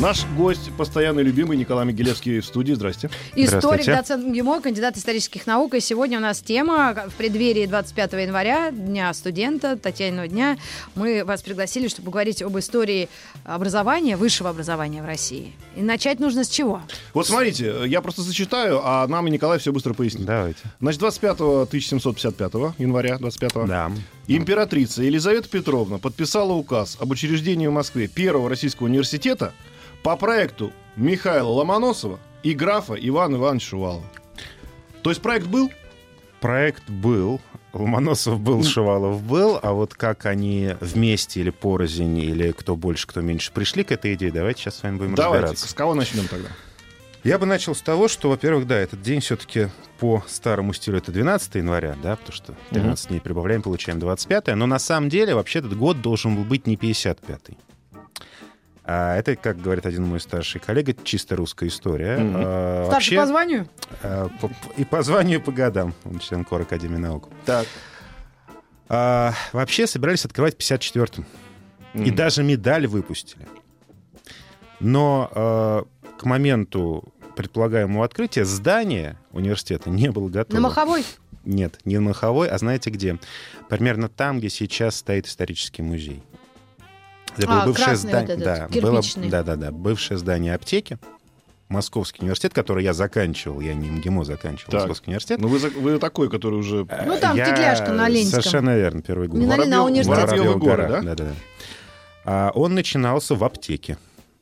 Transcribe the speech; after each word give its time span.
Наш 0.00 0.24
гость, 0.34 0.70
постоянный 0.78 1.22
любимый 1.22 1.58
Николай 1.58 1.84
Могилевский 1.84 2.40
в 2.40 2.46
студии. 2.46 2.72
Здрасте. 2.72 3.10
Историк, 3.34 3.84
доцент 3.84 4.24
МГИМО, 4.24 4.62
кандидат 4.62 4.96
исторических 4.96 5.46
наук. 5.46 5.74
И 5.74 5.80
сегодня 5.80 6.16
у 6.16 6.22
нас 6.22 6.40
тема 6.40 6.96
в 7.08 7.14
преддверии 7.16 7.66
25 7.66 8.12
января, 8.14 8.70
Дня 8.70 9.12
студента, 9.12 9.76
Татьяниного 9.76 10.26
дня. 10.26 10.56
Мы 10.94 11.22
вас 11.22 11.42
пригласили, 11.42 11.88
чтобы 11.88 12.06
поговорить 12.06 12.40
об 12.40 12.58
истории 12.58 13.10
образования, 13.44 14.16
высшего 14.16 14.48
образования 14.48 15.02
в 15.02 15.04
России. 15.04 15.52
И 15.76 15.82
начать 15.82 16.18
нужно 16.18 16.44
с 16.44 16.48
чего? 16.48 16.80
Вот 17.12 17.26
смотрите, 17.26 17.82
я 17.84 18.00
просто 18.00 18.22
зачитаю, 18.22 18.80
а 18.82 19.06
нам 19.06 19.26
и 19.26 19.30
Николай 19.30 19.58
все 19.58 19.70
быстро 19.70 19.92
пояснит. 19.92 20.24
Давайте. 20.24 20.60
Значит, 20.80 21.00
25 21.00 21.40
1755 21.40 22.52
января 22.78 23.18
25 23.18 23.66
Да. 23.66 23.92
императрица 24.28 25.02
Елизавета 25.02 25.50
Петровна 25.50 25.98
подписала 25.98 26.54
указ 26.54 26.96
об 26.98 27.10
учреждении 27.10 27.66
в 27.66 27.72
Москве 27.72 28.08
первого 28.08 28.48
российского 28.48 28.86
университета 28.86 29.52
по 30.02 30.16
проекту 30.16 30.72
Михаила 30.96 31.48
Ломоносова 31.48 32.18
и 32.42 32.54
графа 32.54 32.94
Ивана 32.94 33.36
Ивановича 33.36 33.68
Шувалова. 33.68 34.04
То 35.02 35.10
есть 35.10 35.22
проект 35.22 35.46
был? 35.46 35.70
Проект 36.40 36.88
был. 36.88 37.40
Ломоносов 37.72 38.40
был, 38.40 38.64
Шувалов 38.64 39.22
был, 39.22 39.58
а 39.62 39.72
вот 39.72 39.94
как 39.94 40.26
они 40.26 40.74
вместе 40.80 41.40
или 41.40 41.50
порознь, 41.50 42.18
или 42.18 42.50
кто 42.50 42.74
больше, 42.74 43.06
кто 43.06 43.20
меньше 43.20 43.52
пришли 43.52 43.84
к 43.84 43.92
этой 43.92 44.14
идее, 44.14 44.32
давайте 44.32 44.62
сейчас 44.62 44.78
с 44.78 44.82
вами 44.82 44.96
будем 44.96 45.14
Давайте, 45.14 45.42
разбираться. 45.42 45.68
с 45.68 45.74
кого 45.74 45.94
начнем 45.94 46.26
тогда? 46.26 46.48
Я 47.22 47.38
бы 47.38 47.46
начал 47.46 47.76
с 47.76 47.82
того, 47.82 48.08
что, 48.08 48.30
во-первых, 48.30 48.66
да, 48.66 48.76
этот 48.76 49.02
день 49.02 49.20
все-таки 49.20 49.68
по 50.00 50.24
старому 50.26 50.72
стилю 50.72 50.98
это 50.98 51.12
12 51.12 51.56
января, 51.56 51.96
да, 52.02 52.16
потому 52.16 52.32
что 52.32 52.54
13 52.70 53.08
дней 53.08 53.20
прибавляем, 53.20 53.62
получаем 53.62 54.00
25 54.00 54.56
но 54.56 54.66
на 54.66 54.78
самом 54.80 55.08
деле 55.08 55.34
вообще 55.36 55.60
этот 55.60 55.76
год 55.76 56.00
должен 56.00 56.34
был 56.34 56.44
быть 56.44 56.66
не 56.66 56.74
55-й. 56.74 57.56
А 58.92 59.14
это, 59.16 59.36
как 59.36 59.60
говорит 59.60 59.86
один 59.86 60.04
мой 60.04 60.18
старший 60.18 60.60
коллега, 60.60 60.94
чисто 61.04 61.36
русская 61.36 61.68
история. 61.68 62.16
Мгм. 62.18 62.34
А, 62.36 62.84
Старший 62.88 63.16
по 63.18 63.26
званию? 63.26 63.68
э, 64.02 64.28
по- 64.40 64.50
и 64.76 64.84
по 64.84 65.02
званию, 65.04 65.38
и 65.38 65.42
по 65.42 65.52
годам. 65.52 65.94
Он 66.04 66.18
член 66.18 66.44
Кор 66.44 66.62
Академии 66.62 66.96
наук. 66.96 67.28
Так. 67.46 67.68
А, 68.88 69.32
вообще 69.52 69.86
собирались 69.86 70.24
открывать 70.24 70.54
в 70.54 70.58
54-м. 70.58 71.24
И 71.94 72.10
даже 72.10 72.42
медаль 72.42 72.88
выпустили. 72.88 73.46
Но 74.80 75.30
э, 75.32 75.82
к 76.18 76.24
моменту 76.24 77.12
предполагаемого 77.36 78.04
открытия 78.04 78.44
здание 78.44 79.16
университета 79.30 79.88
не 79.88 80.10
было 80.10 80.28
готово. 80.28 80.60
На 80.60 80.68
Маховой? 80.68 81.04
Нет, 81.44 81.78
не 81.84 81.96
на 81.98 82.02
Маховой, 82.08 82.48
а 82.48 82.58
знаете 82.58 82.90
где? 82.90 83.18
Примерно 83.68 84.08
там, 84.08 84.38
где 84.40 84.48
сейчас 84.48 84.96
стоит 84.96 85.26
исторический 85.28 85.82
музей. 85.82 86.22
Это 87.38 87.62
А, 87.62 87.72
красный 87.72 88.12
вот 88.12 88.22
этот, 88.30 88.38
да, 88.44 88.68
кирпичный. 88.68 89.28
да, 89.28 89.42
да, 89.42 89.56
да, 89.56 89.70
бывшее 89.70 90.18
здание 90.18 90.54
аптеки. 90.54 90.98
Московский 91.68 92.22
университет, 92.22 92.52
который 92.52 92.82
я 92.82 92.92
заканчивал, 92.92 93.60
я 93.60 93.74
не 93.74 93.88
МГИМО 93.88 94.24
заканчивал, 94.24 94.72
Так. 94.72 94.80
Московский 94.80 95.10
университет. 95.10 95.40
Ну 95.40 95.46
вы, 95.46 95.58
вы 95.58 95.98
такой, 96.00 96.28
который 96.28 96.56
уже... 96.58 96.84
Ну, 97.06 97.18
там 97.20 97.36
Я- 97.36 97.46
Тетляшка 97.46 97.92
на 97.92 98.08
Ленинском. 98.08 98.42
Совершенно 98.42 98.76
верно, 98.76 99.02
первый 99.02 99.28
год. 99.28 99.38
Не 99.38 99.46
на 99.46 99.56
Ленина, 99.56 99.80
а 99.80 99.84
университет. 99.84 100.18
Воробьевы 100.18 100.46
Воробьевы 100.48 100.60
горы, 100.68 100.82
гора, 100.88 101.00
да? 101.00 101.14
да-да-да. 101.14 101.34
А, 102.24 102.50
он 102.56 102.74
начинался 102.74 103.36
в 103.36 103.44
аптеке. 103.44 103.98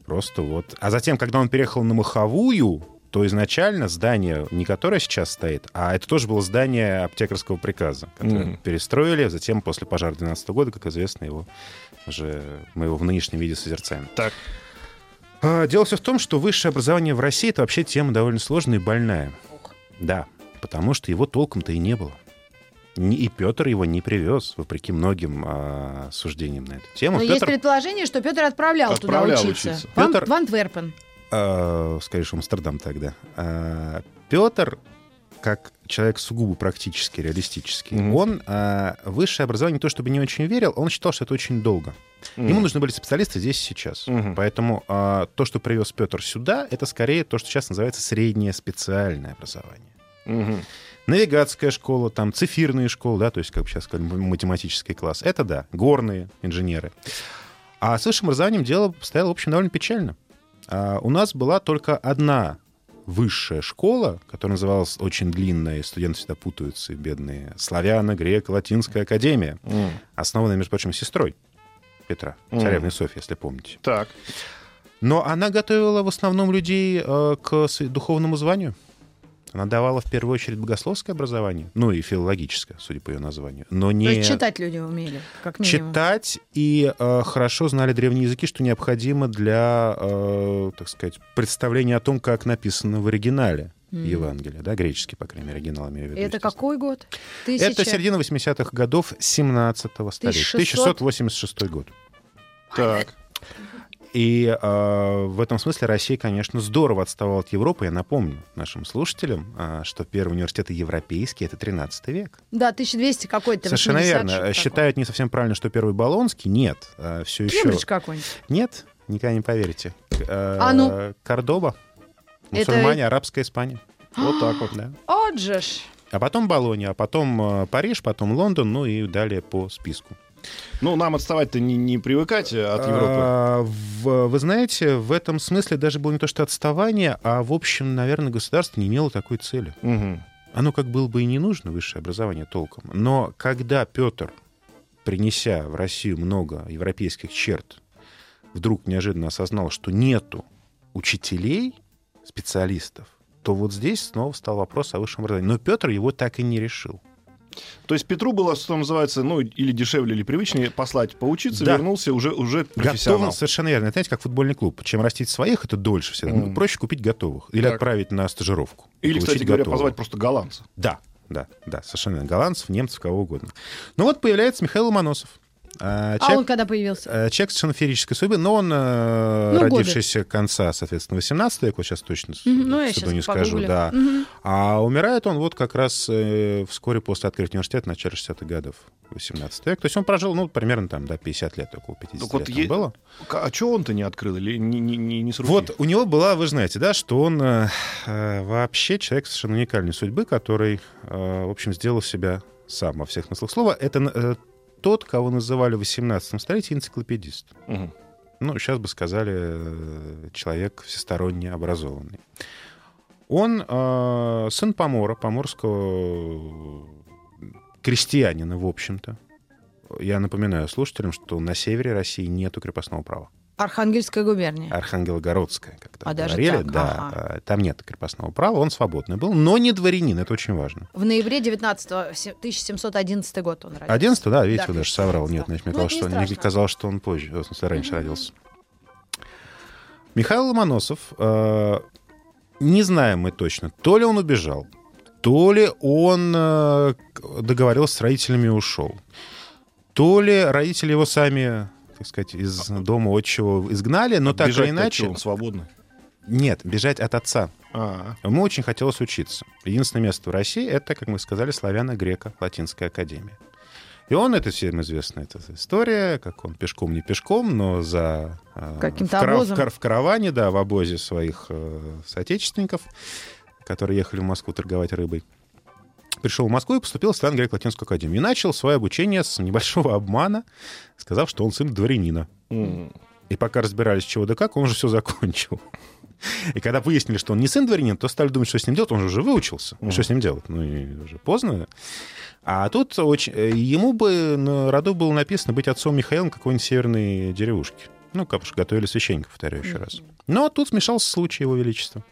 Просто 0.06 0.40
вот. 0.40 0.74
А 0.80 0.90
затем, 0.90 1.18
когда 1.18 1.38
он 1.38 1.50
переехал 1.50 1.82
на 1.84 1.92
Маховую, 1.92 2.82
то 3.10 3.26
изначально 3.26 3.88
здание, 3.88 4.46
не 4.50 4.64
которое 4.64 4.98
сейчас 4.98 5.30
стоит, 5.30 5.66
а 5.74 5.94
это 5.94 6.06
тоже 6.08 6.28
было 6.28 6.40
здание 6.40 7.04
аптекарского 7.04 7.56
приказа, 7.58 8.08
которое 8.16 8.44
Мгм. 8.46 8.56
перестроили. 8.62 9.28
Затем, 9.28 9.60
после 9.60 9.86
пожара 9.86 10.14
12 10.14 10.48
года, 10.54 10.70
как 10.70 10.86
известно, 10.86 11.26
его 11.26 11.46
уже 12.08 12.42
мы 12.74 12.86
его 12.86 12.96
в 12.96 13.04
нынешнем 13.04 13.38
виде 13.38 13.54
созерцаем. 13.54 14.08
Так. 14.14 14.32
А, 15.42 15.66
Дело 15.66 15.84
все 15.84 15.96
в 15.96 16.00
том, 16.00 16.18
что 16.18 16.38
высшее 16.40 16.70
образование 16.70 17.14
в 17.14 17.20
России 17.20 17.50
это 17.50 17.60
вообще 17.62 17.84
тема 17.84 18.12
довольно 18.12 18.38
сложная 18.40 18.78
и 18.78 18.82
больная. 18.82 19.32
Да, 20.00 20.26
потому 20.60 20.94
что 20.94 21.10
его 21.10 21.26
толком-то 21.26 21.72
и 21.72 21.78
не 21.78 21.94
было. 21.96 22.12
И 22.96 23.28
Петр 23.28 23.68
его 23.68 23.84
не 23.84 24.00
привез, 24.02 24.54
вопреки 24.56 24.90
многим 24.90 25.44
а, 25.46 26.08
суждениям 26.10 26.64
на 26.64 26.74
эту 26.74 26.86
тему. 26.94 27.18
Но 27.18 27.22
есть 27.22 27.34
Петр, 27.34 27.46
предположение, 27.46 28.06
что 28.06 28.20
Петр 28.20 28.42
отправлял, 28.42 28.92
Отправлял 28.92 29.38
туда 29.38 29.50
учиться. 29.50 29.70
учиться. 29.70 29.88
В 29.88 29.94
Петр- 29.94 30.24
В 30.26 30.32
Антверпен. 30.32 30.92
а, 31.30 31.98
скорее 32.02 32.24
всего, 32.24 32.38
Амстердам 32.38 32.80
тогда. 32.80 33.14
А, 33.36 34.02
Петр, 34.28 34.78
как 35.40 35.72
человек 35.86 36.18
сугубо 36.18 36.54
практически, 36.54 37.20
реалистический, 37.20 37.96
Мгм. 37.96 38.14
он 38.14 38.42
а, 38.46 38.96
высшее 39.04 39.44
образование 39.44 39.74
не 39.74 39.80
то 39.80 39.88
чтобы 39.88 40.10
не 40.10 40.20
очень 40.20 40.44
верил, 40.46 40.72
он 40.76 40.88
считал, 40.90 41.12
что 41.12 41.24
это 41.24 41.34
очень 41.34 41.62
долго. 41.62 41.94
Ему 42.36 42.48
Мгм. 42.54 42.62
нужны 42.62 42.80
были 42.80 42.90
специалисты 42.90 43.38
здесь 43.38 43.60
и 43.60 43.64
сейчас. 43.64 44.06
Мгм. 44.06 44.34
Поэтому 44.34 44.82
а, 44.88 45.26
то, 45.34 45.44
что 45.44 45.60
привез 45.60 45.92
Петр 45.92 46.22
сюда, 46.22 46.66
это 46.70 46.84
скорее 46.86 47.24
то, 47.24 47.38
что 47.38 47.48
сейчас 47.48 47.68
называется 47.70 48.00
среднее 48.02 48.52
специальное 48.52 49.32
образование. 49.32 49.92
Мгм. 50.26 50.62
Навигатская 51.06 51.70
школа, 51.70 52.10
там 52.10 52.32
цифирные 52.34 52.88
школы, 52.88 53.18
да, 53.20 53.30
то 53.30 53.38
есть, 53.38 53.50
как 53.50 53.62
бы 53.64 53.68
сейчас 53.70 53.84
сказали, 53.84 54.06
математический 54.06 54.94
класс. 54.94 55.22
Это 55.22 55.42
да, 55.44 55.66
горные 55.72 56.28
инженеры. 56.42 56.92
А 57.80 57.96
с 57.96 58.04
высшим 58.04 58.26
образованием 58.28 58.64
дело 58.64 58.94
стояло, 59.00 59.28
в 59.28 59.30
общем, 59.30 59.52
довольно 59.52 59.70
печально. 59.70 60.16
А, 60.66 60.98
у 60.98 61.08
нас 61.10 61.34
была 61.34 61.60
только 61.60 61.96
одна 61.96 62.58
высшая 63.08 63.62
школа, 63.62 64.20
которая 64.30 64.52
называлась 64.52 64.98
очень 65.00 65.30
длинная, 65.30 65.78
и 65.78 65.82
студенты 65.82 66.18
всегда 66.18 66.34
путаются, 66.34 66.92
и 66.92 66.96
бедные, 66.96 67.54
славяно, 67.56 68.14
греко, 68.14 68.50
латинская 68.50 69.02
академия, 69.04 69.58
Мгм. 69.62 69.98
основанная, 70.14 70.56
между 70.56 70.68
прочим, 70.70 70.92
сестрой 70.92 71.34
Петра, 72.06 72.36
Мгм. 72.50 72.60
царевной 72.60 72.90
Софьи, 72.90 73.16
если 73.18 73.34
помните. 73.34 73.78
Так. 73.82 74.08
Но 75.00 75.24
она 75.24 75.48
готовила 75.48 76.02
в 76.02 76.08
основном 76.08 76.52
людей 76.52 77.02
э, 77.02 77.36
к 77.40 77.66
духовному 77.80 78.36
званию. 78.36 78.74
Она 79.52 79.66
давала 79.66 80.00
в 80.00 80.10
первую 80.10 80.34
очередь 80.34 80.58
богословское 80.58 81.14
образование, 81.14 81.70
ну 81.74 81.90
и 81.90 82.00
филологическое, 82.00 82.76
судя 82.80 83.00
по 83.00 83.10
ее 83.10 83.18
названию. 83.18 83.66
Но 83.70 83.92
не 83.92 84.06
То 84.06 84.12
есть 84.12 84.28
читать 84.28 84.58
люди 84.58 84.78
умели, 84.78 85.20
как 85.42 85.58
минимум. 85.58 85.90
читать 85.92 86.38
и 86.54 86.92
э, 86.98 87.22
хорошо 87.24 87.68
знали 87.68 87.92
древние 87.92 88.24
языки, 88.24 88.46
что 88.46 88.62
необходимо 88.62 89.28
для, 89.28 89.96
э, 89.98 90.70
так 90.76 90.88
сказать, 90.88 91.18
представления 91.34 91.96
о 91.96 92.00
том, 92.00 92.20
как 92.20 92.46
написано 92.46 93.00
в 93.00 93.06
оригинале 93.06 93.72
Мгм. 93.90 94.04
Евангелие, 94.04 94.60
да, 94.60 94.74
греческий, 94.74 95.16
по 95.16 95.26
крайней 95.26 95.46
мере, 95.48 95.60
оригинал 95.60 95.88
имею 95.88 96.08
в 96.08 96.10
виду. 96.10 96.20
Это 96.20 96.38
какой 96.38 96.76
год? 96.76 97.06
Тысяча... 97.46 97.70
Это 97.70 97.86
середина 97.86 98.16
80-х 98.16 98.68
годов 98.72 99.14
17-го 99.14 100.10
столетия. 100.10 100.40
1600? 100.40 100.96
1686 100.96 101.62
год. 101.70 101.86
Так. 102.76 103.14
И 104.18 104.46
э, 104.46 105.24
в 105.26 105.40
этом 105.40 105.60
смысле 105.60 105.86
Россия, 105.86 106.16
конечно, 106.18 106.60
здорово 106.60 107.02
отставала 107.02 107.38
от 107.38 107.50
Европы. 107.50 107.84
Я 107.84 107.92
напомню 107.92 108.42
нашим 108.56 108.84
слушателям, 108.84 109.54
э, 109.56 109.82
что 109.84 110.02
первые 110.02 110.34
университеты 110.34 110.72
европейские— 110.72 111.46
это 111.48 111.56
13 111.56 112.08
век. 112.08 112.40
Да, 112.50 112.70
1200 112.70 113.28
какой-то. 113.28 113.68
Совершенно 113.68 114.00
80 114.00 114.24
верно. 114.32 114.52
Считают 114.54 114.96
не 114.96 115.04
совсем 115.04 115.30
правильно, 115.30 115.54
что 115.54 115.70
первый 115.70 115.94
Болонский. 115.94 116.50
Нет, 116.50 116.78
все 116.96 117.44
такое. 117.44 117.46
еще... 117.46 117.62
Кембридж 117.62 117.84
какой-нибудь. 117.86 118.26
Нет, 118.48 118.86
никогда 119.06 119.34
не 119.34 119.40
поверите. 119.40 119.94
Э, 120.26 120.58
А 120.60 120.72
ну? 120.72 121.14
Кордоба. 121.22 121.76
Это- 122.50 122.72
Мусульмане, 122.72 123.06
арабская 123.06 123.42
Испания. 123.42 123.78
Вот 124.16 124.40
так 124.40 124.56
вот. 124.60 124.70
Да. 124.74 124.90
Вот 125.06 125.38
же 125.38 125.60
ж. 125.60 125.78
А 126.10 126.18
потом 126.18 126.48
Болонья, 126.48 126.90
а 126.90 126.94
потом 126.94 127.40
э, 127.62 127.66
Париж, 127.66 128.02
потом 128.02 128.32
Лондон, 128.32 128.72
ну 128.72 128.84
и 128.84 129.06
далее 129.06 129.42
по 129.42 129.68
списку. 129.68 130.16
Ну, 130.80 130.94
нам 130.96 131.14
отставать-то 131.14 131.60
не, 131.60 131.76
не 131.76 131.98
привыкать 131.98 132.52
э, 132.52 132.64
от 132.64 132.86
Европы. 132.86 133.06
А, 133.08 133.62
в- 133.62 134.26
вы 134.28 134.38
знаете, 134.38 134.96
в 134.96 135.12
этом 135.12 135.38
смысле 135.38 135.76
даже 135.76 135.98
было 135.98 136.12
не 136.12 136.18
то 136.18 136.26
что 136.26 136.42
отставание, 136.42 137.18
а, 137.22 137.42
в 137.42 137.52
общем, 137.52 137.94
наверное, 137.94 138.30
государство 138.30 138.80
не 138.80 138.86
имело 138.86 139.10
такой 139.10 139.38
цели. 139.38 139.74
Мгм. 139.82 140.22
Оно 140.54 140.72
как 140.72 140.86
было 140.86 141.08
бы 141.08 141.22
и 141.22 141.26
не 141.26 141.38
нужно, 141.38 141.70
высшее 141.72 142.00
образование 142.00 142.44
толком. 142.44 142.84
Но 142.94 143.32
когда 143.36 143.84
Петр, 143.84 144.32
принеся 145.04 145.62
в 145.68 145.74
Россию 145.74 146.18
много 146.18 146.64
европейских 146.68 147.32
черт, 147.32 147.80
вдруг 148.54 148.86
неожиданно 148.86 149.26
осознал, 149.28 149.70
что 149.70 149.90
нету 149.90 150.44
учителей, 150.94 151.74
специалистов, 152.24 153.08
то 153.42 153.54
вот 153.54 153.72
здесь 153.72 154.00
снова 154.08 154.32
стал 154.32 154.56
вопрос 154.56 154.94
о 154.94 155.00
высшем 155.00 155.24
образовании. 155.24 155.48
Но 155.52 155.58
Петр 155.58 155.88
его 155.90 156.12
так 156.12 156.38
и 156.38 156.42
не 156.42 156.60
решил. 156.60 157.00
То 157.86 157.94
есть 157.94 158.06
Петру 158.06 158.32
было, 158.32 158.54
что 158.56 158.76
называется, 158.76 159.22
ну, 159.22 159.40
или 159.40 159.72
дешевле, 159.72 160.14
или 160.14 160.22
привычнее 160.22 160.70
послать 160.70 161.16
поучиться, 161.18 161.64
Да. 161.64 161.72
вернулся 161.76 162.12
уже, 162.12 162.32
уже 162.32 162.64
профессионал. 162.64 163.18
Готовым, 163.20 163.32
совершенно 163.32 163.68
верно. 163.68 163.86
Это, 163.86 163.92
знаете, 163.94 164.10
как 164.10 164.20
футбольный 164.22 164.54
клуб. 164.54 164.82
Чем 164.84 165.00
растить 165.00 165.28
своих, 165.28 165.64
это 165.64 165.76
дольше 165.76 166.12
всегда. 166.12 166.34
Ну, 166.34 166.46
Мгм. 166.46 166.54
проще 166.54 166.78
купить 166.78 167.00
готовых. 167.00 167.48
Или 167.52 167.62
Так. 167.64 167.74
отправить 167.74 168.10
на 168.12 168.28
стажировку. 168.28 168.86
Или, 169.02 169.18
кстати 169.18 169.42
говоря, 169.44 169.62
готового. 169.62 169.76
позвать 169.78 169.96
просто 169.96 170.16
голландца. 170.18 170.64
Да. 170.76 170.98
да, 171.28 171.46
да, 171.66 171.82
совершенно 171.82 172.14
верно. 172.14 172.28
голландцев, 172.28 172.68
немцев, 172.70 173.00
кого 173.00 173.20
угодно. 173.22 173.50
Ну 173.96 174.04
вот 174.04 174.20
появляется 174.20 174.64
Михаил 174.64 174.86
Ломоносов. 174.86 175.28
А, 175.80 176.14
А 176.14 176.18
человек- 176.18 176.38
он 176.38 176.44
когда 176.44 176.66
появился? 176.66 177.08
Э, 177.10 177.30
Человек 177.30 177.50
совершенно 177.52 177.72
феерической 177.72 178.16
судьбы, 178.16 178.36
но 178.36 178.54
он 178.54 178.70
э, 178.72 179.50
Ну, 179.54 179.60
годы. 179.68 179.76
родившийся 179.82 180.24
конца, 180.24 180.72
соответственно, 180.72 181.16
18 181.16 181.62
века, 181.62 181.74
вот 181.78 181.86
сейчас 181.86 182.02
точно 182.02 182.34
с- 182.34 182.44
Мгм, 182.46 182.68
ну, 182.68 182.80
я 182.80 182.92
щас 182.92 183.12
не 183.12 183.22
скажу, 183.22 183.60
да. 183.60 183.90
Мгм. 183.92 184.26
А 184.42 184.82
умирает 184.82 185.26
он 185.26 185.38
вот 185.38 185.54
как 185.54 185.74
раз 185.74 186.06
э, 186.08 186.64
вскоре 186.68 187.00
после 187.00 187.28
открытия 187.28 187.52
университета, 187.58 187.84
в 187.84 187.86
начале 187.88 188.16
60-х 188.16 188.44
годов, 188.46 188.74
18 189.10 189.64
век. 189.66 189.80
То 189.80 189.86
есть 189.86 189.96
он 189.96 190.04
прожил, 190.04 190.34
ну, 190.34 190.48
примерно 190.48 190.88
там, 190.88 191.06
да, 191.06 191.16
50 191.16 191.56
лет, 191.56 191.68
около 191.76 191.96
50 191.96 192.20
Так 192.20 192.32
вот 192.32 192.40
лет 192.40 192.48
там 192.48 192.62
е- 192.62 192.68
было. 192.68 192.92
А 193.30 193.48
что 193.52 193.72
он-то 193.72 193.94
не 193.94 194.02
открыл 194.02 194.36
или 194.36 194.56
не, 194.58 194.80
не, 194.80 194.96
не, 194.96 195.22
не 195.22 195.32
с 195.32 195.38
руки? 195.38 195.50
Вот 195.50 195.74
у 195.78 195.84
него 195.84 196.06
была, 196.06 196.34
вы 196.34 196.46
знаете, 196.48 196.78
да, 196.78 196.92
что 196.92 197.22
он 197.22 197.40
э, 197.40 197.68
э, 198.06 198.42
вообще 198.42 198.98
человек 198.98 199.26
совершенно 199.26 199.54
уникальной 199.54 199.92
судьбы, 199.92 200.24
который, 200.24 200.80
э, 201.04 201.44
в 201.44 201.50
общем, 201.50 201.72
сделал 201.72 202.02
себя 202.02 202.42
сам 202.66 202.98
во 202.98 203.06
всех 203.06 203.26
смыслах 203.26 203.50
слова. 203.50 203.76
Это 203.78 204.00
э, 204.14 204.34
тот, 204.80 205.04
кого 205.04 205.30
называли 205.30 205.74
в 205.74 205.78
18 205.78 206.40
столетии 206.40 206.74
энциклопедист. 206.74 207.46
Мгм. 207.66 207.92
Ну, 208.40 208.58
сейчас 208.58 208.78
бы 208.78 208.88
сказали, 208.88 209.34
э, 209.34 210.28
человек 210.32 210.82
всесторонне 210.82 211.52
образованный. 211.52 212.20
Он 213.28 213.64
э, 213.66 214.48
сын 214.50 214.72
Помора, 214.72 215.14
поморского 215.14 216.86
крестьянина, 217.82 218.56
в 218.58 218.66
общем-то. 218.66 219.16
Я 220.00 220.20
напоминаю 220.20 220.68
слушателям, 220.68 221.12
что 221.12 221.40
на 221.40 221.54
севере 221.54 221.92
России 221.92 222.26
нету 222.26 222.60
крепостного 222.60 223.02
права. 223.02 223.30
Архангельская 223.58 224.24
губерния. 224.24 224.72
Архангелогородская, 224.72 225.76
как 225.80 225.98
там 225.98 226.08
А 226.10 226.14
даже 226.14 226.36
говорили. 226.36 226.56
так, 226.58 226.70
да, 226.70 226.94
ага. 227.12 227.34
э, 227.36 227.40
там 227.44 227.60
нет 227.60 227.82
крепостного 227.84 228.30
права, 228.30 228.58
он 228.60 228.70
свободный 228.70 229.16
был, 229.16 229.34
но 229.34 229.58
не 229.58 229.72
дворянин, 229.72 230.18
это 230.18 230.32
очень 230.32 230.54
важно. 230.54 230.88
В 230.94 231.04
ноябре 231.04 231.40
19 231.40 231.90
1711 231.92 233.42
год 233.42 233.64
он 233.64 233.72
родился. 233.72 233.92
11 233.92 234.24
да, 234.24 234.46
видите, 234.46 234.64
Да, 234.66 234.72
вы 234.72 234.78
даже 234.78 234.92
соврал. 234.92 235.28
Нет, 235.28 235.44
11, 235.44 235.46
значит, 235.48 235.66
мне 235.66 235.72
Ну, 235.72 235.76
казалось, 235.76 235.92
что, 235.92 236.04
мне 236.06 236.14
страшно. 236.26 236.42
казалось, 236.42 236.70
что 236.70 236.88
он 236.88 237.00
позже, 237.00 237.30
в 237.32 237.44
смысле, 237.44 237.68
раньше 237.68 237.92
родился. 237.92 238.32
Михаил 240.14 240.46
Ломоносов, 240.48 240.98
э, 241.18 241.78
не 242.60 242.82
знаем 242.82 243.20
мы 243.20 243.30
точно, 243.30 243.70
то 243.82 243.98
ли 243.98 244.04
он 244.04 244.18
убежал, 244.18 244.66
то 245.20 245.52
ли 245.52 245.68
он 245.80 246.32
э, 246.36 246.94
договорился 247.42 247.96
с 247.96 248.00
родителями 248.00 248.46
и 248.46 248.50
ушел, 248.50 248.94
то 249.92 250.20
ли 250.20 250.44
родители 250.44 250.92
его 250.92 251.04
сами, 251.06 251.68
так 251.98 252.06
сказать, 252.06 252.34
из 252.34 252.68
дома 252.68 253.10
отчего 253.16 253.66
изгнали, 253.70 254.18
но 254.18 254.32
так 254.32 254.48
или 254.48 254.70
иначе... 254.70 255.14
свободный. 255.16 255.64
Нет, 256.26 256.60
бежать 256.62 257.00
от 257.00 257.14
отца. 257.14 257.50
А, 257.72 258.14
Ему 258.22 258.42
очень 258.42 258.62
хотелось 258.62 259.00
учиться. 259.00 259.44
Единственное 259.64 260.04
место 260.04 260.28
в 260.30 260.32
России— 260.32 260.68
это, 260.68 260.94
как 260.94 261.08
мы 261.08 261.18
сказали, 261.18 261.50
славяно-греко-латинская 261.50 262.86
академия. 262.88 263.36
И 264.10 264.14
он, 264.14 264.34
это 264.34 264.50
всем 264.50 264.80
известная 264.82 265.24
эта 265.24 265.38
история, 265.52 266.18
как 266.18 266.44
он 266.44 266.54
пешком 266.54 266.92
не 266.94 267.02
пешком, 267.02 267.56
но 267.56 267.82
за... 267.82 268.38
э, 268.54 268.78
Каким-то 268.80 269.16
в, 269.18 269.20
кара- 269.20 269.34
обозом. 269.34 269.54
в 269.54 269.58
кар- 269.58 269.70
в 269.70 269.78
караване, 269.78 270.30
да, 270.32 270.50
в 270.50 270.56
обозе 270.56 270.96
своих 270.98 271.46
э, 271.50 271.98
соотечественников, 272.06 272.82
которые 273.66 273.98
ехали 273.98 274.20
в 274.20 274.24
Москву 274.24 274.52
торговать 274.54 274.92
рыбой. 274.92 275.24
Пришел 276.22 276.46
в 276.46 276.50
Москву 276.50 276.76
и 276.76 276.80
поступил 276.80 277.12
в 277.12 277.16
славяно-греко-латинскую 277.16 277.84
академию. 277.84 278.16
И 278.18 278.20
начал 278.20 278.52
свое 278.52 278.76
обучение 278.76 279.24
с 279.24 279.38
небольшого 279.38 279.94
обмана, 279.96 280.44
сказав, 280.96 281.28
что 281.30 281.44
он 281.44 281.52
сын 281.52 281.72
дворянина. 281.72 282.28
м. 282.50 282.92
И 283.28 283.36
пока 283.36 283.60
разбирались, 283.60 284.04
чего 284.04 284.24
да 284.24 284.34
как, 284.34 284.56
он 284.56 284.64
уже 284.64 284.74
все 284.74 284.88
закончил. 284.88 285.60
И 286.54 286.60
когда 286.60 286.80
выяснили, 286.80 287.18
что 287.18 287.32
он 287.34 287.40
не 287.40 287.46
сын 287.46 287.66
дворянин, 287.66 287.96
то 287.96 288.08
стали 288.08 288.28
думать, 288.28 288.48
что 288.48 288.58
с 288.58 288.66
ним 288.66 288.74
делать. 288.74 288.90
Он 288.90 289.00
же 289.00 289.06
уже 289.06 289.22
выучился. 289.22 289.76
Мгм. 289.80 289.90
Что 289.92 290.02
с 290.02 290.08
ним 290.08 290.20
делать? 290.20 290.48
Ну, 290.48 290.62
и 290.62 290.94
уже 290.96 291.18
поздно. 291.18 291.68
А 292.42 292.68
тут 292.70 292.98
очень... 292.98 293.32
э, 293.36 293.50
ему 293.50 293.92
бы 293.92 294.36
на 294.38 294.70
роду 294.70 294.94
было 294.94 295.12
написано 295.12 295.52
быть 295.52 295.68
отцом 295.68 295.94
Михаилом 295.94 296.30
какой-нибудь 296.30 296.64
северной 296.64 297.32
деревушки. 297.32 297.84
Ну, 298.14 298.24
как 298.24 298.42
уж 298.42 298.54
готовили 298.54 298.86
священника, 298.86 299.28
повторяю 299.28 299.62
еще 299.62 299.76
раз. 299.76 300.00
Но 300.26 300.48
тут 300.48 300.68
смешался 300.68 301.08
случай 301.10 301.44
его 301.44 301.54
величества. 301.56 302.02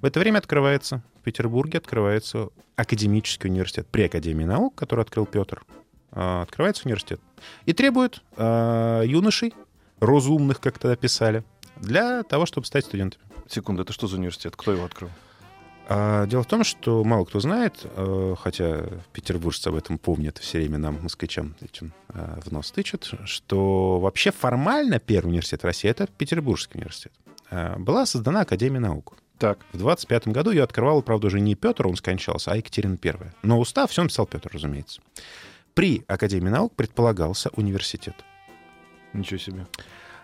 В 0.00 0.04
это 0.04 0.18
время 0.20 0.38
открывается, 0.38 1.02
Петербурге 1.28 1.76
открывается 1.76 2.48
академический 2.74 3.50
университет 3.50 3.86
при 3.90 4.04
Академии 4.04 4.44
наук, 4.44 4.74
который 4.74 5.02
открыл 5.02 5.26
Петр. 5.26 5.62
А, 6.10 6.40
Открывается 6.40 6.84
университет. 6.86 7.20
И 7.66 7.74
требует 7.74 8.22
а, 8.36 9.02
юношей, 9.02 9.52
разумных, 10.00 10.58
как 10.58 10.78
тогда 10.78 10.96
писали, 10.96 11.44
для 11.76 12.22
того, 12.22 12.46
чтобы 12.46 12.66
стать 12.66 12.86
студентами. 12.86 13.22
Секунду, 13.46 13.82
это 13.82 13.92
что 13.92 14.06
за 14.06 14.16
университет? 14.16 14.54
Кто 14.56 14.72
его 14.72 14.86
открыл? 14.86 15.10
А, 15.86 16.26
Дело 16.26 16.44
в 16.44 16.46
том, 16.46 16.64
что 16.64 17.04
мало 17.04 17.26
кто 17.26 17.40
знает, 17.40 17.84
э, 17.84 18.34
хотя 18.38 18.86
петербуржцы 19.12 19.68
об 19.68 19.74
этом 19.74 19.98
помнят 19.98 20.38
все 20.38 20.58
время 20.58 20.78
нам, 20.78 21.02
москвичам, 21.02 21.56
этим 21.60 21.92
э, 22.08 22.40
в 22.42 22.50
нос 22.52 22.70
тычут, 22.70 23.12
что 23.26 24.00
вообще 24.00 24.32
формально 24.32 24.98
первый 24.98 25.28
университет 25.28 25.62
России— 25.62 25.90
это 25.90 26.06
Петербургский 26.06 26.78
университет. 26.78 27.12
Была 27.78 28.06
создана 28.06 28.42
Академия 28.42 28.80
наук. 28.80 29.16
Так. 29.38 29.58
В 29.72 29.78
25 29.78 30.28
году 30.28 30.50
ее 30.50 30.64
открывал, 30.64 31.00
правда, 31.02 31.28
уже 31.28 31.40
не 31.40 31.54
Петр, 31.54 31.86
он 31.86 31.96
скончался, 31.96 32.52
а 32.52 32.56
Екатерина 32.56 32.98
I. 33.02 33.32
Но 33.42 33.58
устав 33.60 33.90
все 33.90 34.02
написал 34.02 34.26
Петр, 34.26 34.50
разумеется. 34.52 35.00
При 35.74 36.04
Академии 36.08 36.48
наук 36.48 36.74
предполагался 36.74 37.50
университет, 37.54 38.14
Ничего 39.12 39.38
себе. 39.38 39.66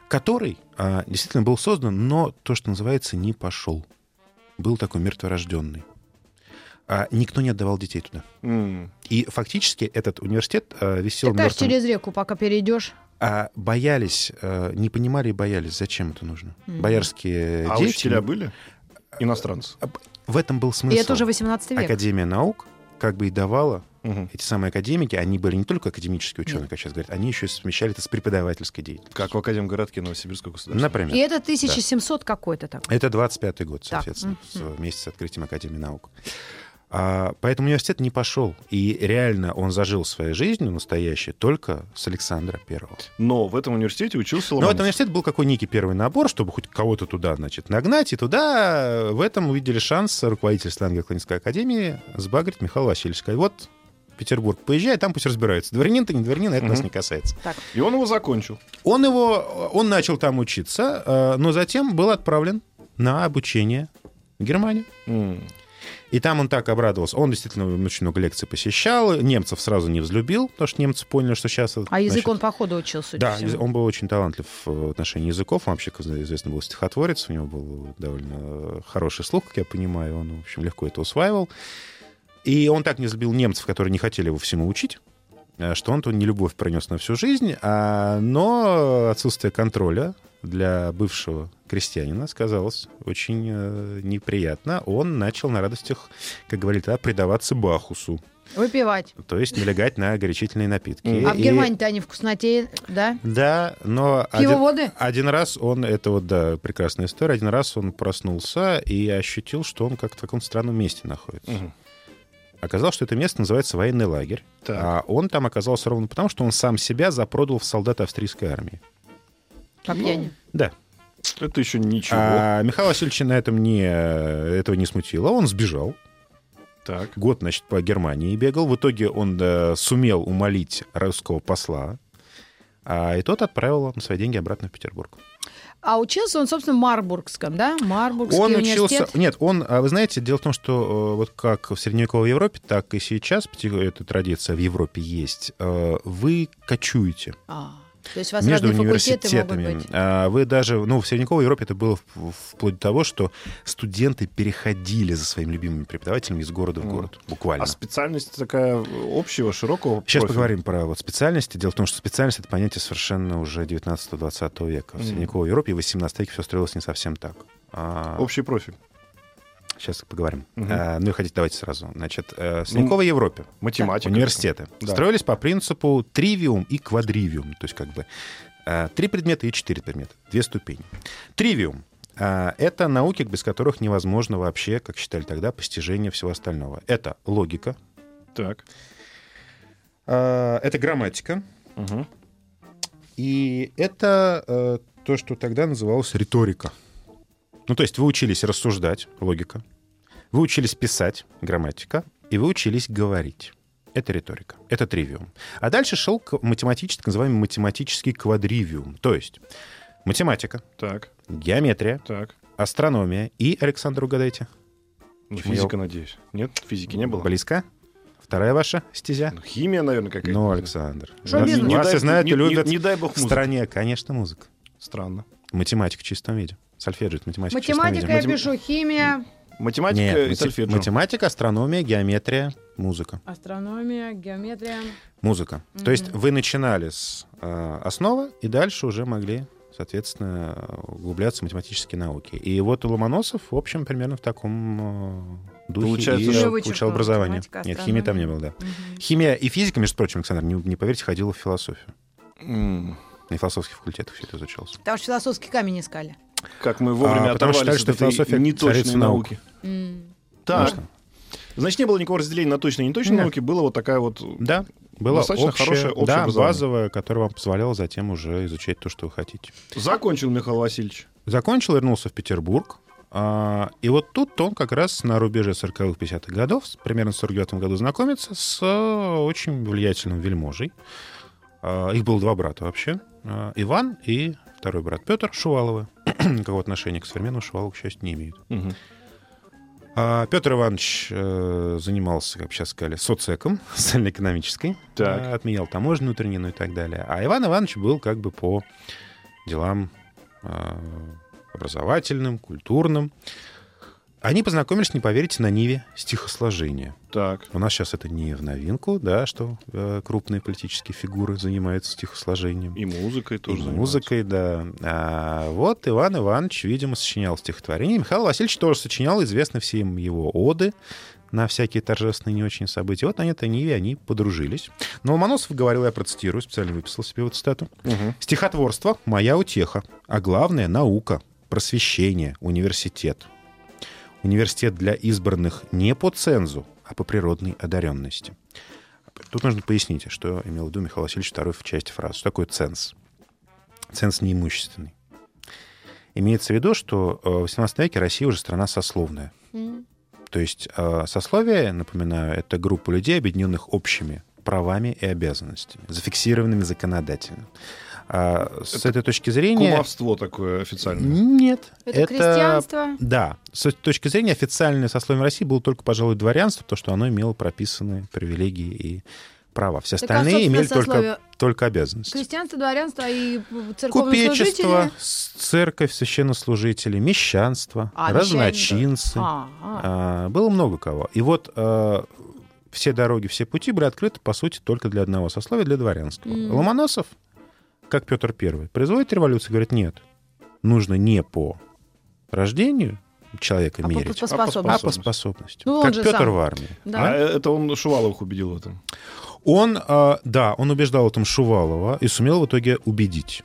который 0.09 0.59
а, 0.77 1.05
действительно 1.07 1.45
был 1.45 1.57
создан, 1.57 2.09
но 2.09 2.35
то, 2.43 2.55
что 2.57 2.71
называется, 2.71 3.17
не 3.17 3.33
пошел. 3.33 3.87
Был 4.59 4.77
такой 4.77 5.01
мертворожденный. 5.01 5.85
А, 6.87 7.07
никто 7.11 7.41
не 7.41 7.51
отдавал 7.51 7.79
детей 7.79 8.01
туда. 8.01 8.25
М. 8.43 8.91
И 9.09 9.25
фактически 9.31 9.85
этот 9.85 10.21
университет 10.21 10.75
а, 10.81 11.01
висел 11.01 11.31
как 11.31 11.39
мертвым. 11.45 11.71
через 11.71 11.85
реку, 11.85 12.11
пока 12.13 12.35
перейдешь. 12.37 12.93
А 13.21 13.49
боялись, 13.55 14.33
а, 14.43 14.71
не 14.73 14.91
понимали 14.91 15.31
и 15.31 15.33
боялись, 15.33 15.79
зачем 15.79 16.11
это 16.11 16.27
нужно. 16.27 16.55
Мгм. 16.67 16.83
Боярские 16.83 17.69
А 17.71 17.79
дети... 17.79 17.91
учителя 17.91 18.21
были? 18.21 18.53
Иностранцы. 19.21 19.75
В 20.27 20.37
этом 20.37 20.59
был 20.61 20.73
смысл. 20.73 20.97
И 20.97 20.99
это 21.01 21.13
уже 21.13 21.25
18 21.27 21.71
век. 21.73 21.81
Академия 21.85 22.25
наук 22.25 22.67
как 22.99 23.17
бы 23.17 23.27
и 23.27 23.31
давала 23.31 23.83
Мгм. 24.03 24.31
эти 24.33 24.43
самые 24.43 24.69
академики, 24.69 25.17
они 25.17 25.39
были 25.39 25.57
не 25.57 25.65
только 25.65 25.89
академические 25.91 26.43
ученые, 26.43 26.69
как 26.69 26.79
сейчас 26.79 26.93
говорят, 26.93 27.11
они 27.11 27.29
еще 27.29 27.47
и 27.47 27.49
совмещали 27.49 27.93
это 27.93 28.03
с 28.03 28.09
преподавательской 28.09 28.85
деятельностью. 28.85 29.17
Как 29.17 29.35
в 29.35 29.39
Академгородке 29.39 30.01
Новосибирского 30.03 30.53
государства. 30.53 30.83
Например. 30.83 31.15
И 31.15 31.19
это 31.19 31.37
1700 31.41 32.23
какой-то 32.25 32.69
такой. 32.69 32.95
Это 32.95 33.07
25-й 33.09 33.65
год, 33.65 33.81
Так, 33.83 33.89
соответственно, 34.05 34.37
мгм. 34.55 34.75
с- 34.75 34.77
вместе 34.79 35.01
с 35.03 35.09
открытием 35.09 35.45
Академии 35.45 35.79
наук. 35.79 36.11
А, 36.97 37.33
поэтому 37.41 37.67
университет 37.67 37.99
не 37.99 38.11
пошел. 38.11 38.55
И 38.71 38.97
реально 39.01 39.53
он 39.53 39.73
зажил 39.73 40.05
своей 40.05 40.33
жизнью 40.33 40.71
настоящей 40.71 41.33
только 41.33 41.87
с 41.93 42.07
Александра 42.07 42.61
Первого. 42.69 42.97
Но 43.19 43.49
в 43.49 43.57
этом 43.57 43.75
университете 43.75 44.17
учился 44.17 44.51
Но 44.55 44.59
Ломоносов. 44.59 44.75
этот 44.75 44.81
университет 44.83 45.11
был 45.11 45.23
какой 45.23 45.45
некий 45.47 45.67
первый 45.67 45.97
набор, 45.97 46.29
чтобы 46.29 46.53
хоть 46.53 46.69
кого-то 46.69 47.07
туда, 47.07 47.35
значит, 47.35 47.69
нагнать. 47.69 48.13
И 48.13 48.17
туда 48.17 49.09
в 49.11 49.21
этом 49.21 49.51
увидели 49.51 49.81
шанс 49.81 50.23
руководитель 50.23 50.71
Славяно-Клинской 50.71 51.39
академии 51.39 52.01
сбагрить 52.17 52.61
Михаил 52.61 52.87
Васильевич. 52.87 53.19
Сказать, 53.19 53.39
вот 53.39 53.69
в 54.13 54.17
Петербург 54.17 54.57
поезжай, 54.65 54.97
там 54.97 55.13
пусть 55.13 55.27
разбираются. 55.27 55.75
Дворянин 55.75 56.07
ты, 56.07 56.15
не 56.15 56.23
дворянин, 56.23 56.55
это 56.55 56.67
нас 56.67 56.79
Мгм. 56.79 56.85
не 56.85 56.91
касается. 56.91 57.35
Так. 57.43 57.57
И 57.75 57.81
он 57.81 57.95
его 57.95 58.07
закончил. 58.07 58.61
Он 58.85 59.05
его, 59.05 59.69
он 59.73 59.89
начал 59.89 60.17
там 60.17 60.39
учиться, 60.39 61.03
э, 61.05 61.37
но 61.39 61.51
затем 61.51 61.97
был 61.97 62.11
отправлен 62.11 62.63
на 62.97 63.25
обучение 63.25 63.89
в 64.39 64.45
Германию. 64.45 64.85
М. 65.09 65.41
И 66.11 66.21
там 66.21 66.39
он 66.41 66.49
так 66.49 66.69
обрадовался. 66.69 67.17
Он 67.17 67.31
действительно 67.31 67.65
очень 67.85 68.05
много 68.05 68.21
лекций 68.21 68.47
посещал. 68.47 69.21
Немцев 69.21 69.61
сразу 69.61 69.89
не 69.91 70.01
взлюбил, 70.01 70.49
потому 70.49 70.69
что 70.69 70.81
немцы 70.81 71.07
поняли, 71.07 71.35
что 71.35 71.49
сейчас... 71.49 71.77
А 71.91 72.01
язык 72.01 72.29
он 72.29 72.39
по 72.39 72.53
ходу 72.53 72.77
учил, 72.77 73.03
судя 73.03 73.19
Да, 73.19 73.37
всему. 73.37 73.65
он 73.65 73.73
был 73.73 73.85
очень 73.85 74.07
талантлив 74.07 74.47
в 74.65 74.91
отношении 74.91 75.29
языков. 75.29 75.63
Он 75.67 75.73
вообще, 75.73 75.91
как 75.91 76.07
известно, 76.07 76.51
был 76.51 76.63
стихотворец. 76.63 77.29
У 77.29 77.33
него 77.33 77.47
был 77.47 77.95
довольно 77.99 78.83
хороший 78.87 79.25
слух, 79.25 79.45
как 79.45 79.57
я 79.57 79.65
понимаю. 79.65 80.19
Он, 80.19 80.37
в 80.37 80.41
общем, 80.41 80.63
легко 80.63 80.87
это 80.87 81.01
усваивал. 81.01 81.49
И 82.45 82.69
он 82.69 82.85
так 82.85 82.99
не 82.99 83.07
взлюбил 83.07 83.33
немцев, 83.33 83.67
которые 83.67 83.91
не 83.91 83.99
хотели 83.99 84.27
его 84.27 84.39
всему 84.39 84.69
учить, 84.69 84.99
э, 85.59 85.75
что 85.75 85.93
он 85.93 86.03
то 86.03 86.13
нелюбовь 86.13 86.55
пронес 86.55 86.91
на 86.91 86.99
всю 86.99 87.17
жизнь, 87.17 87.57
а, 87.63 88.21
но 88.21 89.09
отсутствие 89.11 89.51
контроля 89.51 90.15
для 90.45 90.93
бывшего 90.93 91.51
крестьянина 91.69 92.27
сказалось 92.27 92.89
очень 93.05 93.49
э, 93.51 94.01
неприятно. 94.03 94.81
Он 94.87 95.19
начал 95.19 95.49
на 95.51 95.61
радостях, 95.61 96.11
как 96.49 96.59
говорили 96.61 96.83
тогда, 96.83 96.99
предаваться 96.99 97.55
Бахусу, 97.55 98.21
Выпивать. 98.55 99.15
то 99.27 99.39
есть 99.39 99.57
налегать 99.57 99.97
на 99.99 100.17
горячительные 100.19 100.69
напитки. 100.69 101.09
Мгм. 101.09 101.27
А 101.27 101.35
в 101.35 101.39
И- 101.39 101.43
Германии-то 101.43 101.87
они 101.87 102.01
вкуснотеют, 102.01 102.71
да? 102.89 103.19
Да, 103.23 103.75
но 103.83 104.29
Пиво, 104.39 104.69
один, 104.69 104.91
один 104.97 105.29
раз 105.29 105.57
он, 105.57 105.85
это 105.85 106.11
вот, 106.11 106.27
да, 106.27 106.57
прекрасная 106.59 107.07
история, 107.07 107.35
один 107.35 107.49
раз 107.49 107.77
он 107.77 107.93
проснулся 107.93 108.79
и 108.79 109.09
ощутил, 109.09 109.65
что 109.65 109.87
он 109.87 109.97
как-то 109.97 110.19
в 110.19 110.21
каком-то 110.21 110.45
странном 110.47 110.77
месте 110.77 111.09
находится. 111.09 111.51
Мгм. 111.51 111.73
Оказалось, 112.61 112.95
что 112.95 113.05
это 113.05 113.15
место 113.17 113.41
называется 113.41 113.77
военный 113.77 114.07
лагерь. 114.07 114.43
Так. 114.65 114.77
А 114.81 115.01
он 115.07 115.29
там 115.29 115.45
оказался 115.45 115.91
ровно 115.91 116.07
потому, 116.07 116.29
что 116.31 116.45
он 116.45 116.53
сам 116.53 116.79
себя 116.79 117.11
запродал 117.11 117.59
в 117.59 117.65
солдата 117.65 118.05
австрийской 118.05 118.49
армии. 118.49 118.81
По 119.85 119.95
пьяни. 119.95 120.33
Да. 120.53 120.73
Это 121.41 121.61
еще 121.61 121.79
ничего. 121.79 122.19
А 122.21 122.63
Михаил 122.63 122.89
Васильевич 122.89 123.21
на 123.21 123.33
этом 123.33 123.59
не, 123.59 123.83
этого 123.83 124.75
не 124.75 124.87
смутило. 124.87 125.31
Он 125.31 125.47
сбежал. 125.47 125.95
Так. 126.85 127.11
Год, 127.17 127.39
значит, 127.41 127.65
по 127.65 127.81
Германии 127.81 128.37
бегал. 128.37 128.67
В 128.67 128.77
итоге 128.77 129.09
он 129.09 129.39
э, 129.41 129.75
сумел 129.77 130.23
умолить 130.23 130.85
русского 130.93 131.39
посла, 131.39 131.99
а, 132.85 133.17
и 133.17 133.23
тот 133.23 133.41
отправил 133.41 133.91
на 133.95 134.03
свои 134.03 134.19
деньги 134.19 134.37
обратно 134.37 134.69
в 134.69 134.71
Петербург. 134.71 135.17
А 135.81 135.99
учился 135.99 136.41
он, 136.41 136.47
собственно, 136.47 136.77
в 136.77 136.81
Марбургском, 136.81 137.57
да? 137.57 137.77
Марбургский 137.81 138.39
Он 138.39 138.55
университет. 138.55 139.03
учился... 139.03 139.19
Нет, 139.19 139.37
он... 139.39 139.65
а 139.67 139.81
Вы 139.83 139.89
знаете, 139.91 140.21
дело 140.21 140.39
в 140.39 140.43
том, 140.43 140.53
что 140.53 141.13
э, 141.13 141.17
вот 141.17 141.31
как 141.37 141.71
в 141.71 141.77
средневековой 141.77 142.31
Европе, 142.31 142.61
так 142.67 142.93
и 142.95 143.01
сейчас 143.01 143.49
эта 143.63 144.05
традиция 144.05 144.57
в 144.57 144.59
Европе 144.59 145.01
есть. 145.01 145.53
Э, 145.59 145.97
Вы 146.05 146.49
кочуете 146.67 147.35
А, 147.49 147.73
то 148.13 148.19
есть 148.21 148.33
у 148.33 148.37
вас 148.37 148.45
между 148.45 148.69
разные 148.69 148.87
факультеты 148.87 149.29
могут 149.37 149.51
университетами. 149.53 149.75
быть. 149.75 149.87
А 149.93 150.29
Вы 150.29 150.45
даже... 150.45 150.85
Ну, 150.85 151.01
в 151.01 151.07
средневековой 151.07 151.45
Европе 151.45 151.65
это 151.65 151.75
было 151.75 151.99
вплоть 152.51 152.75
до 152.75 152.81
того, 152.81 153.05
что 153.05 153.33
студенты 153.65 154.27
переходили 154.27 155.15
за 155.15 155.25
своими 155.25 155.53
любимыми 155.53 155.85
преподавателями 155.85 156.43
из 156.43 156.51
города 156.51 156.81
в 156.81 156.85
Мгм. 156.87 156.95
город. 156.95 157.19
Буквально. 157.29 157.65
А 157.65 157.67
специальность 157.67 158.37
такая 158.37 158.85
общего, 159.13 159.53
широкого 159.53 160.03
Сейчас 160.07 160.21
профиля? 160.23 160.29
поговорим 160.29 160.63
про 160.63 160.85
вот 160.87 160.99
специальности. 160.99 161.57
Дело 161.57 161.71
в 161.71 161.75
том, 161.75 161.87
что 161.87 161.97
специальность— 161.99 162.39
это 162.41 162.49
понятие 162.49 162.81
совершенно 162.81 163.41
уже 163.41 163.65
19-20 163.65 164.67
века. 164.69 164.97
В 164.99 165.05
средневековой 165.05 165.49
Европе 165.49 165.71
и 165.73 165.75
в 165.75 165.77
18 165.77 166.19
веке 166.21 166.33
все 166.33 166.43
строилось 166.43 166.75
не 166.75 166.81
совсем 166.81 167.17
так. 167.17 167.35
А, 167.73 168.17
Общий 168.19 168.43
профиль. 168.43 168.75
Сейчас 169.79 170.03
поговорим. 170.03 170.47
Мгм. 170.57 170.69
А, 170.71 170.99
ну 171.01 171.11
и 171.11 171.13
хотите, 171.13 171.35
давайте 171.35 171.57
сразу. 171.57 171.91
Значит, 171.95 172.33
э, 172.37 172.65
средневековой 172.65 173.07
Европе 173.07 173.45
Математика. 173.61 174.11
университеты 174.11 174.69
Да. 174.81 174.89
строились 174.93 175.23
по 175.23 175.37
принципу 175.37 176.05
тривиум 176.13 176.67
и 176.69 176.79
квадривиум. 176.79 177.55
То 177.55 177.65
есть 177.65 177.75
как 177.75 177.89
бы 177.93 178.07
э, 178.67 178.89
три 178.95 179.09
предмета 179.09 179.47
и 179.47 179.53
четыре 179.53 179.83
предмета. 179.83 180.15
Две 180.31 180.43
ступени. 180.43 180.81
Тривиум 181.35 181.85
а, 182.17 182.55
это 182.59 182.87
науки, 182.87 183.25
без 183.25 183.43
которых 183.43 183.81
невозможно 183.81 184.39
вообще, 184.39 184.79
как 184.79 184.97
считали 184.97 185.23
тогда, 185.23 185.51
постижение 185.51 186.11
всего 186.13 186.31
остального. 186.31 186.81
Это 186.87 187.17
логика, 187.27 187.75
Так. 188.35 188.65
это 190.07 190.79
грамматика, 190.79 191.43
Мгм. 191.77 192.07
И 193.17 193.73
это 193.77 194.45
э, 194.47 194.79
то, 195.05 195.17
что 195.17 195.37
тогда 195.37 195.67
называлось 195.67 196.15
риторика. 196.15 196.73
Ну, 197.69 197.75
то 197.75 197.83
есть 197.83 197.99
вы 197.99 198.07
учились 198.07 198.45
рассуждать, 198.45 199.09
логика, 199.21 199.63
вы 200.33 200.41
учились 200.41 200.75
писать, 200.75 201.25
грамматика, 201.41 202.05
и 202.31 202.39
вы 202.39 202.49
учились 202.49 202.89
говорить. 202.89 203.53
Это 203.95 204.13
риторика, 204.13 204.57
это 204.69 204.87
тривиум. 204.87 205.31
А 205.61 205.71
дальше 205.71 205.95
шел 205.97 206.23
математический, 206.43 206.99
так 207.01 207.07
называемый 207.07 207.39
математический 207.39 208.13
квадривиум. 208.13 208.97
То 208.99 209.15
есть 209.15 209.41
математика, 210.05 210.63
Так. 210.79 211.11
геометрия, 211.29 212.01
Так. 212.07 212.35
астрономия 212.57 213.31
и, 213.39 213.57
Александр, 213.61 214.05
угадайте, 214.05 214.49
Ну, 215.31 215.39
физика, 215.39 215.77
надеюсь. 215.77 216.19
Нет, 216.33 216.51
физики 216.67 216.97
не 216.97 217.07
было. 217.07 217.21
близко? 217.23 217.63
Вторая 218.21 218.53
ваша 218.53 218.83
стезя? 218.93 219.31
Ну, 219.35 219.43
Химия, 219.43 219.83
наверное, 219.83 220.11
какая-то. 220.11 220.31
Ну, 220.39 220.51
Александр. 220.51 221.13
Шоу-бизнес. 221.25 221.61
Вас, 221.61 221.69
Не 221.69 221.77
вас 221.77 221.87
дай- 221.87 221.97
и 221.97 221.99
знают, 221.99 222.27
не- 222.27 222.33
любят 222.35 222.67
не- 222.67 222.73
не 222.73 222.79
дай 222.79 222.97
бог 222.97 223.13
в 223.13 223.17
музыка. 223.17 223.29
стране, 223.35 223.67
конечно, 223.67 224.13
музыка. 224.15 224.47
Странно. 224.79 225.25
Математика 225.53 226.01
в 226.01 226.05
чистом 226.05 226.37
виде. 226.37 226.57
Сольфеджио— 226.85 227.17
это 227.19 227.29
математика, 227.29 227.57
Математика 227.59 228.13
я 228.13 228.23
пишу, 228.23 228.57
химия, 228.57 229.25
Математика 229.59 230.03
Нет, 230.03 230.31
и 230.33 230.35
сольфеджио. 230.35 230.77
математика, 230.77 231.27
астрономия, 231.27 231.83
геометрия, 231.83 232.53
музыка. 232.77 233.21
астрономия, 233.25 234.13
геометрия. 234.13 234.81
Музыка. 235.23 235.63
То 235.85 235.91
есть 235.91 236.11
вы 236.11 236.31
начинали 236.33 236.89
с 236.91 237.27
э, 237.41 237.79
основы 237.85 238.33
и 238.43 238.49
дальше 238.49 238.87
уже 238.87 239.07
могли, 239.07 239.47
соответственно, 239.77 240.77
углубляться 240.89 241.41
в 241.41 241.43
математические 241.45 241.99
науки. 242.01 242.35
И 242.37 242.61
вот 242.61 242.85
Ломоносов, 242.85 243.43
в 243.51 243.57
общем, 243.57 243.87
примерно 243.87 244.17
в 244.17 244.21
таком 244.21 245.39
э, 245.69 245.73
духе 245.73 245.87
Получается, 245.87 246.31
и 246.49 246.63
получал 246.63 246.91
образование. 246.91 247.41
Нет, 247.65 247.81
химии 247.81 248.01
там 248.03 248.19
не 248.19 248.27
было, 248.27 248.41
да. 248.41 248.55
Химия 248.99 249.35
и 249.35 249.49
физика, 249.49 249.79
между 249.81 249.97
прочим, 249.97 250.19
Александр, 250.19 250.43
не, 250.43 250.55
не 250.55 250.77
поверите, 250.77 251.05
ходила 251.05 251.33
в 251.33 251.37
философию. 251.37 251.87
М, 252.41 252.99
На 253.31 253.39
философских 253.39 253.77
факультетах 253.79 254.15
все 254.17 254.27
это 254.27 254.37
изучалось. 254.37 254.73
Потому 254.73 254.99
что 254.99 255.07
философский 255.07 255.49
камень 255.49 255.81
искали. 255.81 256.17
Как 256.61 256.81
мы 256.81 256.95
вовремя 256.95 257.31
А, 257.31 257.33
потому 257.35 257.53
что 257.53 257.63
оторвались 257.63 257.81
считали, 257.81 257.97
что 257.97 258.05
философия 258.13 258.39
неточной 258.39 258.73
царица 258.83 258.99
наук. 258.99 259.31
науки. 259.63 260.03
Так. 260.45 260.75
Значит, 261.57 261.79
не 261.79 261.85
было 261.85 261.99
никакого 261.99 262.19
разделения 262.19 262.51
на 262.51 262.59
точные 262.59 262.87
и 262.87 262.89
неточные 262.89 263.17
Нет. 263.17 263.25
науки. 263.25 263.41
Было 263.41 263.61
вот 263.63 263.75
такая 263.75 263.99
вот... 264.01 264.21
Да, 264.41 264.65
было 264.99 265.19
Достаточно 265.19 265.49
общее, 265.49 265.65
хорошее 265.67 265.93
общее 265.93 266.07
да, 266.07 266.27
базовое, 266.27 266.89
которое 266.89 267.21
вам 267.23 267.31
позволяло 267.31 267.75
затем 267.75 268.11
уже 268.11 268.45
изучать 268.47 268.79
то, 268.81 268.89
что 268.89 269.07
вы 269.07 269.13
хотите. 269.13 269.53
Закончил 269.75 270.31
Михаил 270.31 270.59
Васильевич. 270.59 271.07
Закончил, 271.27 271.75
вернулся 271.75 272.09
в 272.09 272.13
Петербург. 272.13 272.79
а, 273.11 273.71
И 273.83 273.89
вот 273.89 274.13
тут 274.13 274.41
он 274.41 274.55
как 274.55 274.73
раз 274.73 275.03
на 275.05 275.19
рубеже 275.19 275.51
40-х, 275.53 275.97
50-х 275.99 276.33
годов, 276.35 276.65
примерно 276.83 277.13
в 277.13 277.17
49 277.17 277.55
году, 277.55 277.77
знакомится 277.77 278.35
с 278.35 278.63
очень 278.65 279.65
влиятельным 279.65 280.21
вельможей. 280.21 280.73
А, 281.63 281.91
Их 281.93 282.05
было 282.05 282.21
два 282.21 282.35
брата 282.35 282.65
вообще. 282.65 283.01
а, 283.25 283.53
Иван 283.57 283.97
и 284.05 284.35
второй 284.65 284.83
брат 284.83 285.05
Петр 285.05 285.29
Шуваловы. 285.31 285.89
Никакого 286.25 286.59
отношения 286.59 286.99
к 286.99 287.05
современному 287.05 287.43
Шувалову, 287.43 287.73
к 287.73 287.77
счастью, 287.77 288.03
не 288.07 288.15
имеют. 288.15 288.37
Мгм. 288.49 288.73
А 289.95 290.27
Петр 290.27 290.53
Иванович 290.53 291.09
э, 291.11 291.79
занимался, 291.83 292.39
как 292.39 292.51
сейчас 292.51 292.71
сказали, 292.71 292.97
соцеком, 292.97 293.61
социально-экономической. 293.75 294.79
Так. 294.95 295.21
Э, 295.21 295.33
Отменял 295.35 295.67
таможню 295.67 296.07
внутреннюю 296.07 296.41
ну 296.41 296.49
и 296.49 296.53
так 296.53 296.73
далее. 296.73 297.05
А 297.07 297.23
Иван 297.23 297.45
Иванович 297.45 297.77
был 297.77 297.99
как 297.99 298.17
бы 298.17 298.31
по 298.31 298.63
делам 299.47 299.91
э, 300.45 300.79
образовательным, 301.53 302.39
культурным. 302.39 303.13
Они 304.25 304.43
познакомились, 304.43 304.95
не 304.95 305.01
поверите, 305.01 305.43
на 305.43 305.51
Ниве 305.51 305.85
стихосложения. 305.95 306.97
Так. 307.13 307.43
У 307.53 307.59
нас 307.59 307.75
сейчас 307.75 307.93
это 307.93 308.09
не 308.09 308.35
в 308.35 308.43
новинку, 308.43 308.99
да, 308.99 309.27
что 309.27 309.59
э, 309.71 310.01
крупные 310.03 310.41
политические 310.41 310.95
фигуры 310.95 311.37
занимаются 311.37 311.93
стихосложением. 311.93 312.75
И 312.75 312.87
музыкой 312.87 313.37
И 313.37 313.41
тоже 313.41 313.65
музыкой, 313.65 314.23
да. 314.23 314.67
А 314.81 315.51
вот 315.51 315.87
Иван 315.87 316.17
Иванович, 316.17 316.65
видимо, 316.65 316.97
сочинял 316.97 317.37
стихотворение. 317.37 317.99
Михаил 317.99 318.23
Васильевич 318.23 318.57
тоже 318.57 318.81
сочинял 318.81 319.23
известны 319.23 319.61
всем 319.61 319.99
его 319.99 320.31
оды 320.31 320.73
на 321.31 321.47
всякие 321.47 321.83
торжественные 321.83 322.37
не 322.37 322.45
очень 322.45 322.67
события. 322.67 323.07
Вот 323.07 323.19
на 323.19 323.29
этой 323.29 323.51
Ниве 323.51 323.75
они 323.75 323.97
подружились. 323.97 324.71
Но 325.03 325.13
Ломоносов 325.13 325.55
говорил, 325.55 325.85
я 325.85 325.93
процитирую, 325.93 326.41
специально 326.41 326.73
выписал 326.73 327.05
себе 327.05 327.25
вот 327.25 327.35
цитату. 327.35 327.69
Мгм. 327.83 328.15
«Стихотворство— 328.21 328.97
моя 329.05 329.37
утеха, 329.37 329.83
а 330.07 330.23
главное— 330.23 330.67
наука, 330.69 331.21
просвещение, 331.51 332.37
университет. 332.41 333.27
Университет 334.25 334.75
для 334.75 334.95
избранных 334.95 335.65
не 335.71 335.95
по 335.95 336.11
цензу, 336.11 336.67
а 336.85 336.95
по 336.95 337.05
природной 337.05 337.57
одаренности». 337.61 338.35
Тут 339.31 339.45
нужно 339.45 339.63
пояснить, 339.63 340.11
что 340.11 340.43
имел 340.45 340.67
в 340.67 340.69
виду 340.71 340.81
Михаил 340.81 341.03
Васильевич 341.03 341.33
II 341.33 341.53
в 341.53 341.63
части 341.63 341.93
фразы. 341.93 342.15
Что 342.15 342.25
такое 342.25 342.47
ценз? 342.47 342.95
Ценз 343.93 344.21
неимущественный. 344.21 344.93
Имеется 346.15 346.53
в 346.53 346.57
виду, 346.57 346.75
что 346.75 347.21
э, 347.23 347.29
в 347.29 347.45
XVIII 347.45 347.83
веке 347.83 347.99
Россия 348.01 348.27
уже 348.29 348.39
страна 348.39 348.67
сословная. 348.67 349.33
М. 349.53 349.87
То 350.31 350.41
есть 350.41 350.69
э, 350.77 351.05
сословие, 351.07 351.73
напоминаю, 351.73 352.37
это 352.37 352.59
группа 352.59 352.91
людей, 352.91 353.19
объединенных 353.19 353.73
общими 353.73 354.23
правами 354.45 354.97
и 355.01 355.07
обязанностями, 355.07 355.85
зафиксированными 355.89 356.63
законодательно. 356.63 357.47
А 358.09 358.63
с 358.65 358.85
этой 358.85 359.03
точки 359.03 359.31
зрения... 359.31 359.71
Кумовство 359.71 360.17
такое 360.17 360.63
официальное. 360.63 361.07
Нет. 361.09 361.73
Это, 361.85 362.07
крестьянство. 362.07 362.97
Да. 363.01 363.37
С 363.53 363.67
этой 363.67 363.79
точки 363.81 364.09
зрения 364.09 364.33
официальное 364.33 364.89
сословие 364.89 365.23
России 365.23 365.45
было 365.45 365.61
только, 365.61 365.83
пожалуй, 365.83 366.15
дворянство, 366.15 366.65
то, 366.69 366.77
что 366.77 366.93
оно 366.93 367.09
имело 367.09 367.33
прописанные 367.33 368.05
привилегии 368.13 368.75
и 368.75 369.03
права. 369.55 369.81
Все 369.81 369.97
Так, 369.97 370.11
а, 370.11 370.15
остальные 370.15 370.33
собственно, 370.35 370.57
имели 370.57 370.67
только, 370.67 370.91
сословие- 370.91 371.19
только 371.39 371.67
обязанности. 371.67 372.13
Крестьянство, 372.13 372.59
дворянство 372.59 373.05
и 373.09 373.41
церковные 373.77 374.29
Купечество, 374.29 374.63
служители. 374.65 374.93
с- 374.99 375.33
церковь, 375.39 375.93
священнослужители, 375.93 376.99
мещанство, 376.99 377.93
А, 377.95 378.13
разночинцы. 378.13 379.17
А, 379.17 379.49
а. 379.63 379.81
А, 380.27 380.29
было 380.29 380.49
много 380.51 380.77
кого. 380.77 381.09
И 381.13 381.21
вот 381.21 381.51
а, 381.57 382.05
все 382.73 382.93
дороги, 382.93 383.29
все 383.29 383.47
пути 383.47 383.71
были 383.71 383.85
открыты, 383.87 384.19
по 384.21 384.33
сути, 384.33 384.61
только 384.63 384.89
для 384.89 385.03
одного 385.03 385.29
сословия, 385.29 385.65
для 385.65 385.77
дворянства. 385.77 386.29
М. 386.29 386.53
Ломоносов, 386.53 387.07
как 387.89 388.07
Петр 388.07 388.35
I, 388.41 388.69
производит 388.69 389.13
революцию, 389.13 389.51
говорит, 389.51 389.73
нет, 389.73 390.03
нужно 390.63 390.95
не 390.95 391.23
по 391.23 391.59
рождению 392.31 392.99
человека 393.41 393.83
А 393.83 393.87
по, 393.87 393.91
мерить, 393.91 394.21
по 394.21 394.27
А 394.27 394.29
по 394.29 394.47
способности. 394.47 394.85
а 394.85 394.87
по 394.87 394.93
способности. 394.93 395.63
Ну, 395.65 395.75
он 395.77 395.83
как 395.83 395.95
же 395.95 396.03
Петр 396.03 396.19
сам. 396.19 396.33
в 396.33 396.39
армии. 396.39 396.69
Да. 396.85 397.11
А 397.11 397.15
это 397.15 397.51
он 397.51 397.75
Шуваловых 397.75 398.21
убедил 398.21 398.51
в 398.51 398.57
этом. 398.57 398.83
Он, 399.45 399.79
а, 399.87 400.21
да, 400.25 400.55
он 400.55 400.71
убеждал 400.71 401.05
в 401.05 401.09
этом 401.09 401.25
Шувалова 401.25 401.99
и 402.01 402.09
сумел 402.09 402.41
в 402.41 402.47
итоге 402.47 402.79
убедить. 402.85 403.43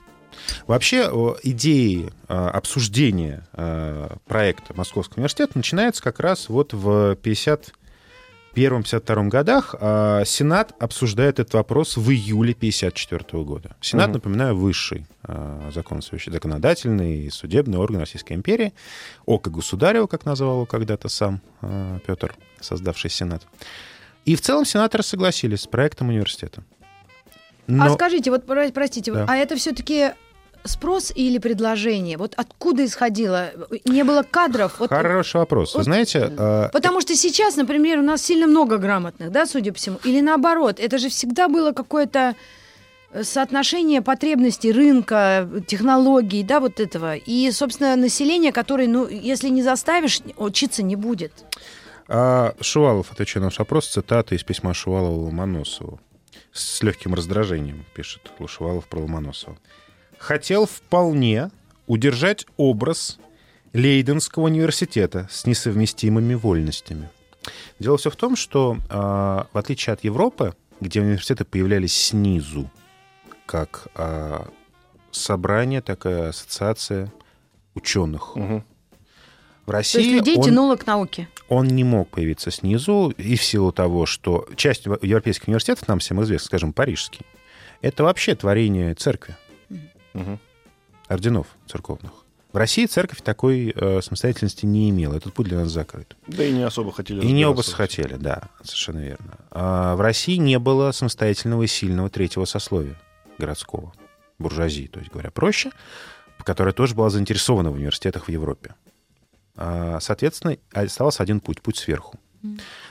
Вообще 0.68 1.10
о, 1.10 1.36
идеи 1.44 2.12
а, 2.28 2.50
обсуждения 2.50 3.48
а, 3.54 4.18
проекта 4.26 4.74
Московского 4.76 5.18
университета 5.18 5.58
начинается 5.58 6.02
как 6.02 6.20
раз 6.20 6.50
вот 6.50 6.74
в 6.74 7.16
50 7.16 7.74
51-52 8.56 9.28
годах 9.30 9.76
а, 9.80 10.24
Сенат 10.26 10.74
обсуждает 10.82 11.40
этот 11.40 11.54
вопрос 11.54 11.98
в 11.98 12.10
июле 12.12 12.54
54 12.54 13.44
года. 13.44 13.76
Сенат, 13.82 14.08
Мгм. 14.08 14.14
напоминаю, 14.16 14.56
высший 14.58 15.06
а, 15.24 15.70
законодательный, 15.74 16.34
законодательный 16.34 17.18
и 17.26 17.30
судебный 17.30 17.78
орган 17.78 18.00
Российской 18.02 18.34
империи. 18.34 18.74
Око 19.26 19.50
государева, 19.50 20.08
как 20.08 20.26
назвал 20.26 20.54
его 20.56 20.66
когда-то 20.66 21.10
сам 21.10 21.42
а, 21.62 22.00
Петр, 22.06 22.36
создавший 22.60 23.10
Сенат. 23.10 23.44
И 24.26 24.36
в 24.36 24.42
целом 24.42 24.66
сенаторы 24.66 25.04
согласились 25.04 25.62
с 25.62 25.68
проектом 25.68 26.10
университета. 26.10 26.64
А 27.68 27.72
Но- 27.72 27.94
скажите, 27.94 28.32
вот 28.32 28.46
про- 28.46 28.70
простите, 28.72 29.14
Да. 29.14 29.26
а 29.28 29.36
это 29.36 29.56
все-таки 29.56 30.12
спрос 30.64 31.12
или 31.14 31.38
предложение? 31.38 32.18
Вот 32.18 32.34
откуда 32.38 32.86
исходило? 32.86 33.52
Не 33.86 34.04
было 34.04 34.24
кадров? 34.24 34.80
Вот, 34.80 34.90
Хороший 34.90 35.38
вопрос. 35.38 35.74
Вы 35.74 35.80
вот- 35.80 35.84
знаете, 35.86 36.32
а, 36.38 36.70
Потому 36.70 37.02
что 37.02 37.16
сейчас, 37.16 37.56
например, 37.56 38.00
у 38.00 38.04
нас 38.04 38.22
сильно 38.22 38.48
много 38.48 38.78
грамотных, 38.78 39.32
да, 39.32 39.46
судя 39.46 39.72
по 39.72 39.78
всему. 39.78 39.98
Или 40.04 40.22
наоборот, 40.22 40.80
это 40.80 40.98
же 40.98 41.10
всегда 41.10 41.48
было 41.48 41.72
какое-то 41.72 42.36
э, 43.12 43.24
соотношение 43.24 44.02
потребностей 44.04 44.72
рынка, 44.72 45.50
технологий, 45.66 46.44
да, 46.44 46.60
вот 46.60 46.80
этого. 46.80 47.16
И, 47.16 47.52
собственно, 47.52 47.96
население, 47.96 48.52
которое, 48.52 48.88
ну, 48.88 49.08
если 49.08 49.50
не 49.50 49.64
заставишь, 49.64 50.22
учиться 50.38 50.84
не 50.84 50.96
будет. 50.96 51.32
А 52.08 52.54
Шувалов, 52.62 53.12
отвечая 53.12 53.42
на 53.42 53.48
ваш 53.48 53.60
вопрос, 53.60 53.88
цитата 53.88 54.36
из 54.36 54.44
письма 54.44 54.74
Шувалова 54.74 55.26
Ломоносову. 55.26 56.00
С 56.52 56.82
легким 56.84 57.14
раздражением 57.14 57.86
пишет 57.96 58.32
Шувалов 58.48 58.88
про 58.88 59.00
Ломоносова. 59.00 59.58
«Хотел 60.20 60.66
вполне 60.66 61.50
удержать 61.88 62.46
образ 62.58 63.18
Лейденского 63.74 64.44
университета 64.46 65.28
с 65.32 65.46
несовместимыми 65.46 66.34
вольностями». 66.36 67.10
Дело 67.80 67.98
все 67.98 68.10
в 68.10 68.16
том, 68.16 68.36
что 68.36 68.78
а, 68.90 69.48
в 69.54 69.58
отличие 69.58 69.94
от 69.94 70.04
Европы, 70.04 70.54
где 70.82 71.02
университеты 71.02 71.46
появлялись 71.46 71.94
снизу, 71.94 72.70
как 73.46 73.88
а, 73.96 74.48
собрание, 75.12 75.82
такая 75.82 76.30
ассоциация 76.30 77.12
ученых. 77.74 78.36
Мгм. 78.36 78.64
В 79.66 79.72
То 79.72 79.78
есть 79.78 79.96
России 79.96 80.14
людей 80.14 80.36
он- 80.36 80.44
тянуло 80.44 80.76
к 80.76 80.86
науке. 80.86 81.28
он 81.48 81.68
не 81.68 81.84
мог 81.84 82.10
появиться 82.10 82.52
снизу, 82.52 83.14
и 83.18 83.36
в 83.36 83.44
силу 83.44 83.72
того, 83.72 84.06
что 84.06 84.48
часть 84.56 84.86
европейских 84.86 85.48
университетов, 85.48 85.88
нам 85.88 86.00
всем 86.00 86.22
известно, 86.24 86.46
скажем, 86.48 86.74
парижский, 86.74 87.26
это 87.82 88.04
вообще 88.04 88.36
творение 88.36 88.94
церкви, 88.96 89.38
Мгм. 90.14 90.40
орденов 91.08 91.48
церковных. 91.68 92.12
В 92.52 92.58
России 92.58 92.88
церковь 92.88 93.22
такой 93.22 93.72
э, 93.76 94.02
самостоятельности 94.02 94.66
не 94.66 94.90
имела. 94.90 95.16
Этот 95.16 95.34
путь 95.34 95.48
для 95.48 95.60
нас 95.60 95.70
закрыт. 95.72 96.16
Да 96.26 96.44
и 96.44 96.52
не 96.52 96.64
особо 96.64 96.92
хотели 96.92 97.22
И 97.22 97.32
не 97.32 97.46
оба 97.46 97.60
разбираться. 97.60 97.76
хотели, 97.76 98.16
да, 98.16 98.50
совершенно 98.64 99.00
верно. 99.00 99.38
А 99.52 99.96
в 99.96 100.02
России 100.02 100.36
не 100.38 100.58
было 100.58 100.92
самостоятельного 100.92 101.62
и 101.64 101.68
сильного 101.68 102.10
третьего 102.10 102.46
сословия 102.46 102.96
городского, 103.38 103.94
буржуазии, 104.40 104.88
то 104.88 105.00
есть 105.00 105.12
говоря 105.12 105.30
проще, 105.30 105.72
которая 106.44 106.74
тоже 106.74 106.96
была 106.96 107.12
заинтересована 107.12 107.70
в 107.70 107.76
университетах 107.76 108.26
в 108.26 108.30
Европе. 108.32 108.74
А, 109.56 110.00
Соответственно, 110.00 110.58
оставался 110.74 111.22
один 111.22 111.42
путь, 111.42 111.62
путь 111.62 111.78
сверху. 111.78 112.18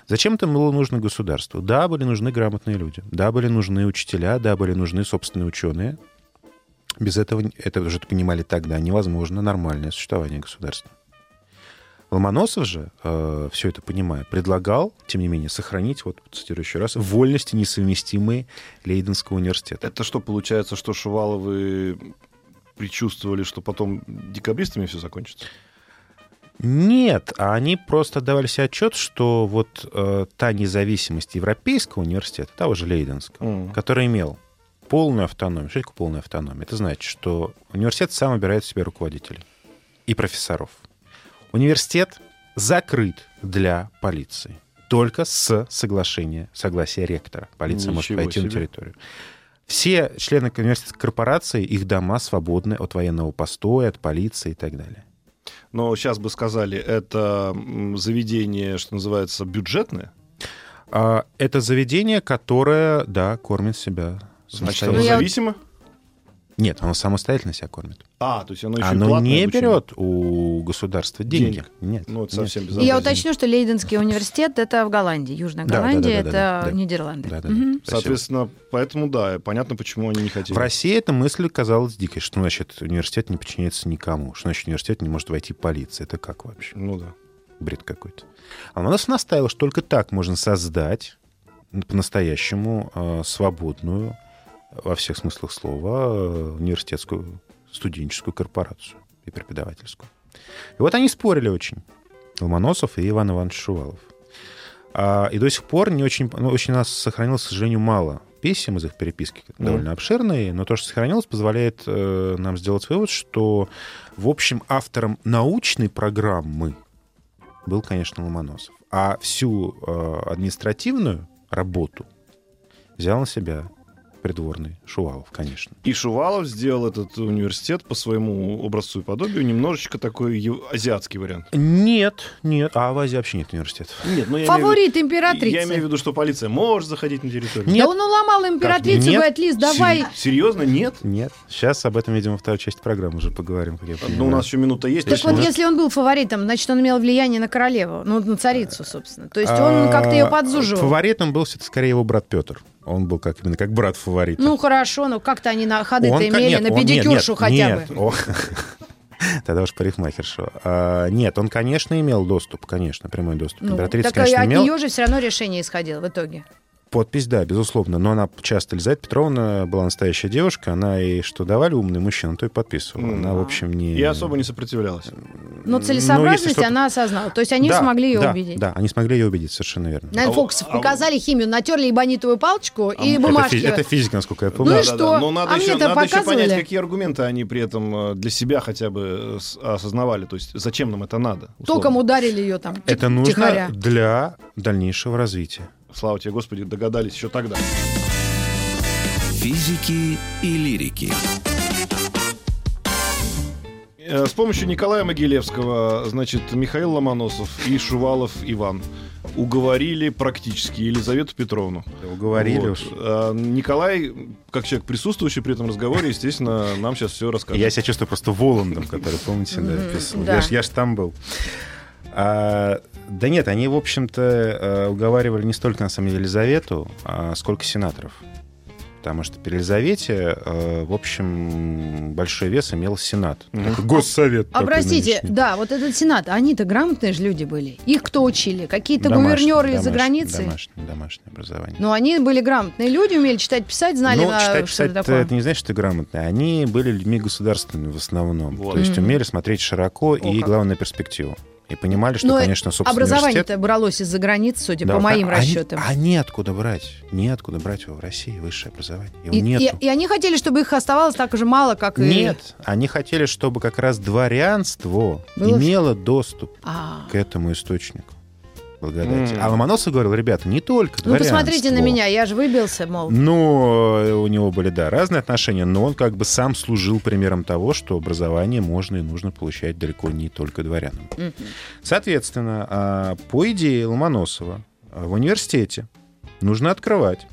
Зачем 0.07 0.35
это 0.35 0.47
было 0.47 0.71
нужно 0.71 0.99
государству? 1.01 1.63
Да, 1.63 1.89
были 1.89 2.05
нужны 2.05 2.31
грамотные 2.31 2.77
люди, 2.77 3.03
да, 3.11 3.33
были 3.33 3.49
нужны 3.49 3.87
учителя, 3.87 4.39
да, 4.39 4.57
были 4.57 4.75
нужны 4.75 5.05
собственные 5.05 5.47
ученые. 5.47 5.99
Без 6.99 7.17
этого, 7.17 7.43
это 7.57 7.81
уже 7.81 8.01
понимали 8.01 8.43
тогда, 8.43 8.79
невозможно 8.81 9.41
нормальное 9.43 9.91
существование 9.91 10.41
государства. 10.41 10.91
Ломоносов 12.11 12.65
же, 12.65 12.91
все 13.53 13.69
это 13.69 13.83
понимая, 13.83 14.25
предлагал, 14.25 14.95
тем 15.07 15.21
не 15.21 15.29
менее, 15.29 15.51
сохранить, 15.51 16.05
вот 16.07 16.23
цитирую 16.33 16.65
еще 16.65 16.79
раз, 16.79 16.97
вольности, 16.97 17.55
несовместимые 17.55 18.47
Лейденского 18.87 19.37
университета. 19.37 19.87
Это 19.87 20.05
что, 20.05 20.19
получается, 20.21 20.75
что 20.75 20.95
Шуваловы 20.95 22.15
предчувствовали, 22.77 23.43
что 23.43 23.61
потом 23.61 24.03
декабристами 24.07 24.87
все 24.87 24.99
закончится? 24.99 25.47
Нет, 26.61 27.33
они 27.37 27.77
просто 27.77 28.21
давали 28.21 28.47
себе 28.47 28.65
отчет, 28.65 28.95
что 28.95 29.47
вот 29.47 29.89
э, 29.93 30.27
та 30.37 30.53
независимость 30.53 31.35
Европейского 31.37 32.03
университета, 32.03 32.51
того 32.57 32.75
же 32.75 32.87
Лейденского, 32.87 33.47
Мгм. 33.47 33.73
который 33.73 34.07
имел 34.07 34.39
полную 34.89 35.25
автономию. 35.25 35.69
Что 35.71 35.81
такое 35.81 35.95
полная 35.95 36.21
автономия? 36.21 36.63
Это 36.63 36.77
значит, 36.77 37.03
что 37.03 37.55
университет 37.73 38.13
сам 38.13 38.33
выбирает 38.33 38.65
себе 38.65 38.83
руководителей 38.83 39.41
и 40.07 40.15
профессоров. 40.15 40.71
Университет 41.53 42.21
закрыт 42.57 43.27
для 43.43 43.91
полиции 44.01 44.57
только 44.89 45.25
с 45.25 45.67
соглашения, 45.69 46.49
согласия 46.53 47.05
ректора. 47.05 47.49
Полиция 47.59 47.93
может 47.93 48.11
Ничего 48.11 48.25
войти 48.25 48.41
на 48.41 48.51
себе. 48.51 48.61
территорию. 48.61 48.95
Все 49.67 50.13
члены 50.17 50.51
университетской 50.57 50.99
корпорации, 50.99 51.63
их 51.63 51.87
дома 51.87 52.19
свободны 52.19 52.75
от 52.75 52.95
военного 52.95 53.33
постоя, 53.33 53.91
от 53.91 53.99
полиции 53.99 54.53
и 54.53 54.55
так 54.55 54.77
далее. 54.77 55.05
Но 55.73 55.95
сейчас 55.95 56.19
бы 56.19 56.31
сказали, 56.31 56.79
это 56.79 57.55
заведение, 57.97 58.79
что 58.79 58.95
называется, 58.95 59.45
бюджетное. 59.45 60.13
А, 60.91 61.27
Это 61.37 61.61
заведение, 61.61 62.23
которое, 62.23 63.05
да, 63.05 63.37
кормит 63.37 63.77
себя 63.77 64.19
Значит, 64.51 64.85
оно 64.85 64.99
Ну, 64.99 65.03
зависимо? 65.03 65.55
Нет, 66.57 66.79
оно 66.81 66.93
самостоятельно 66.93 67.53
себя 67.55 67.69
кормит. 67.69 68.05
А, 68.19 68.43
то 68.45 68.51
есть 68.53 68.65
оно 68.65 68.79
еще 68.79 68.89
и 68.89 68.91
Оно 68.91 69.07
платное 69.07 69.31
не 69.31 69.43
обучение. 69.45 69.63
берет 69.63 69.93
у 69.95 70.63
государства 70.65 71.25
деньги. 71.25 71.51
Денег. 71.53 71.71
Нет. 71.81 72.05
Ну, 72.09 72.25
это 72.25 72.41
нет. 72.41 72.51
совсем 72.51 72.81
И 72.81 72.85
я 72.85 72.99
уточню, 72.99 73.33
что 73.33 73.47
Лейденский 73.47 73.97
университет 73.99 74.59
это 74.59 74.85
в 74.85 74.91
Голландии, 74.91 75.35
Южная 75.35 75.67
Голландия, 75.67 76.21
да, 76.21 76.23
да, 76.25 76.33
да, 76.33 76.59
это 76.61 76.67
да. 76.67 76.73
Нидерланды. 76.77 77.29
Да, 77.29 77.41
да, 77.41 77.49
да. 77.49 77.55
Мгм. 77.55 77.75
Спасибо. 77.85 77.91
Соответственно, 78.01 78.51
поэтому, 78.73 79.09
да, 79.09 79.39
понятно, 79.39 79.77
почему 79.77 80.11
они 80.11 80.21
не 80.21 80.31
хотели. 80.31 80.53
В 80.53 80.59
России 80.59 80.97
эта 80.97 81.13
мысль 81.13 81.49
казалась 81.49 81.97
дикой. 81.97 82.19
Что 82.19 82.41
значит 82.41 82.77
университет 82.81 83.31
не 83.31 83.37
подчиняется 83.37 83.89
никому? 83.89 84.35
Что 84.35 84.49
значит 84.49 84.67
университет 84.67 85.01
не 85.01 85.09
может 85.09 85.31
войти 85.31 85.53
полиция? 85.53 86.07
Это 86.07 86.19
как 86.19 86.45
вообще? 86.45 86.73
Ну 86.75 86.99
да. 86.99 87.15
Бред 87.61 87.85
какой-то. 87.85 88.25
А 88.75 88.81
Ломоносов 88.81 89.07
настаивал, 89.07 89.49
что 89.49 89.61
только 89.61 89.81
так 89.81 90.11
можно 90.11 90.35
создать 90.35 91.19
по-настоящему 91.87 92.91
э, 92.95 93.23
свободную, 93.25 94.17
во 94.71 94.95
всех 94.95 95.17
смыслах 95.17 95.53
слова, 95.53 96.15
э, 96.15 96.57
университетскую 96.59 97.41
студенческую 97.71 98.35
корпорацию 98.35 98.99
и 99.25 99.31
преподавательскую. 99.31 100.09
И 100.79 100.83
вот 100.83 100.95
они 100.95 101.09
спорили 101.09 101.49
очень. 101.49 101.79
Ломоносов 102.41 102.99
и 102.99 103.09
Иван 103.09 103.31
Иванович 103.31 103.57
Шувалов. 103.57 103.99
А, 104.95 105.29
и 105.33 105.39
до 105.39 105.51
сих 105.51 105.65
пор 105.65 105.91
не 105.91 106.03
очень, 106.03 106.31
ну, 106.37 106.49
очень 106.49 106.73
у 106.73 106.77
нас 106.77 106.89
сохранилось, 106.89 107.43
к 107.43 107.49
сожалению, 107.49 107.81
мало 107.81 108.23
писем 108.41 108.77
из 108.77 108.85
их 108.85 108.97
переписки, 108.97 109.43
довольно 109.59 109.93
обширные, 109.93 110.53
но 110.53 110.65
то, 110.65 110.77
что 110.77 110.89
сохранилось, 110.89 111.27
позволяет 111.27 111.83
э, 111.87 112.37
нам 112.39 112.57
сделать 112.57 112.89
вывод, 112.89 113.11
что, 113.11 113.69
в 114.17 114.29
общем, 114.29 114.63
автором 114.69 115.19
научной 115.25 115.89
программы 115.89 116.77
был, 117.67 117.83
конечно, 117.83 118.25
Ломоносов. 118.25 118.75
А 118.91 119.19
всю 119.19 119.77
э, 119.87 120.21
административную 120.31 121.29
работу 121.51 122.07
взял 122.97 123.21
на 123.21 123.27
себя 123.27 123.69
придворный 124.23 124.77
Шувалов, 124.85 125.31
конечно. 125.31 125.73
И 125.85 125.93
Шувалов 125.93 126.47
сделал 126.47 126.87
этот 126.87 127.17
университет 127.19 127.85
по 127.85 127.95
своему 127.95 128.65
образцу 128.65 129.01
и 129.01 129.03
подобию 129.03 129.45
немножечко 129.47 129.99
такой 129.99 130.43
азиатский 130.73 131.19
вариант. 131.21 131.47
Нет, 131.53 132.15
нет. 132.43 132.73
А 132.75 132.93
в 132.93 132.99
Азии 132.99 133.17
вообще 133.17 133.39
нет 133.39 133.53
университетов. 133.53 133.95
Нет, 134.07 134.27
ну 134.29 134.37
я 134.37 134.47
Фаворит 134.47 134.67
имею 134.79 134.93
в 134.93 134.95
виду- 134.97 135.07
императрицы. 135.07 135.55
Я 135.57 135.65
имею 135.65 135.83
в 135.83 135.85
виду, 135.87 135.97
что 135.97 136.13
полиция 136.13 136.49
может 136.49 136.89
заходить 136.89 137.23
на 137.23 137.31
территорию. 137.31 137.71
Нет. 137.71 137.85
Да 137.85 137.91
он 137.91 138.01
уломал 138.01 138.45
императрицу, 138.47 139.07
Нет. 139.07 139.15
говорит, 139.15 139.39
Лиз, 139.39 139.57
давай. 139.57 139.99
Сер- 140.01 140.09
Серьезно, 140.15 140.63
нет? 140.63 140.95
Нет. 141.03 141.33
Сейчас 141.49 141.85
об 141.85 141.97
этом, 141.97 142.15
видимо, 142.15 142.37
второй 142.39 142.59
части 142.59 142.81
программы 142.83 143.19
уже 143.19 143.31
поговорим, 143.31 143.79
как 143.79 143.89
я 143.89 143.97
понимаю. 143.97 144.19
Ну, 144.19 144.27
у 144.27 144.31
нас 144.31 144.45
еще 144.47 144.57
минута 144.57 144.89
есть. 144.89 145.09
Так 145.09 145.23
вот, 145.25 145.35
нет- 145.35 145.45
если 145.45 145.65
он 145.65 145.77
был 145.77 145.89
фаворитом, 145.91 146.43
значит, 146.43 146.69
он 146.71 146.81
имел 146.81 146.99
влияние 146.99 147.41
на 147.41 147.49
королеву, 147.49 148.03
ну, 148.05 148.21
на 148.21 148.37
царицу, 148.37 148.85
собственно. 148.85 149.29
То 149.29 149.41
есть 149.41 149.53
он 149.53 149.89
А, 149.89 149.89
как-то 149.93 150.11
ее 150.13 150.27
подзуживал. 150.27 150.81
Фаворитом 150.83 151.33
был 151.33 151.45
все-таки 151.45 151.67
скорее 151.67 151.91
его 151.91 152.05
брат 152.05 152.29
Петр. 152.29 152.61
Он 152.89 153.07
был 153.07 153.19
как 153.19 153.37
именно 153.43 153.57
как 153.57 153.73
брат 153.73 153.97
фаворита. 153.97 154.43
Ну, 154.43 154.57
хорошо, 154.57 155.09
ну 155.09 155.21
как-то 155.21 155.51
они 155.51 155.67
на 155.67 155.85
ходы-то 155.85 156.29
имели, 156.29 156.49
нет, 156.51 156.63
на 156.63 156.71
он- 156.71 156.81
педикюршу 156.81 157.33
нет, 157.33 157.39
хотя 157.39 157.53
нет, 157.53 157.89
бы. 157.89 157.95
о, 157.97 158.15
Тогда 159.45 159.63
уж 159.63 159.75
парикмахершу. 159.75 160.49
А, 160.65 161.09
нет, 161.09 161.39
он, 161.39 161.49
конечно, 161.49 161.99
имел 162.01 162.25
доступ, 162.25 162.67
конечно, 162.67 163.09
прямой 163.09 163.37
доступ. 163.37 163.63
Ну, 163.63 163.73
Императрица, 163.73 164.11
так 164.11 164.25
конечно, 164.25 164.43
от 164.43 164.47
имел. 164.47 164.63
нее 164.63 164.79
же 164.79 164.89
все 164.89 165.03
равно 165.03 165.19
решение 165.19 165.61
исходило 165.61 166.01
в 166.01 166.09
итоге. 166.09 166.45
Подпись, 166.91 167.27
да, 167.27 167.45
безусловно. 167.45 167.99
Но 167.99 168.13
она 168.13 168.29
часто, 168.43 168.75
Елизавета 168.77 169.03
Петровна 169.03 169.67
была 169.67 169.85
настоящая 169.85 170.29
девушка, 170.29 170.73
она 170.73 171.01
и 171.01 171.23
что 171.23 171.45
давали 171.45 171.75
умные 171.75 172.01
мужчины, 172.01 172.37
то 172.37 172.47
и 172.47 172.49
подписывала. 172.49 173.13
Она, 173.13 173.35
в 173.35 173.41
общем, 173.41 173.73
не... 173.73 173.95
И 173.95 174.03
особо 174.03 174.37
не 174.37 174.43
сопротивлялась. 174.43 175.07
Но 175.65 175.79
Ну, 175.79 175.85
целесообразность 175.85 176.53
что-то- 176.53 176.69
она 176.69 176.87
осознала. 176.87 177.31
То 177.31 177.41
есть 177.41 177.53
они 177.53 177.69
Да, 177.69 177.81
смогли 177.81 178.09
ее 178.13 178.21
да, 178.21 178.31
убедить. 178.31 178.59
Да, 178.59 178.73
они 178.75 178.89
смогли 178.89 179.17
ее 179.19 179.27
убедить, 179.27 179.53
совершенно 179.53 179.89
верно. 179.89 180.09
Наверное, 180.13 180.45
А 180.45 180.49
а 180.69 180.73
показали 180.73 181.19
химию, 181.19 181.49
натерли 181.49 181.87
ебанитовую 181.87 182.39
палочку 182.39 182.91
и 182.91 183.13
Это, 183.13 183.21
бумажки. 183.21 183.57
фи- 183.59 183.67
это 183.67 183.83
физика, 183.83 184.17
насколько 184.17 184.47
я 184.47 184.51
помню. 184.51 184.73
Ну 184.73 184.81
и 184.81 184.83
что? 184.83 185.19
Но 185.19 185.31
надо, 185.31 185.53
А 185.53 185.57
еще, 185.59 185.73
надо 185.77 185.85
еще 185.85 185.95
показывали. 186.17 186.43
понять, 186.47 186.61
какие 186.61 186.79
аргументы 186.79 187.23
они 187.23 187.45
при 187.45 187.61
этом 187.61 188.13
э, 188.13 188.15
для 188.15 188.31
себя 188.31 188.61
хотя 188.61 188.91
бы 188.91 189.39
э, 189.63 189.65
осознавали. 189.75 190.25
То 190.25 190.37
есть 190.37 190.51
зачем 190.55 190.91
нам 190.91 191.03
это 191.03 191.19
надо? 191.19 191.51
условно. 191.59 191.83
Током 191.83 191.97
ударили 191.97 192.41
ее 192.41 192.59
там. 192.59 192.77
Это 192.87 193.07
ти- 193.07 193.13
нужно 193.13 193.69
для 193.71 194.37
дальнейшего 194.57 195.19
развития. 195.19 195.69
Слава 195.99 196.21
тебе, 196.21 196.31
Господи, 196.31 196.63
догадались 196.63 197.13
еще 197.15 197.29
тогда. 197.29 197.57
Физики 199.33 200.17
и 200.45 200.57
лирики. 200.57 201.13
Э, 203.99 204.27
С 204.27 204.33
помощью 204.33 204.69
Николая 204.69 205.03
Могилевского, 205.03 206.09
значит, 206.09 206.53
Михаил 206.53 206.93
Ломоносов 206.93 207.51
и 207.67 207.77
Шувалов 207.79 208.31
Иван 208.45 208.81
уговорили 209.37 210.11
практически 210.11 210.83
Елизавету 210.83 211.35
Петровну. 211.35 211.85
Уговорили 212.13 212.61
Вот. 212.61 212.71
уж. 212.71 212.85
А 212.93 213.33
Николай, 213.33 214.13
как 214.53 214.67
человек 214.67 214.87
присутствующий 214.87 215.43
при 215.43 215.55
этом 215.55 215.67
разговоре, 215.67 216.11
естественно, 216.11 216.77
нам 216.77 216.95
сейчас 216.95 217.11
все 217.11 217.33
расскажет. 217.33 217.61
Я 217.61 217.71
себя 217.71 217.83
чувствую 217.83 218.07
просто 218.07 218.31
Воландом, 218.31 218.85
который, 218.87 219.19
помните, 219.19 219.61
да, 219.61 219.77
писал. 219.93 220.21
да. 220.23 220.37
Я, 220.37 220.43
ж, 220.43 220.47
я 220.51 220.63
ж 220.63 220.69
там 220.69 220.95
был. 220.95 221.13
А, 222.13 222.81
да 223.09 223.29
нет, 223.29 223.49
они, 223.49 223.69
в 223.69 223.75
общем-то, 223.75 224.23
э, 224.23 224.89
уговаривали 224.89 225.45
не 225.45 225.53
столько, 225.53 225.83
на 225.83 225.89
самом 225.89 226.09
деле, 226.09 226.21
Елизавету, 226.21 226.91
а 227.05 227.35
сколько 227.35 227.65
сенаторов. 227.65 228.13
Потому 228.99 229.23
что 229.23 229.39
при 229.39 229.55
Елизавете, 229.55 230.37
э, 230.45 230.85
в 230.85 230.93
общем, 230.93 232.13
большой 232.15 232.49
вес 232.49 232.75
имел 232.75 232.97
Сенат. 232.97 233.47
Такой 233.53 233.85
Госсовет. 233.85 234.49
А 234.51 234.55
такой 234.55 234.67
простите, 234.67 235.11
нынешний. 235.13 235.31
да, 235.31 235.57
вот 235.57 235.71
этот 235.71 235.97
сенат, 235.97 236.29
они-то 236.29 236.65
грамотные 236.65 237.13
же 237.13 237.23
люди 237.23 237.45
были. 237.45 237.79
Их 237.87 238.03
кто 238.03 238.25
учили? 238.25 238.67
Какие-то 238.67 239.09
гувернеры 239.11 239.75
из-за 239.75 239.91
границы? 239.91 240.43
Домашнее, 240.43 240.87
домашнее 240.87 241.27
образование. 241.31 241.77
Но 241.79 241.93
они 241.93 242.19
были 242.19 242.41
грамотные 242.41 242.91
люди, 242.91 243.15
умели 243.15 243.37
читать, 243.37 243.65
писать, 243.65 243.97
знали, 243.97 244.19
ну, 244.19 244.25
читать, 244.25 244.69
что 244.69 244.83
это 244.85 244.95
писать, 244.95 244.95
такое. 244.95 245.23
это 245.23 245.33
не 245.35 245.41
значит, 245.41 245.61
что 245.61 245.69
ты 245.69 245.75
грамотный. 245.75 246.27
Они 246.27 246.67
были 246.67 246.91
людьми 246.91 247.21
государственными 247.21 247.93
в 247.93 247.97
основном. 247.97 248.57
Вот. 248.57 248.75
То 248.75 248.81
есть 248.81 248.99
умели 248.99 249.23
смотреть 249.23 249.61
широко 249.61 250.17
и, 250.17 250.41
как. 250.41 250.49
главное, 250.49 250.77
перспективу. 250.77 251.37
И 251.69 251.77
понимали, 251.77 252.17
что, 252.17 252.27
Но 252.29 252.39
конечно, 252.39 252.71
собственно, 252.71 252.91
Образование-то 252.93 253.31
университет- 253.53 253.61
бралось 253.61 254.01
из-за 254.01 254.19
границы, 254.19 254.65
судя 254.65 254.87
Да, 254.87 254.95
по 254.95 255.01
моим 255.01 255.29
а- 255.29 255.33
расчетам. 255.33 255.79
А 255.87 255.95
неоткуда 255.95 256.55
брать. 256.55 256.95
Неоткуда 257.13 257.59
брать 257.59 257.83
его 257.83 257.95
в 257.97 258.01
России, 258.01 258.39
высшее 258.39 258.73
образование. 258.73 259.13
Его 259.25 259.35
И, 259.35 259.41
нету. 259.43 259.77
и- 259.79 259.85
и 259.85 259.89
они 259.89 260.07
хотели, 260.09 260.39
чтобы 260.39 260.61
их 260.61 260.73
оставалось 260.73 261.15
так 261.15 261.37
же 261.37 261.45
мало, 261.45 261.75
как 261.75 261.99
и... 261.99 262.03
Нет, 262.03 262.55
они 262.65 262.87
хотели, 262.87 263.27
чтобы 263.27 263.61
как 263.61 263.79
раз 263.79 263.99
дворянство 263.99 265.21
Было- 265.37 265.59
имело 265.59 265.95
доступ 265.95 266.57
А. 266.63 267.07
к 267.11 267.15
этому 267.15 267.53
источнику 267.53 268.15
благодати. 268.81 269.35
М. 269.35 269.39
А 269.43 269.49
Ломоносов 269.49 269.93
говорил, 269.93 270.15
ребята, 270.15 270.49
не 270.49 270.61
только 270.61 270.99
Ну, 271.05 271.17
посмотрите 271.17 271.71
на 271.71 271.81
меня, 271.81 272.07
я 272.07 272.27
же 272.27 272.35
выбился, 272.35 272.87
мол. 272.87 273.11
Ну, 273.11 274.23
у 274.23 274.27
него 274.27 274.51
были, 274.51 274.71
да, 274.71 274.91
разные 274.91 275.19
отношения, 275.21 275.65
но 275.65 275.85
он 275.85 275.95
как 275.95 276.17
бы 276.17 276.25
сам 276.25 276.55
служил 276.55 277.01
примером 277.01 277.45
того, 277.45 277.75
что 277.75 277.97
образование 277.97 278.61
можно 278.61 278.97
и 278.99 279.03
нужно 279.03 279.31
получать 279.31 279.79
далеко 279.79 280.11
не 280.11 280.29
только 280.29 280.63
дворянам. 280.63 281.09
Мгм. 281.17 281.33
Соответственно, 281.83 282.67
а, 282.71 283.17
по 283.31 283.51
идее 283.51 283.87
Ломоносова 283.87 284.63
а, 284.93 285.05
в 285.05 285.13
университете 285.13 285.87
нужно 286.41 286.71
открывать 286.71 287.27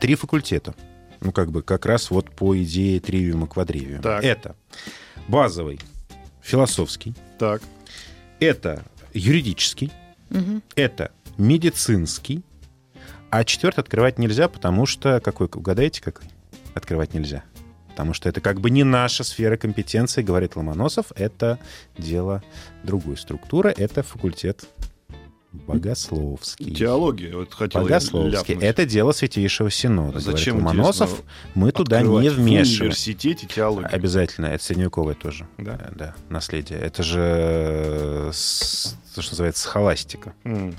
три 0.00 0.14
факультета. 0.14 0.74
Ну, 1.20 1.32
как 1.32 1.50
бы 1.50 1.62
как 1.62 1.86
раз 1.86 2.10
вот 2.10 2.30
по 2.30 2.56
идее 2.62 3.00
тривиума 3.00 3.46
квадривиума. 3.46 4.02
Так. 4.02 4.22
Это 4.24 4.54
базовый 5.28 5.80
философский, 6.42 7.14
Так. 7.38 7.62
это 8.40 8.84
юридический, 9.14 9.90
Мгм. 10.30 10.62
это 10.74 11.12
медицинский, 11.38 12.42
а 13.30 13.44
четвертый 13.44 13.80
открывать 13.80 14.18
нельзя, 14.18 14.48
потому 14.48 14.86
что... 14.86 15.20
Какой, 15.20 15.48
угадайте, 15.52 16.00
какой? 16.00 16.26
Открывать 16.74 17.14
нельзя. 17.14 17.42
Потому 17.88 18.12
что 18.12 18.28
это 18.28 18.40
как 18.40 18.60
бы 18.60 18.70
не 18.70 18.84
наша 18.84 19.24
сфера 19.24 19.56
компетенции, 19.56 20.22
говорит 20.22 20.56
Ломоносов. 20.56 21.06
Это 21.16 21.58
дело 21.98 22.42
другой 22.82 23.16
структуры. 23.16 23.74
Это 23.76 24.02
факультет 24.02 24.64
богословский. 25.66 26.74
Теология, 26.74 27.34
вот 27.36 27.54
хотел 27.54 27.82
Богословский. 27.82 28.54
Это 28.60 28.84
дело 28.86 29.12
Святейшего 29.12 29.70
Синода, 29.70 30.18
Зачем, 30.20 30.58
говорит 30.58 30.78
Ломоносов. 30.78 31.22
Мы 31.54 31.70
туда 31.72 32.02
не 32.02 32.28
в 32.28 32.34
вмешиваемся. 32.34 32.82
университете 32.82 33.46
теологию. 33.46 33.94
Обязательно. 33.94 34.46
Это 34.46 34.62
средневековое 34.64 35.14
тоже. 35.14 35.46
Да? 35.58 35.78
Э, 35.80 35.92
Да, 35.94 36.14
наследие. 36.28 36.78
Это 36.80 37.02
же 37.02 37.20
э, 37.20 38.32
то, 39.14 39.22
что 39.22 39.32
называется 39.32 39.62
схоластика. 39.62 40.34
М. 40.44 40.74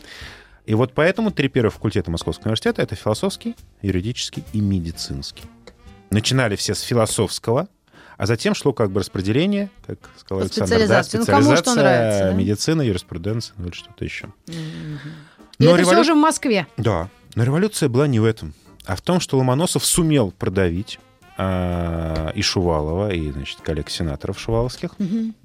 И 0.66 0.74
вот 0.74 0.94
поэтому 0.94 1.32
три 1.32 1.48
первых 1.48 1.74
факультета 1.76 2.12
Московского 2.12 2.48
университета— 2.48 2.82
это 2.84 2.96
философский, 2.96 3.56
юридический 3.82 4.44
и 4.52 4.60
медицинский. 4.62 5.44
Начинали 6.10 6.56
все 6.56 6.74
с 6.76 6.82
философского, 6.82 7.68
а 8.18 8.26
затем 8.26 8.56
шло 8.56 8.74
как 8.74 8.92
бы 8.92 9.00
распределение, 9.02 9.70
как 9.86 9.98
сказал 10.18 10.40
По 10.40 10.46
Александр, 10.46 10.88
да, 10.88 11.04
Ну, 11.14 11.26
кому 11.26 11.44
что 11.56 11.58
специализация, 11.58 11.74
нравится, 11.76 12.24
да? 12.26 12.34
медицина, 12.34 12.82
юриспруденция, 12.82 13.54
ну 13.58 13.66
или 13.68 13.74
что-то 13.74 14.04
еще. 14.06 14.28
И 14.48 14.54
Но 15.64 15.72
это 15.76 15.84
все 15.84 15.92
револю- 15.92 16.00
уже 16.02 16.14
в 16.14 16.18
Москве. 16.18 16.68
Да, 16.78 17.10
но 17.36 17.44
революция 17.44 17.90
была 17.90 18.08
не 18.08 18.20
в 18.20 18.26
этом, 18.26 18.54
а 18.86 18.96
в 18.96 19.02
том, 19.02 19.20
что 19.20 19.38
Ломоносов 19.38 19.86
сумел 19.86 20.32
продавить 20.32 21.00
а, 21.38 22.30
и 22.36 22.42
Шувалова, 22.42 23.12
и, 23.14 23.32
значит, 23.32 23.60
коллег-сенаторов 23.62 24.40
шуваловских, 24.40 24.92
Мгм. 25.00 25.36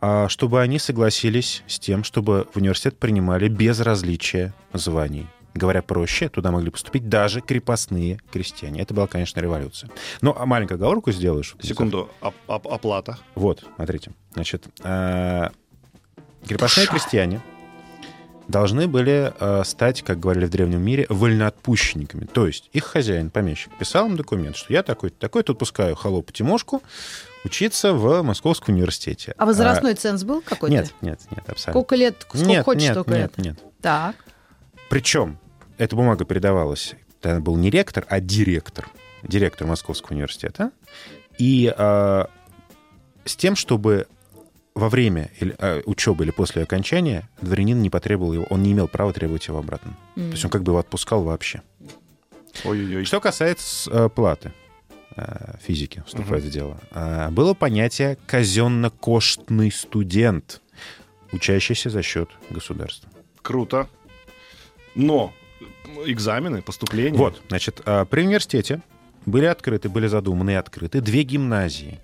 а, 0.00 0.28
чтобы 0.28 0.60
они 0.60 0.78
согласились 0.78 1.62
с 1.66 1.78
тем, 1.78 2.04
чтобы 2.04 2.46
в 2.52 2.56
университет 2.58 2.96
принимали 2.98 3.48
без 3.48 3.80
различия 3.80 4.54
званий. 4.72 5.26
Говоря 5.56 5.80
проще, 5.82 6.28
туда 6.28 6.50
могли 6.50 6.70
поступить 6.70 7.08
даже 7.08 7.40
крепостные 7.40 8.20
крестьяне. 8.30 8.82
Это 8.82 8.92
была, 8.92 9.06
конечно, 9.06 9.40
революция. 9.40 9.90
Ну, 10.20 10.34
а 10.38 10.44
маленькую 10.44 10.76
оговорку 10.76 11.12
сделаешь. 11.12 11.56
Секунду, 11.62 12.10
оп- 12.20 12.34
оп- 12.46 12.68
оплата. 12.68 13.18
Вот, 13.34 13.64
смотрите. 13.76 14.12
Значит, 14.34 14.66
э, 14.84 15.48
крепостные 16.46 16.86
крестьяне 16.86 17.40
должны 18.48 18.86
были 18.86 19.32
э, 19.38 19.64
стать, 19.64 20.02
как 20.02 20.20
говорили 20.20 20.44
в 20.44 20.50
древнем 20.50 20.82
мире, 20.82 21.06
вольноотпущенниками. 21.08 22.26
То 22.26 22.46
есть 22.46 22.68
их 22.72 22.84
хозяин, 22.84 23.30
помещик, 23.30 23.76
писал 23.78 24.06
им 24.06 24.16
документ, 24.16 24.56
что 24.56 24.72
я 24.72 24.82
такой-то, 24.82 25.16
такой-то 25.18 25.52
отпускаю 25.52 25.96
холопу 25.96 26.32
Тимошку 26.32 26.82
учиться 27.44 27.92
в 27.94 28.22
Московском 28.22 28.74
университете. 28.74 29.34
А 29.38 29.46
возрастной 29.46 29.94
ценз 29.94 30.22
был 30.24 30.42
какой-то? 30.42 30.74
Нет, 30.74 30.94
нет, 31.00 31.20
нет, 31.30 31.48
абсолютно. 31.48 31.72
Сколько 31.72 31.96
лет, 31.96 32.16
сколько 32.28 32.46
нет, 32.46 32.64
хочешь, 32.64 32.82
нет, 32.82 32.92
столько 32.92 33.10
нет, 33.10 33.38
лет? 33.38 33.38
нет. 33.38 33.58
Так. 33.80 34.16
Причем 34.90 35.38
эта 35.78 35.96
бумага 35.96 36.24
передавалась, 36.24 36.94
это 37.20 37.40
был 37.40 37.56
не 37.56 37.70
ректор, 37.70 38.06
а 38.08 38.20
директор, 38.20 38.88
директор 39.22 39.66
Московского 39.66 40.14
университета, 40.14 40.70
и 41.38 41.72
э, 41.76 42.24
с 43.24 43.36
тем, 43.36 43.56
чтобы 43.56 44.06
во 44.74 44.88
время 44.88 45.30
или, 45.40 45.54
э, 45.58 45.82
учебы 45.86 46.24
или 46.24 46.30
после 46.30 46.62
окончания 46.62 47.28
дворянин 47.40 47.80
не 47.80 47.90
потребовал 47.90 48.32
его, 48.32 48.46
он 48.50 48.62
не 48.62 48.72
имел 48.72 48.88
права 48.88 49.12
требовать 49.12 49.46
его 49.48 49.58
обратно. 49.58 49.96
То 50.14 50.20
есть 50.20 50.44
он 50.44 50.50
как 50.50 50.62
бы 50.62 50.72
его 50.72 50.78
отпускал 50.78 51.22
вообще. 51.22 51.62
Ой-ой-ой. 52.64 53.04
Что 53.04 53.20
касается 53.20 53.90
э, 53.90 54.08
платы 54.08 54.52
э, 55.16 55.56
физики, 55.60 56.02
вступает 56.06 56.44
в 56.44 56.50
дело, 56.50 56.78
э, 56.90 57.28
было 57.30 57.54
понятие 57.54 58.18
казенно-коштный 58.26 59.70
студент, 59.70 60.60
учащийся 61.32 61.90
за 61.90 62.02
счет 62.02 62.30
государства. 62.50 63.08
Круто. 63.42 63.88
Но 64.94 65.32
экзамены, 66.04 66.62
поступление. 66.62 67.18
Вот, 67.18 67.40
значит, 67.48 67.80
а, 67.84 68.04
при 68.04 68.22
университете 68.22 68.82
были 69.24 69.46
открыты, 69.46 69.88
были 69.88 70.06
задуманы 70.06 70.50
и 70.50 70.54
открыты 70.54 71.00
две 71.00 71.22
гимназии. 71.22 72.00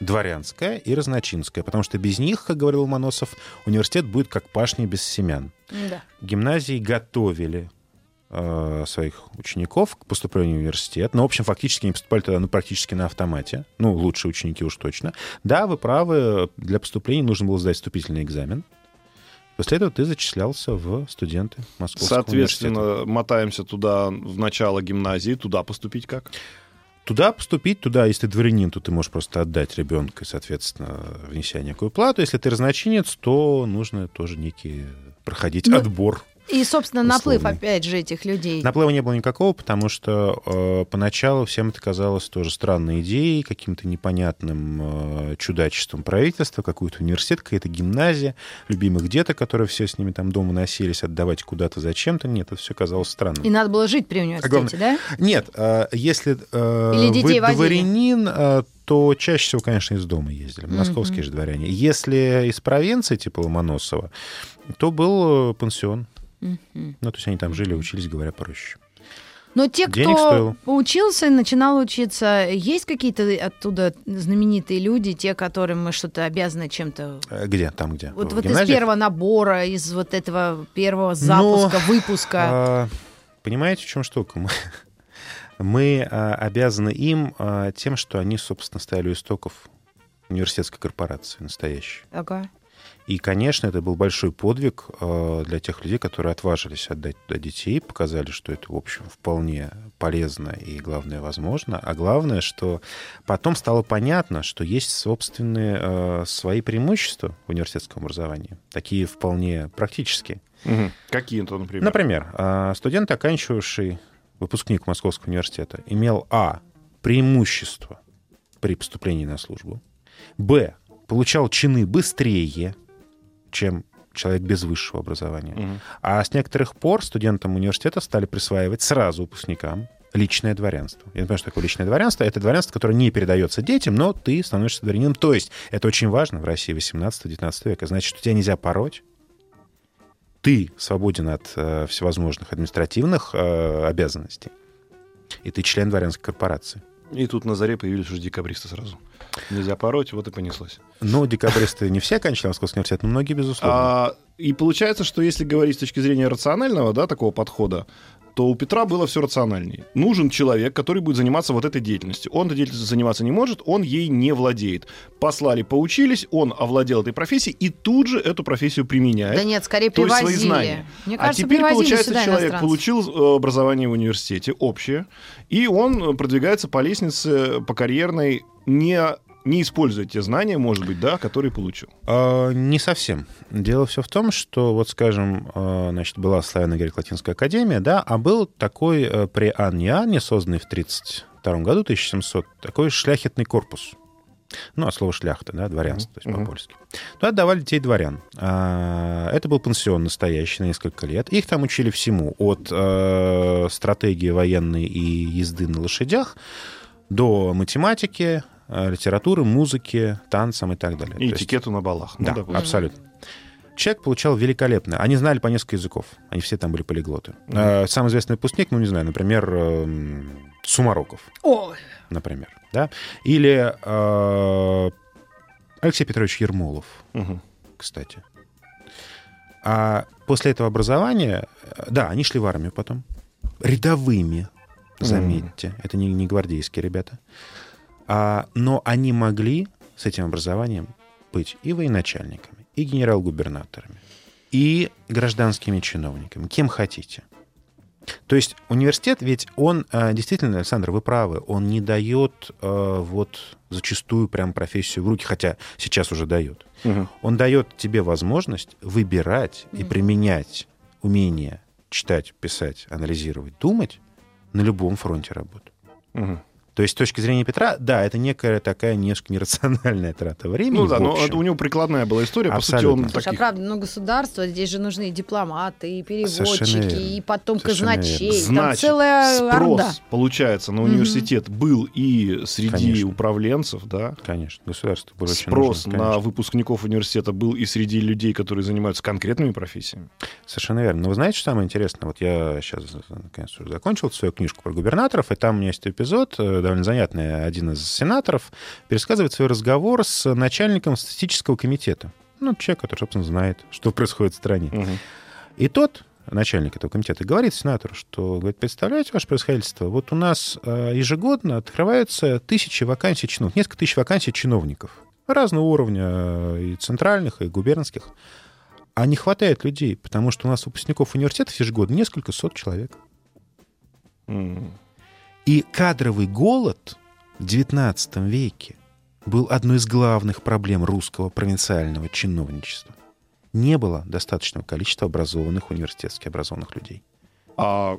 Дворянская 0.00 0.78
и 0.78 0.94
Разночинская, 0.94 1.62
потому 1.62 1.84
что 1.84 1.98
без 1.98 2.18
них, 2.18 2.44
как 2.46 2.56
говорил 2.56 2.82
Ломоносов, 2.82 3.36
университет 3.66 4.06
будет 4.06 4.28
как 4.28 4.48
пашня 4.48 4.86
без 4.86 5.02
семян. 5.02 5.52
Да. 5.68 6.02
Гимназии 6.22 6.78
готовили 6.78 7.70
э, 8.30 8.84
своих 8.86 9.24
учеников 9.38 9.96
к 9.96 10.06
поступлению 10.06 10.56
в 10.56 10.60
университет. 10.60 11.12
Но, 11.12 11.22
в 11.22 11.26
общем, 11.26 11.44
фактически 11.44 11.84
они 11.84 11.92
поступали 11.92 12.22
тогда 12.22 12.40
ну, 12.40 12.48
практически 12.48 12.94
на 12.94 13.06
автомате. 13.06 13.66
Ну, 13.76 13.92
лучшие 13.92 14.30
ученики 14.30 14.64
уж 14.64 14.76
точно. 14.76 15.12
Да, 15.44 15.66
вы 15.66 15.76
правы, 15.76 16.48
для 16.56 16.80
поступления 16.80 17.22
нужно 17.22 17.46
было 17.46 17.58
сдать 17.58 17.76
вступительный 17.76 18.22
экзамен. 18.22 18.64
После 19.60 19.76
этого 19.76 19.90
ты 19.90 20.06
зачислялся 20.06 20.72
в 20.72 21.06
студенты 21.10 21.62
Московского 21.78 22.24
университета. 22.26 22.74
Соответственно, 22.74 23.04
мотаемся 23.04 23.62
туда 23.62 24.08
в 24.08 24.38
начало 24.38 24.80
гимназии, 24.80 25.34
туда 25.34 25.62
поступить 25.64 26.06
как? 26.06 26.32
Туда 27.04 27.30
поступить, 27.32 27.78
туда, 27.78 28.06
если 28.06 28.26
дворянин, 28.26 28.70
то 28.70 28.80
ты 28.80 28.90
можешь 28.90 29.10
просто 29.10 29.42
отдать 29.42 29.76
ребенка, 29.76 30.24
и, 30.24 30.26
соответственно, 30.26 31.04
внеся 31.28 31.60
некую 31.60 31.90
плату. 31.90 32.22
Если 32.22 32.38
ты 32.38 32.48
разночинец, 32.48 33.18
то 33.20 33.66
нужно 33.66 34.08
тоже 34.08 34.38
некий 34.38 34.86
проходить 35.26 35.66
Ну, 35.66 35.76
отбор. 35.76 36.24
И, 36.52 36.64
собственно, 36.64 37.02
наплыв, 37.02 37.38
условный. 37.38 37.56
опять 37.58 37.84
же, 37.84 37.98
этих 37.98 38.24
людей. 38.24 38.62
Наплыва 38.62 38.90
не 38.90 39.02
было 39.02 39.12
никакого, 39.14 39.52
потому 39.52 39.88
что 39.88 40.42
э, 40.46 40.84
поначалу 40.90 41.44
всем 41.44 41.68
это 41.68 41.80
казалось 41.80 42.28
тоже 42.28 42.50
странной 42.50 43.00
идеей, 43.02 43.42
каким-то 43.42 43.86
непонятным 43.86 44.80
э, 45.32 45.36
чудачеством 45.38 46.02
правительства, 46.02 46.62
какой-то 46.62 47.02
университет, 47.02 47.42
какая-то 47.42 47.68
гимназия, 47.68 48.34
любимых 48.68 49.08
деток, 49.08 49.38
которые 49.38 49.68
все 49.68 49.86
с 49.86 49.98
ними 49.98 50.10
там 50.12 50.32
дома 50.32 50.52
носились, 50.52 51.02
отдавать 51.02 51.42
куда-то 51.42 51.80
зачем-то. 51.80 52.28
Нет, 52.28 52.48
это 52.50 52.56
все 52.60 52.74
казалось 52.74 53.08
странным. 53.08 53.44
И 53.44 53.50
надо 53.50 53.70
было 53.70 53.86
жить 53.88 54.08
при 54.08 54.20
университете, 54.20 54.76
да? 54.76 54.98
Нет, 55.18 55.48
э, 55.54 55.86
если 55.92 56.36
э, 56.52 56.92
Или 56.96 57.12
детей 57.12 57.40
вы 57.40 57.46
водили? 57.46 57.56
дворянин, 57.56 58.28
э, 58.28 58.62
то 58.84 59.14
чаще 59.14 59.44
всего, 59.46 59.60
конечно, 59.60 59.94
из 59.94 60.04
дома 60.04 60.32
ездили. 60.32 60.66
Московские 60.66 61.18
Мгм. 61.18 61.24
же 61.26 61.30
дворяне. 61.30 61.66
Если 61.68 62.48
из 62.48 62.60
провинции, 62.60 63.14
типа 63.16 63.40
Ломоносова, 63.40 64.10
то 64.78 64.90
был 64.90 65.50
э, 65.50 65.54
пансион. 65.54 66.06
Мгм. 66.40 66.96
Ну, 67.00 67.10
то 67.10 67.16
есть 67.16 67.28
они 67.28 67.36
там 67.36 67.54
жили, 67.54 67.74
учились, 67.74 68.08
говоря 68.08 68.32
проще. 68.32 68.78
Но 69.54 69.66
те, 69.66 69.86
Денег 69.88 70.16
кто 70.16 70.26
стоило. 70.28 70.56
учился 70.64 71.26
и 71.26 71.30
начинал 71.30 71.78
учиться, 71.78 72.46
есть 72.48 72.84
какие-то 72.84 73.24
оттуда 73.44 73.92
знаменитые 74.06 74.78
люди, 74.78 75.12
те, 75.12 75.34
которым 75.34 75.82
мы 75.82 75.90
что-то 75.92 76.24
обязаны 76.24 76.68
чем-то 76.68 77.20
Э, 77.30 77.46
Где? 77.46 77.70
Там 77.72 77.94
где? 77.94 78.12
Вот, 78.12 78.32
вот 78.32 78.46
из 78.46 78.66
первого 78.68 78.94
набора, 78.94 79.64
из 79.64 79.92
вот 79.92 80.14
этого 80.14 80.66
первого 80.74 81.16
запуска, 81.16 81.80
выпуска. 81.88 82.38
А, 82.42 82.88
Понимаете, 83.42 83.82
в 83.82 83.86
чем 83.86 84.04
штука? 84.04 84.38
Мы, 84.38 84.48
мы, 85.58 86.08
а, 86.08 86.34
обязаны 86.36 86.90
им 86.90 87.34
а, 87.38 87.72
тем, 87.72 87.96
что 87.96 88.20
они, 88.20 88.38
собственно, 88.38 88.80
стояли 88.80 89.08
у 89.08 89.12
истоков 89.14 89.68
университетской 90.28 90.78
корпорации 90.78 91.42
настоящей. 91.42 92.02
Ага. 92.12 92.48
И, 93.06 93.18
конечно, 93.18 93.66
это 93.66 93.82
был 93.82 93.96
большой 93.96 94.30
подвиг 94.30 94.86
э, 95.00 95.44
для 95.46 95.58
тех 95.58 95.84
людей, 95.84 95.98
которые 95.98 96.32
отважились 96.32 96.88
отдать 96.88 97.16
туда 97.26 97.40
детей, 97.40 97.80
показали, 97.80 98.30
что 98.30 98.52
это, 98.52 98.72
в 98.72 98.76
общем, 98.76 99.04
вполне 99.04 99.70
полезно 99.98 100.50
и, 100.50 100.78
главное, 100.78 101.20
возможно. 101.20 101.78
А 101.78 101.94
главное, 101.94 102.40
что 102.40 102.80
потом 103.26 103.56
стало 103.56 103.82
понятно, 103.82 104.42
что 104.42 104.62
есть 104.62 104.90
собственные 104.90 105.78
э, 105.80 106.24
свои 106.26 106.60
преимущества 106.60 107.36
в 107.46 107.50
университетском 107.50 108.02
образовании, 108.02 108.56
такие 108.70 109.06
вполне 109.06 109.68
практические. 109.74 110.40
Мгм. 110.64 110.92
Какие-то, 111.08 111.58
например. 111.58 111.84
Например, 111.84 112.34
э, 112.36 112.74
студент, 112.76 113.10
оканчивавший 113.10 113.98
выпускник 114.38 114.86
Московского 114.86 115.28
университета, 115.28 115.82
имел 115.86 116.26
а. 116.30 116.60
преимущество 117.02 118.00
при 118.60 118.74
поступлении 118.74 119.24
на 119.24 119.38
службу, 119.38 119.82
б. 120.38 120.74
получал 121.06 121.48
чины 121.48 121.86
быстрее, 121.86 122.74
чем 123.50 123.84
человек 124.12 124.42
без 124.42 124.64
высшего 124.64 125.00
образования. 125.00 125.54
Мгм. 125.54 125.80
А 126.02 126.22
с 126.22 126.32
некоторых 126.32 126.74
пор 126.74 127.04
студентам 127.04 127.56
университета 127.56 128.00
стали 128.00 128.26
присваивать 128.26 128.82
сразу 128.82 129.22
выпускникам 129.22 129.88
личное 130.12 130.54
дворянство. 130.54 131.10
Я 131.14 131.20
не 131.20 131.26
понимаю, 131.26 131.38
что 131.38 131.46
такое 131.46 131.62
личное 131.62 131.86
дворянство. 131.86 132.24
Это 132.24 132.40
дворянство, 132.40 132.72
которое 132.72 132.94
не 132.94 133.10
передается 133.10 133.62
детям, 133.62 133.94
но 133.94 134.12
ты 134.12 134.42
становишься 134.42 134.82
дворянином. 134.82 135.14
То 135.14 135.32
есть 135.32 135.52
это 135.70 135.86
очень 135.88 136.08
важно 136.08 136.40
в 136.40 136.44
России 136.44 136.74
18-19 136.74 137.68
века. 137.68 137.86
Значит, 137.86 138.08
что 138.10 138.22
тебя 138.22 138.34
нельзя 138.34 138.56
пороть. 138.56 139.02
Ты 140.40 140.70
свободен 140.78 141.28
от 141.28 141.52
э, 141.56 141.86
всевозможных 141.86 142.52
административных 142.52 143.30
э, 143.34 143.86
обязанностей. 143.86 144.50
И 145.44 145.50
ты 145.50 145.62
член 145.62 145.90
дворянской 145.90 146.24
корпорации. 146.24 146.82
И 147.12 147.26
тут 147.26 147.44
на 147.44 147.54
заре 147.54 147.76
появились 147.76 148.10
уже 148.10 148.20
декабристы 148.20 148.68
сразу. 148.68 148.98
Нельзя 149.50 149.76
пороть, 149.76 150.12
вот 150.12 150.28
и 150.28 150.30
понеслось. 150.30 150.78
Но 151.00 151.26
декабристы 151.26 151.90
не 151.90 152.00
все 152.00 152.16
оканчивали 152.16 152.48
Московский 152.48 152.78
университет, 152.78 153.02
но 153.02 153.08
многие, 153.08 153.34
безусловно. 153.34 153.76
А, 153.76 154.16
и 154.38 154.52
получается, 154.52 155.04
что 155.04 155.22
если 155.22 155.44
говорить 155.44 155.76
с 155.76 155.80
точки 155.80 156.00
зрения 156.00 156.28
рационального, 156.28 156.92
да, 156.92 157.06
такого 157.06 157.30
подхода, 157.30 157.86
то 158.34 158.46
у 158.46 158.54
Петра 158.54 158.86
было 158.86 159.06
все 159.06 159.20
рациональнее. 159.20 159.84
Нужен 159.94 160.30
человек, 160.30 160.74
который 160.74 161.02
будет 161.02 161.16
заниматься 161.16 161.52
вот 161.52 161.64
этой 161.64 161.80
деятельностью. 161.80 162.32
Он 162.32 162.46
этой 162.46 162.56
деятельностью 162.56 162.88
заниматься 162.88 163.24
не 163.24 163.32
может, 163.32 163.60
он 163.64 163.82
ей 163.82 164.08
не 164.08 164.32
владеет. 164.32 164.86
Послали, 165.20 165.62
поучились, 165.62 166.26
он 166.30 166.54
овладел 166.56 167.02
этой 167.02 167.12
профессией 167.12 167.56
и 167.58 167.68
тут 167.68 168.06
же 168.06 168.18
эту 168.18 168.44
профессию 168.44 168.86
применяет. 168.86 169.36
Да 169.36 169.44
нет, 169.44 169.64
скорее 169.64 169.90
то 169.90 170.02
есть 170.02 170.16
свои 170.16 170.26
привозили. 170.26 170.48
знания. 170.48 170.86
Мне 171.06 171.16
а 171.16 171.18
кажется, 171.18 171.42
теперь, 171.42 171.58
привозили 171.58 171.76
получается, 171.76 172.10
сюда 172.10 172.24
человек 172.24 172.60
получил 172.60 173.00
э, 173.00 173.36
образование 173.36 173.88
в 173.88 173.92
университете 173.92 174.52
общее, 174.52 175.06
и 175.48 175.66
он 175.66 176.16
продвигается 176.16 176.68
по 176.68 176.80
лестнице, 176.80 177.60
по 177.60 177.74
карьерной, 177.74 178.42
не, 178.66 179.00
не 179.44 179.62
используя 179.62 180.04
те 180.04 180.22
знания, 180.22 180.58
может 180.58 180.86
быть, 180.86 181.00
да, 181.00 181.18
которые 181.18 181.50
получил. 181.52 181.88
А, 182.06 182.50
Не 182.50 182.78
совсем. 182.78 183.26
Дело 183.50 183.86
все 183.86 184.02
в 184.02 184.08
том, 184.08 184.30
что, 184.30 184.74
вот, 184.74 184.88
скажем, 184.88 185.50
а, 185.54 185.90
значит, 185.90 186.18
была 186.18 186.40
славяно-греко-латинская 186.42 187.32
академия, 187.32 187.80
да, 187.80 188.00
а 188.00 188.18
был 188.18 188.46
такой 188.46 189.02
э, 189.02 189.26
при 189.26 189.52
Анне 189.56 189.92
Анне, 189.94 190.20
созданный 190.20 190.58
в 190.58 190.64
1932 190.64 191.58
году, 191.60 191.80
1700, 191.80 192.44
такой 192.60 192.90
шляхетный 192.90 193.44
корпус. 193.44 193.92
Ну, 194.74 194.88
от 194.88 194.94
слова 194.94 195.12
шляхта, 195.12 195.52
да, 195.52 195.68
дворянство, 195.68 196.12
то 196.12 196.18
есть 196.18 196.26
Мгм. 196.26 196.44
по-польски. 196.44 196.74
Туда 197.14 197.28
отдавали 197.28 197.60
детей 197.60 197.78
дворян. 197.78 198.20
А, 198.36 199.30
Это 199.32 199.48
был 199.48 199.60
пансион 199.60 200.02
настоящий 200.02 200.64
на 200.64 200.66
несколько 200.66 201.06
лет. 201.06 201.28
Их 201.32 201.46
там 201.46 201.62
учили 201.62 201.90
всему. 201.90 202.34
От 202.36 202.66
э, 202.70 203.68
стратегии 203.70 204.30
военной 204.30 204.82
и 204.84 204.98
езды 204.98 205.68
на 205.68 205.80
лошадях 205.80 206.36
до 207.10 207.52
математики, 207.54 208.42
э, 208.68 208.90
литературы, 208.90 209.44
музыки, 209.44 210.18
танцам 210.30 210.72
и 210.72 210.76
так 210.76 210.96
далее. 210.96 211.16
И 211.16 211.18
То 211.18 211.24
есть- 211.24 211.42
этикету 211.42 211.70
на 211.70 211.82
балах. 211.82 212.14
Ну, 212.18 212.26
да, 212.26 212.32
допустим. 212.34 212.56
абсолютно. 212.60 213.12
Человек 213.76 214.02
получал 214.02 214.36
великолепно. 214.36 214.98
Они 214.98 215.16
знали 215.16 215.38
по 215.38 215.46
несколько 215.48 215.76
языков. 215.76 216.04
Они 216.28 216.40
все 216.40 216.56
там 216.56 216.70
были 216.72 216.82
полиглоты. 216.82 217.32
Э, 217.48 217.86
Самый 217.86 218.08
известный 218.08 218.32
выпускник, 218.34 218.70
ну, 218.70 218.78
не 218.78 218.86
знаю, 218.86 219.06
например, 219.06 219.48
эм, 219.54 220.30
Сумароков, 220.62 221.20
Ой, 221.42 221.76
например. 222.10 222.48
Да? 222.72 222.90
Или 223.24 223.74
э, 223.82 224.90
Алексей 225.80 226.04
Петрович 226.04 226.40
Ермолов, 226.40 226.84
Мгм. 227.14 227.40
кстати. 227.78 228.22
А 229.64 230.04
после 230.26 230.50
этого 230.52 230.68
образования, 230.68 231.46
да, 231.88 232.08
они 232.08 232.22
шли 232.24 232.38
в 232.40 232.46
армию 232.46 232.72
потом. 232.72 233.02
Рядовыми, 233.60 234.48
заметьте. 235.06 235.74
Это 235.82 235.96
не, 235.96 236.12
не 236.12 236.26
гвардейские 236.26 236.82
ребята. 236.82 237.18
А, 238.06 238.48
но 238.54 238.82
они 238.84 239.12
могли 239.12 239.68
с 239.96 240.06
этим 240.06 240.24
образованием 240.24 240.88
быть 241.32 241.56
и 241.62 241.72
военачальниками, 241.72 242.66
и 242.74 242.84
генерал-губернаторами, 242.84 244.00
и 244.50 244.90
гражданскими 245.08 245.80
чиновниками, 245.80 246.48
кем 246.48 246.68
хотите. 246.68 247.22
То 248.26 248.36
есть 248.36 248.56
университет, 248.68 249.18
ведь 249.20 249.46
он 249.56 249.86
э, 249.92 250.12
действительно, 250.12 250.56
Александр, 250.56 250.90
вы 250.90 251.00
правы, 251.00 251.42
он 251.46 251.68
не 251.68 251.80
дает 251.80 252.50
э, 252.60 252.98
вот 253.00 253.58
зачастую 253.68 254.28
прям 254.28 254.52
профессию 254.52 255.04
в 255.04 255.08
руки, 255.08 255.24
хотя 255.24 255.56
сейчас 255.76 256.10
уже 256.10 256.26
дает. 256.26 256.66
Мгм. 256.82 257.08
Он 257.22 257.36
дает 257.36 257.76
тебе 257.76 258.02
возможность 258.02 258.76
выбирать 258.80 259.66
и 259.72 259.84
применять 259.84 260.66
умение 261.02 261.60
читать, 261.90 262.34
писать, 262.40 262.86
анализировать, 262.90 263.54
думать 263.60 264.00
на 264.52 264.62
любом 264.62 264.96
фронте 264.96 265.34
работы. 265.34 265.70
Мгм. 266.12 266.40
То 266.74 266.82
есть 266.82 266.92
с 266.92 266.94
точки 266.94 267.20
зрения 267.20 267.44
Петра, 267.44 267.76
да, 267.78 268.04
это 268.04 268.18
некая 268.18 268.60
такая 268.60 268.94
немножко 268.94 269.32
нерациональная 269.32 270.12
трата 270.12 270.48
времени. 270.48 270.78
Ну 270.78 270.86
да, 270.86 270.98
но 270.98 271.16
это 271.16 271.36
у 271.36 271.42
него 271.42 271.54
прикладная 271.56 272.06
была 272.06 272.24
история. 272.24 272.50
По 272.50 272.60
сути, 272.60 272.74
Абсолютно. 272.76 273.04
он 273.04 273.10
Слушай, 273.10 273.22
а 273.22 273.24
таких... 273.24 273.38
правда, 273.38 273.60
ну 273.62 273.78
государство, 273.78 274.46
здесь 274.46 274.70
же 274.70 274.78
нужны 274.78 275.08
и 275.08 275.10
дипломаты, 275.10 275.98
и 275.98 276.02
переводчики, 276.02 277.16
и 277.16 277.20
потом 277.20 277.58
Совершенно 277.58 277.96
казначей. 277.96 278.30
верно. 278.30 278.46
Там 278.46 278.54
Значит, 278.54 278.80
целая 278.80 279.36
спрос, 279.36 279.80
орда. 279.80 279.92
получается, 280.10 280.72
на 280.72 280.82
университет 280.82 281.48
был 281.48 281.88
и 281.94 282.42
среди 282.46 282.70
Конечно. 282.70 283.08
управленцев, 283.08 283.84
да. 283.86 284.14
Конечно, 284.24 284.62
государство 284.66 285.14
было 285.16 285.30
очень 285.30 285.42
Спрос 285.42 285.86
нужно, 285.86 285.98
на 285.98 286.18
выпускников 286.18 286.84
университета 286.84 287.32
был 287.32 287.54
и 287.54 287.64
среди 287.66 288.00
людей, 288.00 288.32
которые 288.32 288.62
занимаются 288.64 289.02
конкретными 289.02 289.52
профессиями. 289.52 290.08
Совершенно 290.46 290.80
верно. 290.80 291.02
Но 291.02 291.08
вы 291.08 291.14
знаете, 291.14 291.38
что 291.38 291.50
самое 291.50 291.64
интересное? 291.64 292.06
Вот 292.06 292.20
я 292.20 292.60
сейчас, 292.60 292.84
наконец, 293.08 293.58
уже 293.58 293.70
закончил 293.70 294.10
свою 294.10 294.32
книжку 294.32 294.62
про 294.62 294.72
губернаторов, 294.72 295.30
и 295.32 295.34
там 295.34 295.56
у 295.56 295.58
меня 295.58 295.68
есть 295.68 295.86
эпизод, 295.86 296.36
э, 296.38 296.59
довольно 296.62 296.84
занятный, 296.84 297.44
один 297.44 297.70
из 297.72 297.84
сенаторов 297.86 298.52
пересказывает 298.88 299.32
свой 299.32 299.48
разговор 299.48 300.04
с 300.04 300.32
начальником 300.34 300.96
статистического 300.96 301.56
комитета. 301.56 302.12
Ну, 302.40 302.54
человек, 302.54 302.80
который, 302.80 303.00
собственно, 303.00 303.24
знает, 303.24 303.58
что 303.70 303.92
происходит 303.92 304.34
в 304.34 304.36
стране. 304.36 304.70
Мгм. 304.72 304.98
И 305.56 305.68
тот, 305.68 306.04
начальник 306.30 306.76
этого 306.76 306.90
комитета, 306.90 307.24
говорит 307.24 307.54
сенатору, 307.54 307.94
что, 307.94 308.38
говорит, 308.38 308.58
представляете, 308.58 309.10
ваше 309.12 309.26
происходительство, 309.26 309.86
вот 309.86 310.12
у 310.12 310.16
нас 310.16 310.58
э, 310.62 310.92
ежегодно 310.94 311.58
открываются 311.58 312.40
тысячи 312.40 312.84
вакансий 312.84 313.28
чиновников, 313.28 313.56
несколько 313.56 313.78
тысяч 313.78 313.96
вакансий 313.96 314.32
чиновников 314.32 314.90
разного 315.26 315.64
уровня, 315.64 316.04
э, 316.04 316.62
и 316.62 316.76
центральных, 316.76 317.42
и 317.42 317.46
губернских. 317.46 318.08
А 318.94 319.06
не 319.06 319.16
хватает 319.16 319.64
людей, 319.64 319.96
потому 319.96 320.30
что 320.30 320.46
у 320.48 320.50
нас 320.50 320.66
выпускников 320.66 321.14
университетов 321.14 321.54
ежегодно 321.58 321.94
несколько 321.94 322.32
сот 322.32 322.54
человек. 322.54 322.92
М. 324.26 324.72
И 325.50 325.64
кадровый 325.72 326.28
голод 326.28 326.96
в 327.40 327.44
XIX 327.44 328.28
веке 328.28 328.76
был 329.26 329.48
одной 329.50 329.78
из 329.78 329.86
главных 329.86 330.42
проблем 330.42 330.84
русского 330.84 331.28
провинциального 331.28 332.08
чиновничества. 332.08 332.94
не 333.52 333.76
было 333.78 334.04
достаточного 334.06 334.64
количества 334.64 335.06
образованных, 335.08 335.72
университетски 335.72 336.28
образованных 336.28 336.76
людей. 336.76 337.02
А 337.56 337.98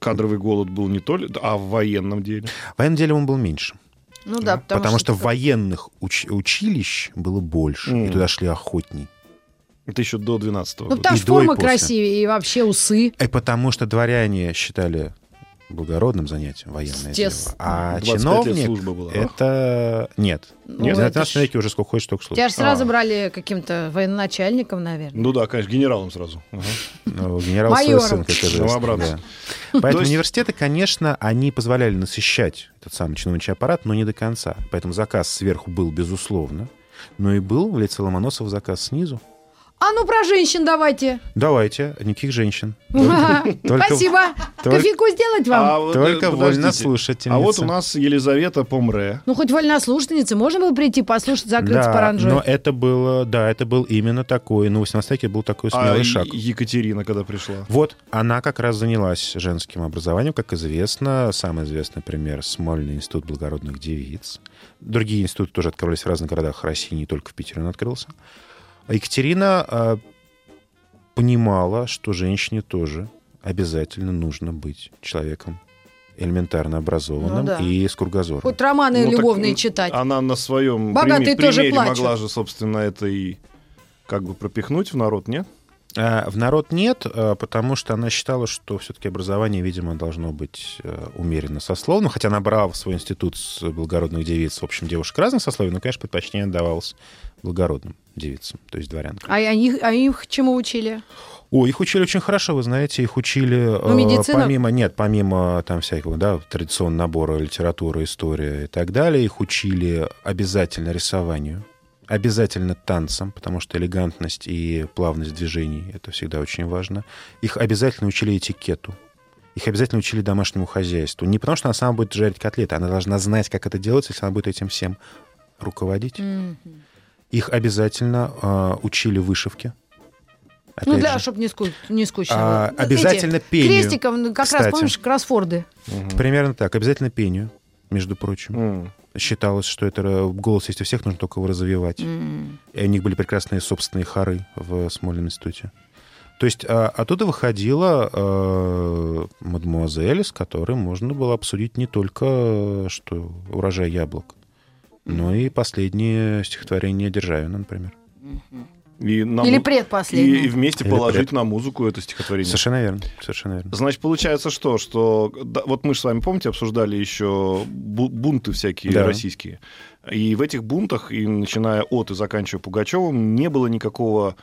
кадровый 0.00 0.36
голод 0.38 0.68
был 0.68 0.88
не 0.88 0.98
только, 0.98 1.38
а 1.40 1.56
в 1.56 1.68
военном 1.68 2.24
деле. 2.24 2.48
В 2.74 2.78
военном 2.78 2.96
деле 2.96 3.14
он 3.14 3.24
был 3.24 3.36
меньше. 3.36 3.76
Ну 4.24 4.40
да, 4.40 4.56
Потому, 4.56 4.80
потому, 4.80 4.98
что, 4.98 5.14
военных 5.14 5.90
уч- 6.00 6.28
училищ 6.28 7.12
было 7.14 7.38
больше, 7.38 7.92
Мгм. 7.94 8.06
и 8.06 8.10
туда 8.10 8.26
шли 8.26 8.48
охотней. 8.48 9.06
Это 9.86 10.02
еще 10.02 10.18
до 10.18 10.38
12 10.38 10.80
Ну, 10.80 10.88
года. 10.88 10.96
потому 11.02 11.16
и 11.16 11.20
что 11.20 11.34
форма 11.34 11.54
красивее, 11.56 12.22
и 12.22 12.26
вообще 12.26 12.64
усы. 12.64 13.08
И 13.16 13.28
потому 13.28 13.70
что 13.70 13.86
дворяне 13.86 14.52
считали 14.54 15.14
благородным 15.74 16.26
занятием 16.26 16.72
военное 16.72 17.12
дело. 17.12 17.30
Естественно. 17.30 17.56
А 17.58 18.00
25 18.00 18.06
лет 18.14 18.20
чиновник 18.20 18.66
служба 18.66 18.94
была. 18.94 19.12
это... 19.12 20.08
Нет. 20.16 20.48
Ну, 20.66 20.84
Нет, 20.84 20.96
в 20.96 21.00
это 21.00 21.10
19 21.10 21.32
ж- 21.32 21.40
веке 21.40 21.58
уже 21.58 21.68
сколько 21.68 21.90
хочешь, 21.90 22.04
столько 22.06 22.24
служишь. 22.24 22.36
Тебя 22.38 22.48
же 22.48 22.54
сразу 22.54 22.84
А. 22.84 22.86
брали 22.86 23.30
каким-то 23.34 23.90
военачальником, 23.92 24.82
наверное. 24.82 25.20
Ну 25.20 25.32
да, 25.32 25.46
конечно, 25.46 25.70
генералом 25.70 26.10
сразу. 26.10 26.42
Ну, 27.04 27.38
генерал 27.40 27.76
свой 27.76 28.00
сын, 28.00 28.24
как. 28.24 29.20
Поэтому 29.82 30.04
университеты, 30.04 30.52
конечно, 30.52 31.16
они 31.20 31.50
позволяли 31.50 31.94
насыщать 31.94 32.70
этот 32.80 32.94
самый 32.94 33.16
чиновничий 33.16 33.52
аппарат, 33.52 33.84
но 33.84 33.94
не 33.94 34.04
до 34.04 34.12
конца. 34.12 34.56
Поэтому 34.70 34.94
заказ 34.94 35.28
сверху 35.28 35.70
был, 35.70 35.90
безусловно. 35.90 36.68
Но 37.18 37.34
и 37.34 37.40
был 37.40 37.70
в 37.70 37.78
лице 37.78 38.02
Ломоносова 38.02 38.48
заказ 38.48 38.80
снизу. 38.82 39.20
А 39.80 39.92
ну 39.92 40.06
про 40.06 40.24
женщин 40.24 40.64
давайте. 40.64 41.20
Давайте, 41.34 41.94
никаких 42.00 42.32
женщин. 42.32 42.74
только- 42.92 43.84
Спасибо. 43.86 44.20
только- 44.62 44.78
Кофейку 44.78 45.04
сделать 45.10 45.46
вам? 45.46 45.90
А 45.90 45.92
Только 45.92 46.26
э, 46.26 46.30
вольнослушательница. 46.30 47.34
А 47.34 47.38
вот 47.38 47.58
у 47.58 47.64
нас 47.66 47.94
Елизавета 47.94 48.64
Помре. 48.64 49.20
Ну, 49.26 49.34
хоть 49.34 49.50
вольнослушательница, 49.50 50.36
можно 50.36 50.60
было 50.60 50.72
прийти 50.74 51.02
послушать 51.02 51.48
закрыться 51.48 51.82
Да, 51.82 51.92
паранжой? 51.92 52.32
но 52.32 52.40
это 52.40 52.72
было, 52.72 53.26
да, 53.26 53.50
это 53.50 53.66
был 53.66 53.82
именно 53.82 54.24
такой, 54.24 54.70
ну, 54.70 54.78
в 54.78 54.82
18 54.82 55.10
веке 55.10 55.28
был 55.28 55.42
такой 55.42 55.70
смелый 55.70 56.00
А 56.00 56.04
шаг. 56.04 56.26
Е- 56.26 56.38
Екатерина, 56.38 57.04
когда 57.04 57.24
пришла. 57.24 57.66
Вот, 57.68 57.96
она 58.10 58.40
как 58.40 58.60
раз 58.60 58.76
занялась 58.76 59.32
женским 59.34 59.82
образованием, 59.82 60.32
как 60.32 60.52
известно. 60.54 61.30
Самый 61.32 61.64
известный 61.66 62.00
пример— 62.00 62.42
Смольный 62.44 62.94
институт 62.94 63.26
благородных 63.26 63.78
девиц. 63.80 64.40
Другие 64.80 65.22
институты 65.24 65.52
тоже 65.52 65.68
открывались 65.68 66.04
в 66.04 66.06
разных 66.06 66.30
городах 66.30 66.64
России, 66.64 66.94
не 66.94 67.06
только 67.06 67.30
в 67.30 67.34
Питере 67.34 67.60
он 67.62 67.68
открылся. 67.68 68.08
А 68.86 68.94
Екатерина 68.94 69.66
э, 69.68 69.96
понимала, 71.14 71.86
что 71.86 72.12
женщине 72.12 72.60
тоже 72.62 73.08
обязательно 73.42 74.12
нужно 74.12 74.52
быть 74.52 74.90
человеком 75.00 75.58
элементарно 76.16 76.78
образованным 76.78 77.40
Ну 77.40 77.46
да. 77.46 77.58
и 77.58 77.86
с 77.88 77.96
кругозором. 77.96 78.42
Хоть 78.42 78.60
романы 78.60 79.04
Ну, 79.04 79.10
любовные 79.12 79.54
читать. 79.54 79.92
Она 79.92 80.20
на 80.20 80.36
своем 80.36 80.94
Богатые 80.94 81.34
прими- 81.34 81.40
тоже 81.40 81.60
примере 81.62 81.74
плачут. 81.74 81.98
могла 81.98 82.16
же, 82.16 82.28
собственно, 82.28 82.78
это 82.78 83.06
и 83.06 83.36
как 84.06 84.22
бы 84.22 84.34
пропихнуть 84.34 84.92
в 84.92 84.96
народ, 84.96 85.26
нет? 85.28 85.46
А 85.96 86.28
В 86.30 86.36
народ 86.36 86.72
нет, 86.72 87.04
а, 87.06 87.34
потому 87.36 87.74
что 87.76 87.94
она 87.94 88.10
считала, 88.10 88.46
что 88.46 88.78
все-таки 88.78 89.08
образование, 89.08 89.62
видимо, 89.62 89.94
должно 89.96 90.32
быть 90.32 90.78
э, 90.84 91.06
умеренно 91.16 91.60
сословным, 91.60 92.10
хотя 92.10 92.28
она 92.28 92.40
брала 92.40 92.68
в 92.68 92.76
свой 92.76 92.94
институт 92.94 93.36
с 93.36 93.60
благородных 93.62 94.24
девиц, 94.24 94.58
в 94.60 94.64
общем, 94.64 94.86
девушек 94.88 95.16
разных 95.18 95.42
сословий, 95.42 95.72
но, 95.72 95.80
конечно, 95.80 96.00
предпочтение 96.00 96.46
отдавалось 96.46 96.94
благородным 97.42 97.94
девицам, 98.16 98.60
то 98.70 98.78
есть 98.78 98.90
дворянкам. 98.90 99.30
А 99.30 99.38
их, 99.40 99.82
а 99.82 99.92
их 99.92 100.26
чему 100.28 100.54
учили? 100.54 101.02
О, 101.50 101.66
их 101.66 101.80
учили 101.80 102.02
очень 102.02 102.20
хорошо, 102.20 102.54
вы 102.56 102.62
знаете, 102.62 103.02
их 103.02 103.16
учили 103.16 103.56
э, 103.56 103.88
Ну, 103.88 103.94
медицина? 103.94 104.40
помимо, 104.40 104.70
нет, 104.70 104.96
помимо 104.96 105.62
там 105.62 105.80
всякого, 105.80 106.16
да, 106.16 106.38
традиционного 106.50 107.06
набора 107.06 107.38
литературы, 107.38 108.04
история 108.04 108.64
и 108.64 108.66
так 108.66 108.90
далее, 108.90 109.24
их 109.24 109.40
учили 109.40 110.08
обязательно 110.24 110.90
рисованию, 110.90 111.64
обязательно 112.06 112.74
танцам, 112.74 113.30
потому 113.32 113.60
что 113.60 113.78
элегантность 113.78 114.46
и 114.46 114.86
плавность 114.94 115.34
движений— 115.34 115.84
это 115.94 116.10
всегда 116.10 116.40
очень 116.40 116.66
важно. 116.66 117.04
Их 117.40 117.56
обязательно 117.56 118.08
учили 118.08 118.36
этикету. 118.36 118.94
Их 119.54 119.68
обязательно 119.68 120.00
учили 120.00 120.20
домашнему 120.20 120.66
хозяйству. 120.66 121.24
Не 121.26 121.38
потому, 121.38 121.54
что 121.56 121.68
она 121.68 121.74
сама 121.74 121.92
будет 121.92 122.12
жарить 122.12 122.40
котлеты, 122.40 122.74
она 122.74 122.88
должна 122.88 123.18
знать, 123.20 123.48
как 123.48 123.64
это 123.66 123.78
делается, 123.78 124.12
если 124.12 124.24
она 124.26 124.32
будет 124.32 124.48
этим 124.48 124.68
всем 124.68 124.98
руководить. 125.60 126.18
Мгм. 126.18 126.56
Их 127.34 127.48
обязательно 127.48 128.30
э, 128.40 128.74
учили 128.82 129.18
вышивке. 129.18 129.72
Ну, 130.86 130.92
Опять 130.92 131.00
для, 131.00 131.12
же. 131.14 131.18
чтобы 131.18 131.40
не, 131.40 131.46
ску- 131.48 131.72
не 131.88 132.06
скучно. 132.06 132.36
А, 132.38 132.70
было. 132.70 132.78
обязательно 132.84 133.36
Эти, 133.36 133.44
пению, 133.50 133.82
Крестиком, 133.82 134.22
ну, 134.22 134.32
как 134.32 134.44
кстати. 134.44 134.62
раз, 134.62 134.70
помнишь, 134.72 134.98
кроссфорды. 134.98 135.64
Примерно 136.16 136.54
так. 136.54 136.76
Обязательно 136.76 137.10
пению, 137.10 137.50
между 137.90 138.14
прочим. 138.14 138.56
М. 138.56 138.92
Считалось, 139.18 139.66
что 139.66 139.84
это 139.84 140.02
э, 140.02 140.28
голос 140.28 140.68
есть 140.68 140.80
у 140.80 140.84
всех, 140.84 141.04
нужно 141.04 141.18
только 141.18 141.40
его 141.40 141.48
развивать. 141.48 141.98
М. 142.00 142.60
И 142.72 142.84
у 142.84 142.86
них 142.86 143.02
были 143.02 143.16
прекрасные 143.16 143.60
собственные 143.60 144.04
хоры 144.04 144.46
в 144.54 144.88
Смольном 144.90 145.26
институте. 145.26 145.72
То 146.38 146.46
есть 146.46 146.64
а, 146.68 146.88
оттуда 146.88 147.26
выходила 147.26 148.10
э, 148.12 149.26
мадемуазель, 149.40 150.22
с 150.22 150.30
которой 150.30 150.76
можно 150.76 151.14
было 151.14 151.34
обсудить 151.34 151.76
не 151.78 151.86
только 151.86 152.26
э, 152.28 152.86
что 152.90 153.32
урожай 153.50 153.90
яблок, 153.90 154.34
но 155.04 155.34
и 155.34 155.48
последние 155.48 156.44
стихотворения 156.44 157.10
Державина, 157.10 157.58
например. 157.58 157.92
И 159.00 159.24
на 159.24 159.42
Или 159.42 159.58
му- 159.58 159.62
предпоследний. 159.64 160.42
И, 160.42 160.44
и 160.44 160.48
вместе 160.48 160.84
Или 160.84 160.90
положить 160.90 161.16
пред. 161.28 161.32
на 161.32 161.44
музыку 161.44 161.84
это 161.86 162.00
стихотворение. 162.00 162.46
Совершенно 162.46 162.80
верно. 162.80 163.00
Совершенно 163.20 163.54
верно. 163.54 163.74
Значит, 163.74 164.00
получается 164.00 164.50
что? 164.50 164.78
Что 164.78 165.32
да, 165.44 165.62
вот 165.66 165.84
мы 165.84 165.94
же 165.94 166.00
с 166.00 166.04
вами, 166.04 166.20
помните, 166.20 166.48
обсуждали 166.48 166.96
еще 166.96 167.64
бу- 167.66 168.08
бунты 168.08 168.52
всякие 168.52 168.92
Да. 168.92 169.04
российские. 169.04 169.58
И 170.10 170.34
в 170.36 170.40
этих 170.40 170.62
бунтах, 170.62 171.10
и 171.10 171.26
начиная 171.26 171.82
от 171.82 172.12
и 172.12 172.14
заканчивая 172.14 172.60
Пугачевым, 172.62 173.34
не 173.34 173.50
было 173.50 173.66
никакого 173.66 174.36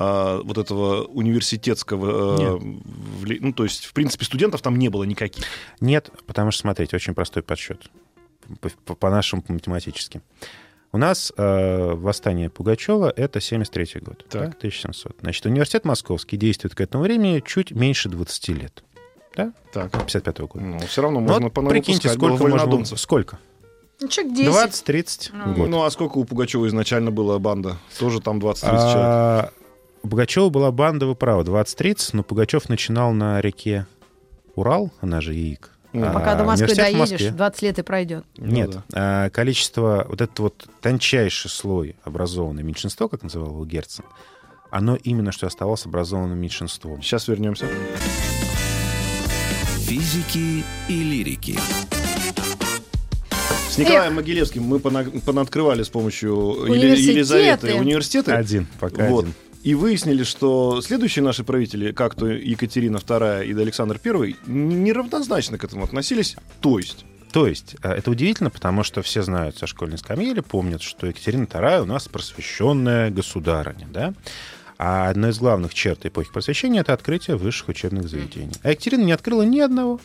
а, 0.00 0.40
вот 0.42 0.58
этого 0.58 1.02
университетского... 1.04 2.56
э, 2.56 2.58
вли- 3.20 3.38
Ну, 3.40 3.52
то 3.52 3.64
есть, 3.64 3.84
в 3.84 3.92
принципе, 3.92 4.24
студентов 4.24 4.62
там 4.62 4.76
не 4.76 4.88
было 4.90 5.02
никаких. 5.04 5.44
Нет, 5.80 6.10
потому 6.26 6.50
что, 6.52 6.62
смотрите, 6.62 6.94
очень 6.96 7.14
простой 7.14 7.42
подсчет. 7.42 7.90
По- 8.60 8.70
по- 8.84 8.94
По-нашему, 8.94 9.42
по-математически. 9.42 10.20
У 10.90 10.96
нас 10.98 11.32
э, 11.36 11.92
восстание 11.94 12.48
Пугачева— 12.48 13.12
это 13.16 13.40
73 13.40 14.00
год, 14.00 14.24
Так. 14.30 14.42
да, 14.52 14.56
1700. 14.58 15.16
Значит, 15.20 15.44
университет 15.46 15.84
московский 15.84 16.36
действует 16.38 16.74
к 16.74 16.80
этому 16.80 17.04
времени 17.04 17.42
чуть 17.46 17.72
меньше 17.72 18.08
20 18.08 18.48
лет, 18.54 18.82
да, 19.36 19.52
Так. 19.72 19.90
55 19.92 20.38
года. 20.46 20.64
Ну, 20.64 20.78
все 20.80 21.02
равно 21.02 21.20
Ну, 21.20 21.26
можно 21.28 21.44
вот 21.44 21.52
по 21.52 21.62
прикиньте, 21.62 22.08
сколько 22.08 22.28
можно... 22.42 22.48
вольнодумцев. 22.48 22.98
Сколько? 22.98 23.38
Ну, 24.00 24.08
человек 24.08 24.34
10. 24.34 24.88
20-30 24.88 25.30
Ну. 25.34 25.54
год. 25.54 25.68
Ну, 25.68 25.82
а 25.82 25.90
сколько 25.90 26.16
у 26.18 26.24
Пугачева 26.24 26.66
изначально 26.68 27.10
была 27.10 27.38
банда? 27.38 27.76
Тоже 27.98 28.20
там 28.22 28.38
20-30 28.38 28.60
человек. 28.60 28.96
А, 28.96 29.50
у 30.02 30.08
Пугачева 30.08 30.48
была 30.48 30.70
банда, 30.72 31.04
вы 31.06 31.14
правы, 31.16 31.42
20-30, 31.42 32.10
но 32.14 32.22
Пугачев 32.22 32.70
начинал 32.70 33.12
на 33.12 33.40
реке 33.42 33.86
Урал, 34.54 34.90
она 35.02 35.20
же 35.20 35.34
Яик. 35.34 35.70
Ну, 35.98 36.06
А 36.06 36.12
Пока 36.12 36.34
до 36.36 36.44
Москвы 36.44 36.74
доедешь, 36.74 36.98
Москве. 36.98 37.30
20 37.30 37.62
лет 37.62 37.78
и 37.78 37.82
пройдет. 37.82 38.24
Ну 38.36 38.46
Нет, 38.46 38.70
да. 38.70 38.82
а, 38.92 39.30
количество, 39.30 40.06
вот 40.08 40.20
это 40.20 40.42
вот 40.42 40.66
тончайший 40.80 41.50
слой 41.50 41.96
образованное 42.04 42.62
меньшинство, 42.62 43.08
как 43.08 43.22
называл 43.22 43.48
его 43.50 43.64
Герцен, 43.64 44.04
оно 44.70 44.96
именно 44.96 45.32
что 45.32 45.46
оставалось 45.46 45.86
образованным 45.86 46.38
меньшинством. 46.38 47.02
Сейчас 47.02 47.26
вернемся. 47.28 47.66
Физики 49.80 50.64
и 50.88 51.02
лирики. 51.02 51.58
С 53.70 53.78
Николаем 53.78 54.14
Могилевским 54.16 54.62
мы 54.62 54.78
пона- 54.78 55.20
понаоткрывали 55.24 55.82
с 55.82 55.88
помощью. 55.88 56.30
Елизаветы 56.68 57.74
университеты. 57.74 58.32
Один, 58.32 58.66
пока 58.80 59.06
Вот. 59.08 59.24
один. 59.24 59.34
И 59.62 59.74
выяснили, 59.74 60.22
что 60.22 60.80
следующие 60.80 61.22
наши 61.24 61.44
правители, 61.44 61.92
как 61.92 62.14
то 62.14 62.26
Екатерина 62.26 62.98
II 62.98 63.44
и 63.46 63.52
Александр 63.52 64.00
I, 64.04 64.36
неравнозначно 64.46 65.58
к 65.58 65.64
этому 65.64 65.84
относились. 65.84 66.36
То 66.60 66.78
есть, 66.78 67.04
То 67.32 67.46
есть, 67.46 67.76
а, 67.82 67.92
это 67.92 68.10
удивительно, 68.10 68.48
потому 68.50 68.82
что 68.84 69.02
все 69.02 69.22
знают 69.22 69.58
со 69.58 69.66
школьной 69.66 69.98
скамьи 69.98 70.30
или 70.30 70.40
помнят, 70.40 70.80
что 70.80 71.06
Екатерина 71.06 71.44
II 71.44 71.82
у 71.82 71.84
нас 71.84 72.08
просвещенная 72.08 73.10
государыня, 73.10 73.86
да? 73.92 74.14
А 74.78 75.10
одной 75.10 75.30
из 75.30 75.38
главных 75.38 75.74
черт 75.74 76.06
эпохи 76.06 76.32
просвещения— 76.32 76.80
это 76.82 76.92
открытие 76.92 77.36
высших 77.36 77.68
учебных 77.68 78.08
заведений. 78.08 78.54
А 78.62 78.70
Екатерина 78.70 79.02
не 79.02 79.12
открыла 79.12 79.42
ни 79.42 79.58
одного. 79.58 80.00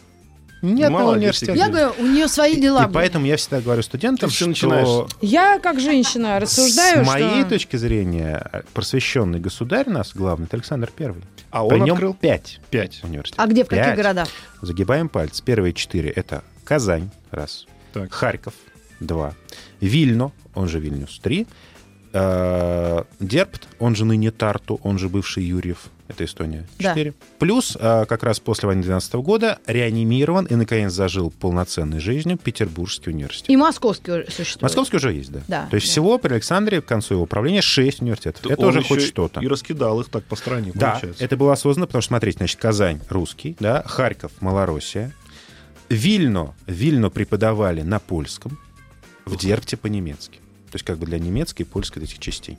Ни 0.63 0.81
одного 0.81 1.11
университета. 1.11 1.53
Я 1.53 1.67
говорю, 1.67 1.93
у 1.99 2.07
нее 2.07 2.27
свои 2.27 2.55
дела 2.55 2.83
И 2.83 2.85
были. 2.85 2.93
поэтому 2.93 3.25
я 3.25 3.35
всегда 3.37 3.59
говорю 3.61 3.83
студентам, 3.83 4.29
что 4.29 4.47
начинаешь. 4.47 5.09
Я, 5.21 5.59
как 5.59 5.79
женщина, 5.79 6.39
рассуждаю, 6.39 7.03
с 7.03 7.07
моей 7.07 7.41
что... 7.41 7.49
точки 7.49 7.75
зрения, 7.75 8.63
просвещенный 8.73 9.39
государь 9.39 9.89
у 9.89 9.91
нас 9.91 10.11
главный 10.15 10.45
это 10.45 10.55
Александр 10.55 10.89
Первый. 10.95 11.21
а 11.51 11.65
При 11.67 11.79
он 11.79 11.83
нем 11.83 11.93
открыл 11.95 12.13
пять 12.13 12.59
5. 12.71 13.01
университетов. 13.03 13.45
А 13.45 13.47
где, 13.47 13.65
в 13.65 13.67
каких 13.67 13.85
Пять. 13.85 13.97
городах? 13.97 14.27
Загибаем 14.61 15.09
пальцы. 15.09 15.43
Первые 15.43 15.73
четыре— 15.73 16.09
это 16.15 16.43
Казань, 16.63 17.09
раз. 17.29 17.65
Так. 17.91 18.13
Харьков, 18.13 18.53
два. 19.01 19.33
Вильно, 19.81 20.31
он 20.55 20.69
же 20.69 20.79
Вильнюс, 20.79 21.19
три. 21.19 21.45
Э, 22.13 23.03
Дерпт, 23.19 23.67
он 23.79 23.95
же 23.95 24.05
ныне 24.05 24.31
Тарту, 24.31 24.79
он 24.83 24.97
же 24.97 25.09
бывший 25.09 25.43
Юрьев, 25.43 25.89
это 26.07 26.25
Эстония, 26.25 26.65
Да. 26.79 26.89
4. 26.89 27.13
Плюс 27.39 27.75
э, 27.79 28.05
как 28.07 28.23
раз 28.23 28.39
после 28.39 28.67
войны 28.67 28.83
12 28.83 29.13
года 29.15 29.59
реанимирован 29.67 30.45
и, 30.45 30.55
наконец, 30.55 30.91
зажил 30.93 31.31
полноценной 31.31 31.99
жизнью 31.99 32.37
Петербургский 32.37 33.09
университет. 33.09 33.49
И 33.49 33.57
московский 33.57 34.25
существует. 34.29 34.61
Московский 34.61 34.97
уже 34.97 35.11
есть, 35.13 35.31
да. 35.31 35.41
Да, 35.47 35.67
То 35.69 35.75
есть 35.75 35.87
да. 35.87 35.91
всего 35.91 36.17
при 36.17 36.33
Александре 36.33 36.81
к 36.81 36.85
концу 36.85 37.15
его 37.15 37.25
правления 37.25 37.61
6 37.61 38.01
университетов. 38.01 38.45
это 38.49 38.61
Он 38.61 38.69
уже 38.69 38.83
хоть 38.83 39.01
что-то. 39.01 39.39
И 39.41 39.47
раскидал 39.47 39.99
их 40.01 40.09
так 40.09 40.23
по 40.25 40.35
стране, 40.35 40.71
Да, 40.75 40.91
получается. 40.91 41.23
это 41.23 41.35
было 41.37 41.53
осознанно, 41.53 41.87
потому 41.87 42.01
что, 42.01 42.09
смотрите, 42.09 42.37
значит, 42.37 42.59
Казань 42.59 42.99
русский, 43.09 43.55
да, 43.59 43.83
Харьков 43.85 44.31
Малороссия, 44.39 45.13
Вильно, 45.89 46.53
Вильно 46.67 47.09
преподавали 47.09 47.81
на 47.81 47.99
польском, 47.99 48.57
в 49.25 49.37
Дерпте 49.37 49.77
по-немецки. 49.77 50.39
То 50.73 50.77
есть 50.77 50.85
как 50.87 50.97
бы 50.97 51.05
для 51.05 51.19
немецкой 51.19 51.61
и 51.61 51.65
польской 51.65 52.01
этих 52.01 52.17
частей. 52.17 52.57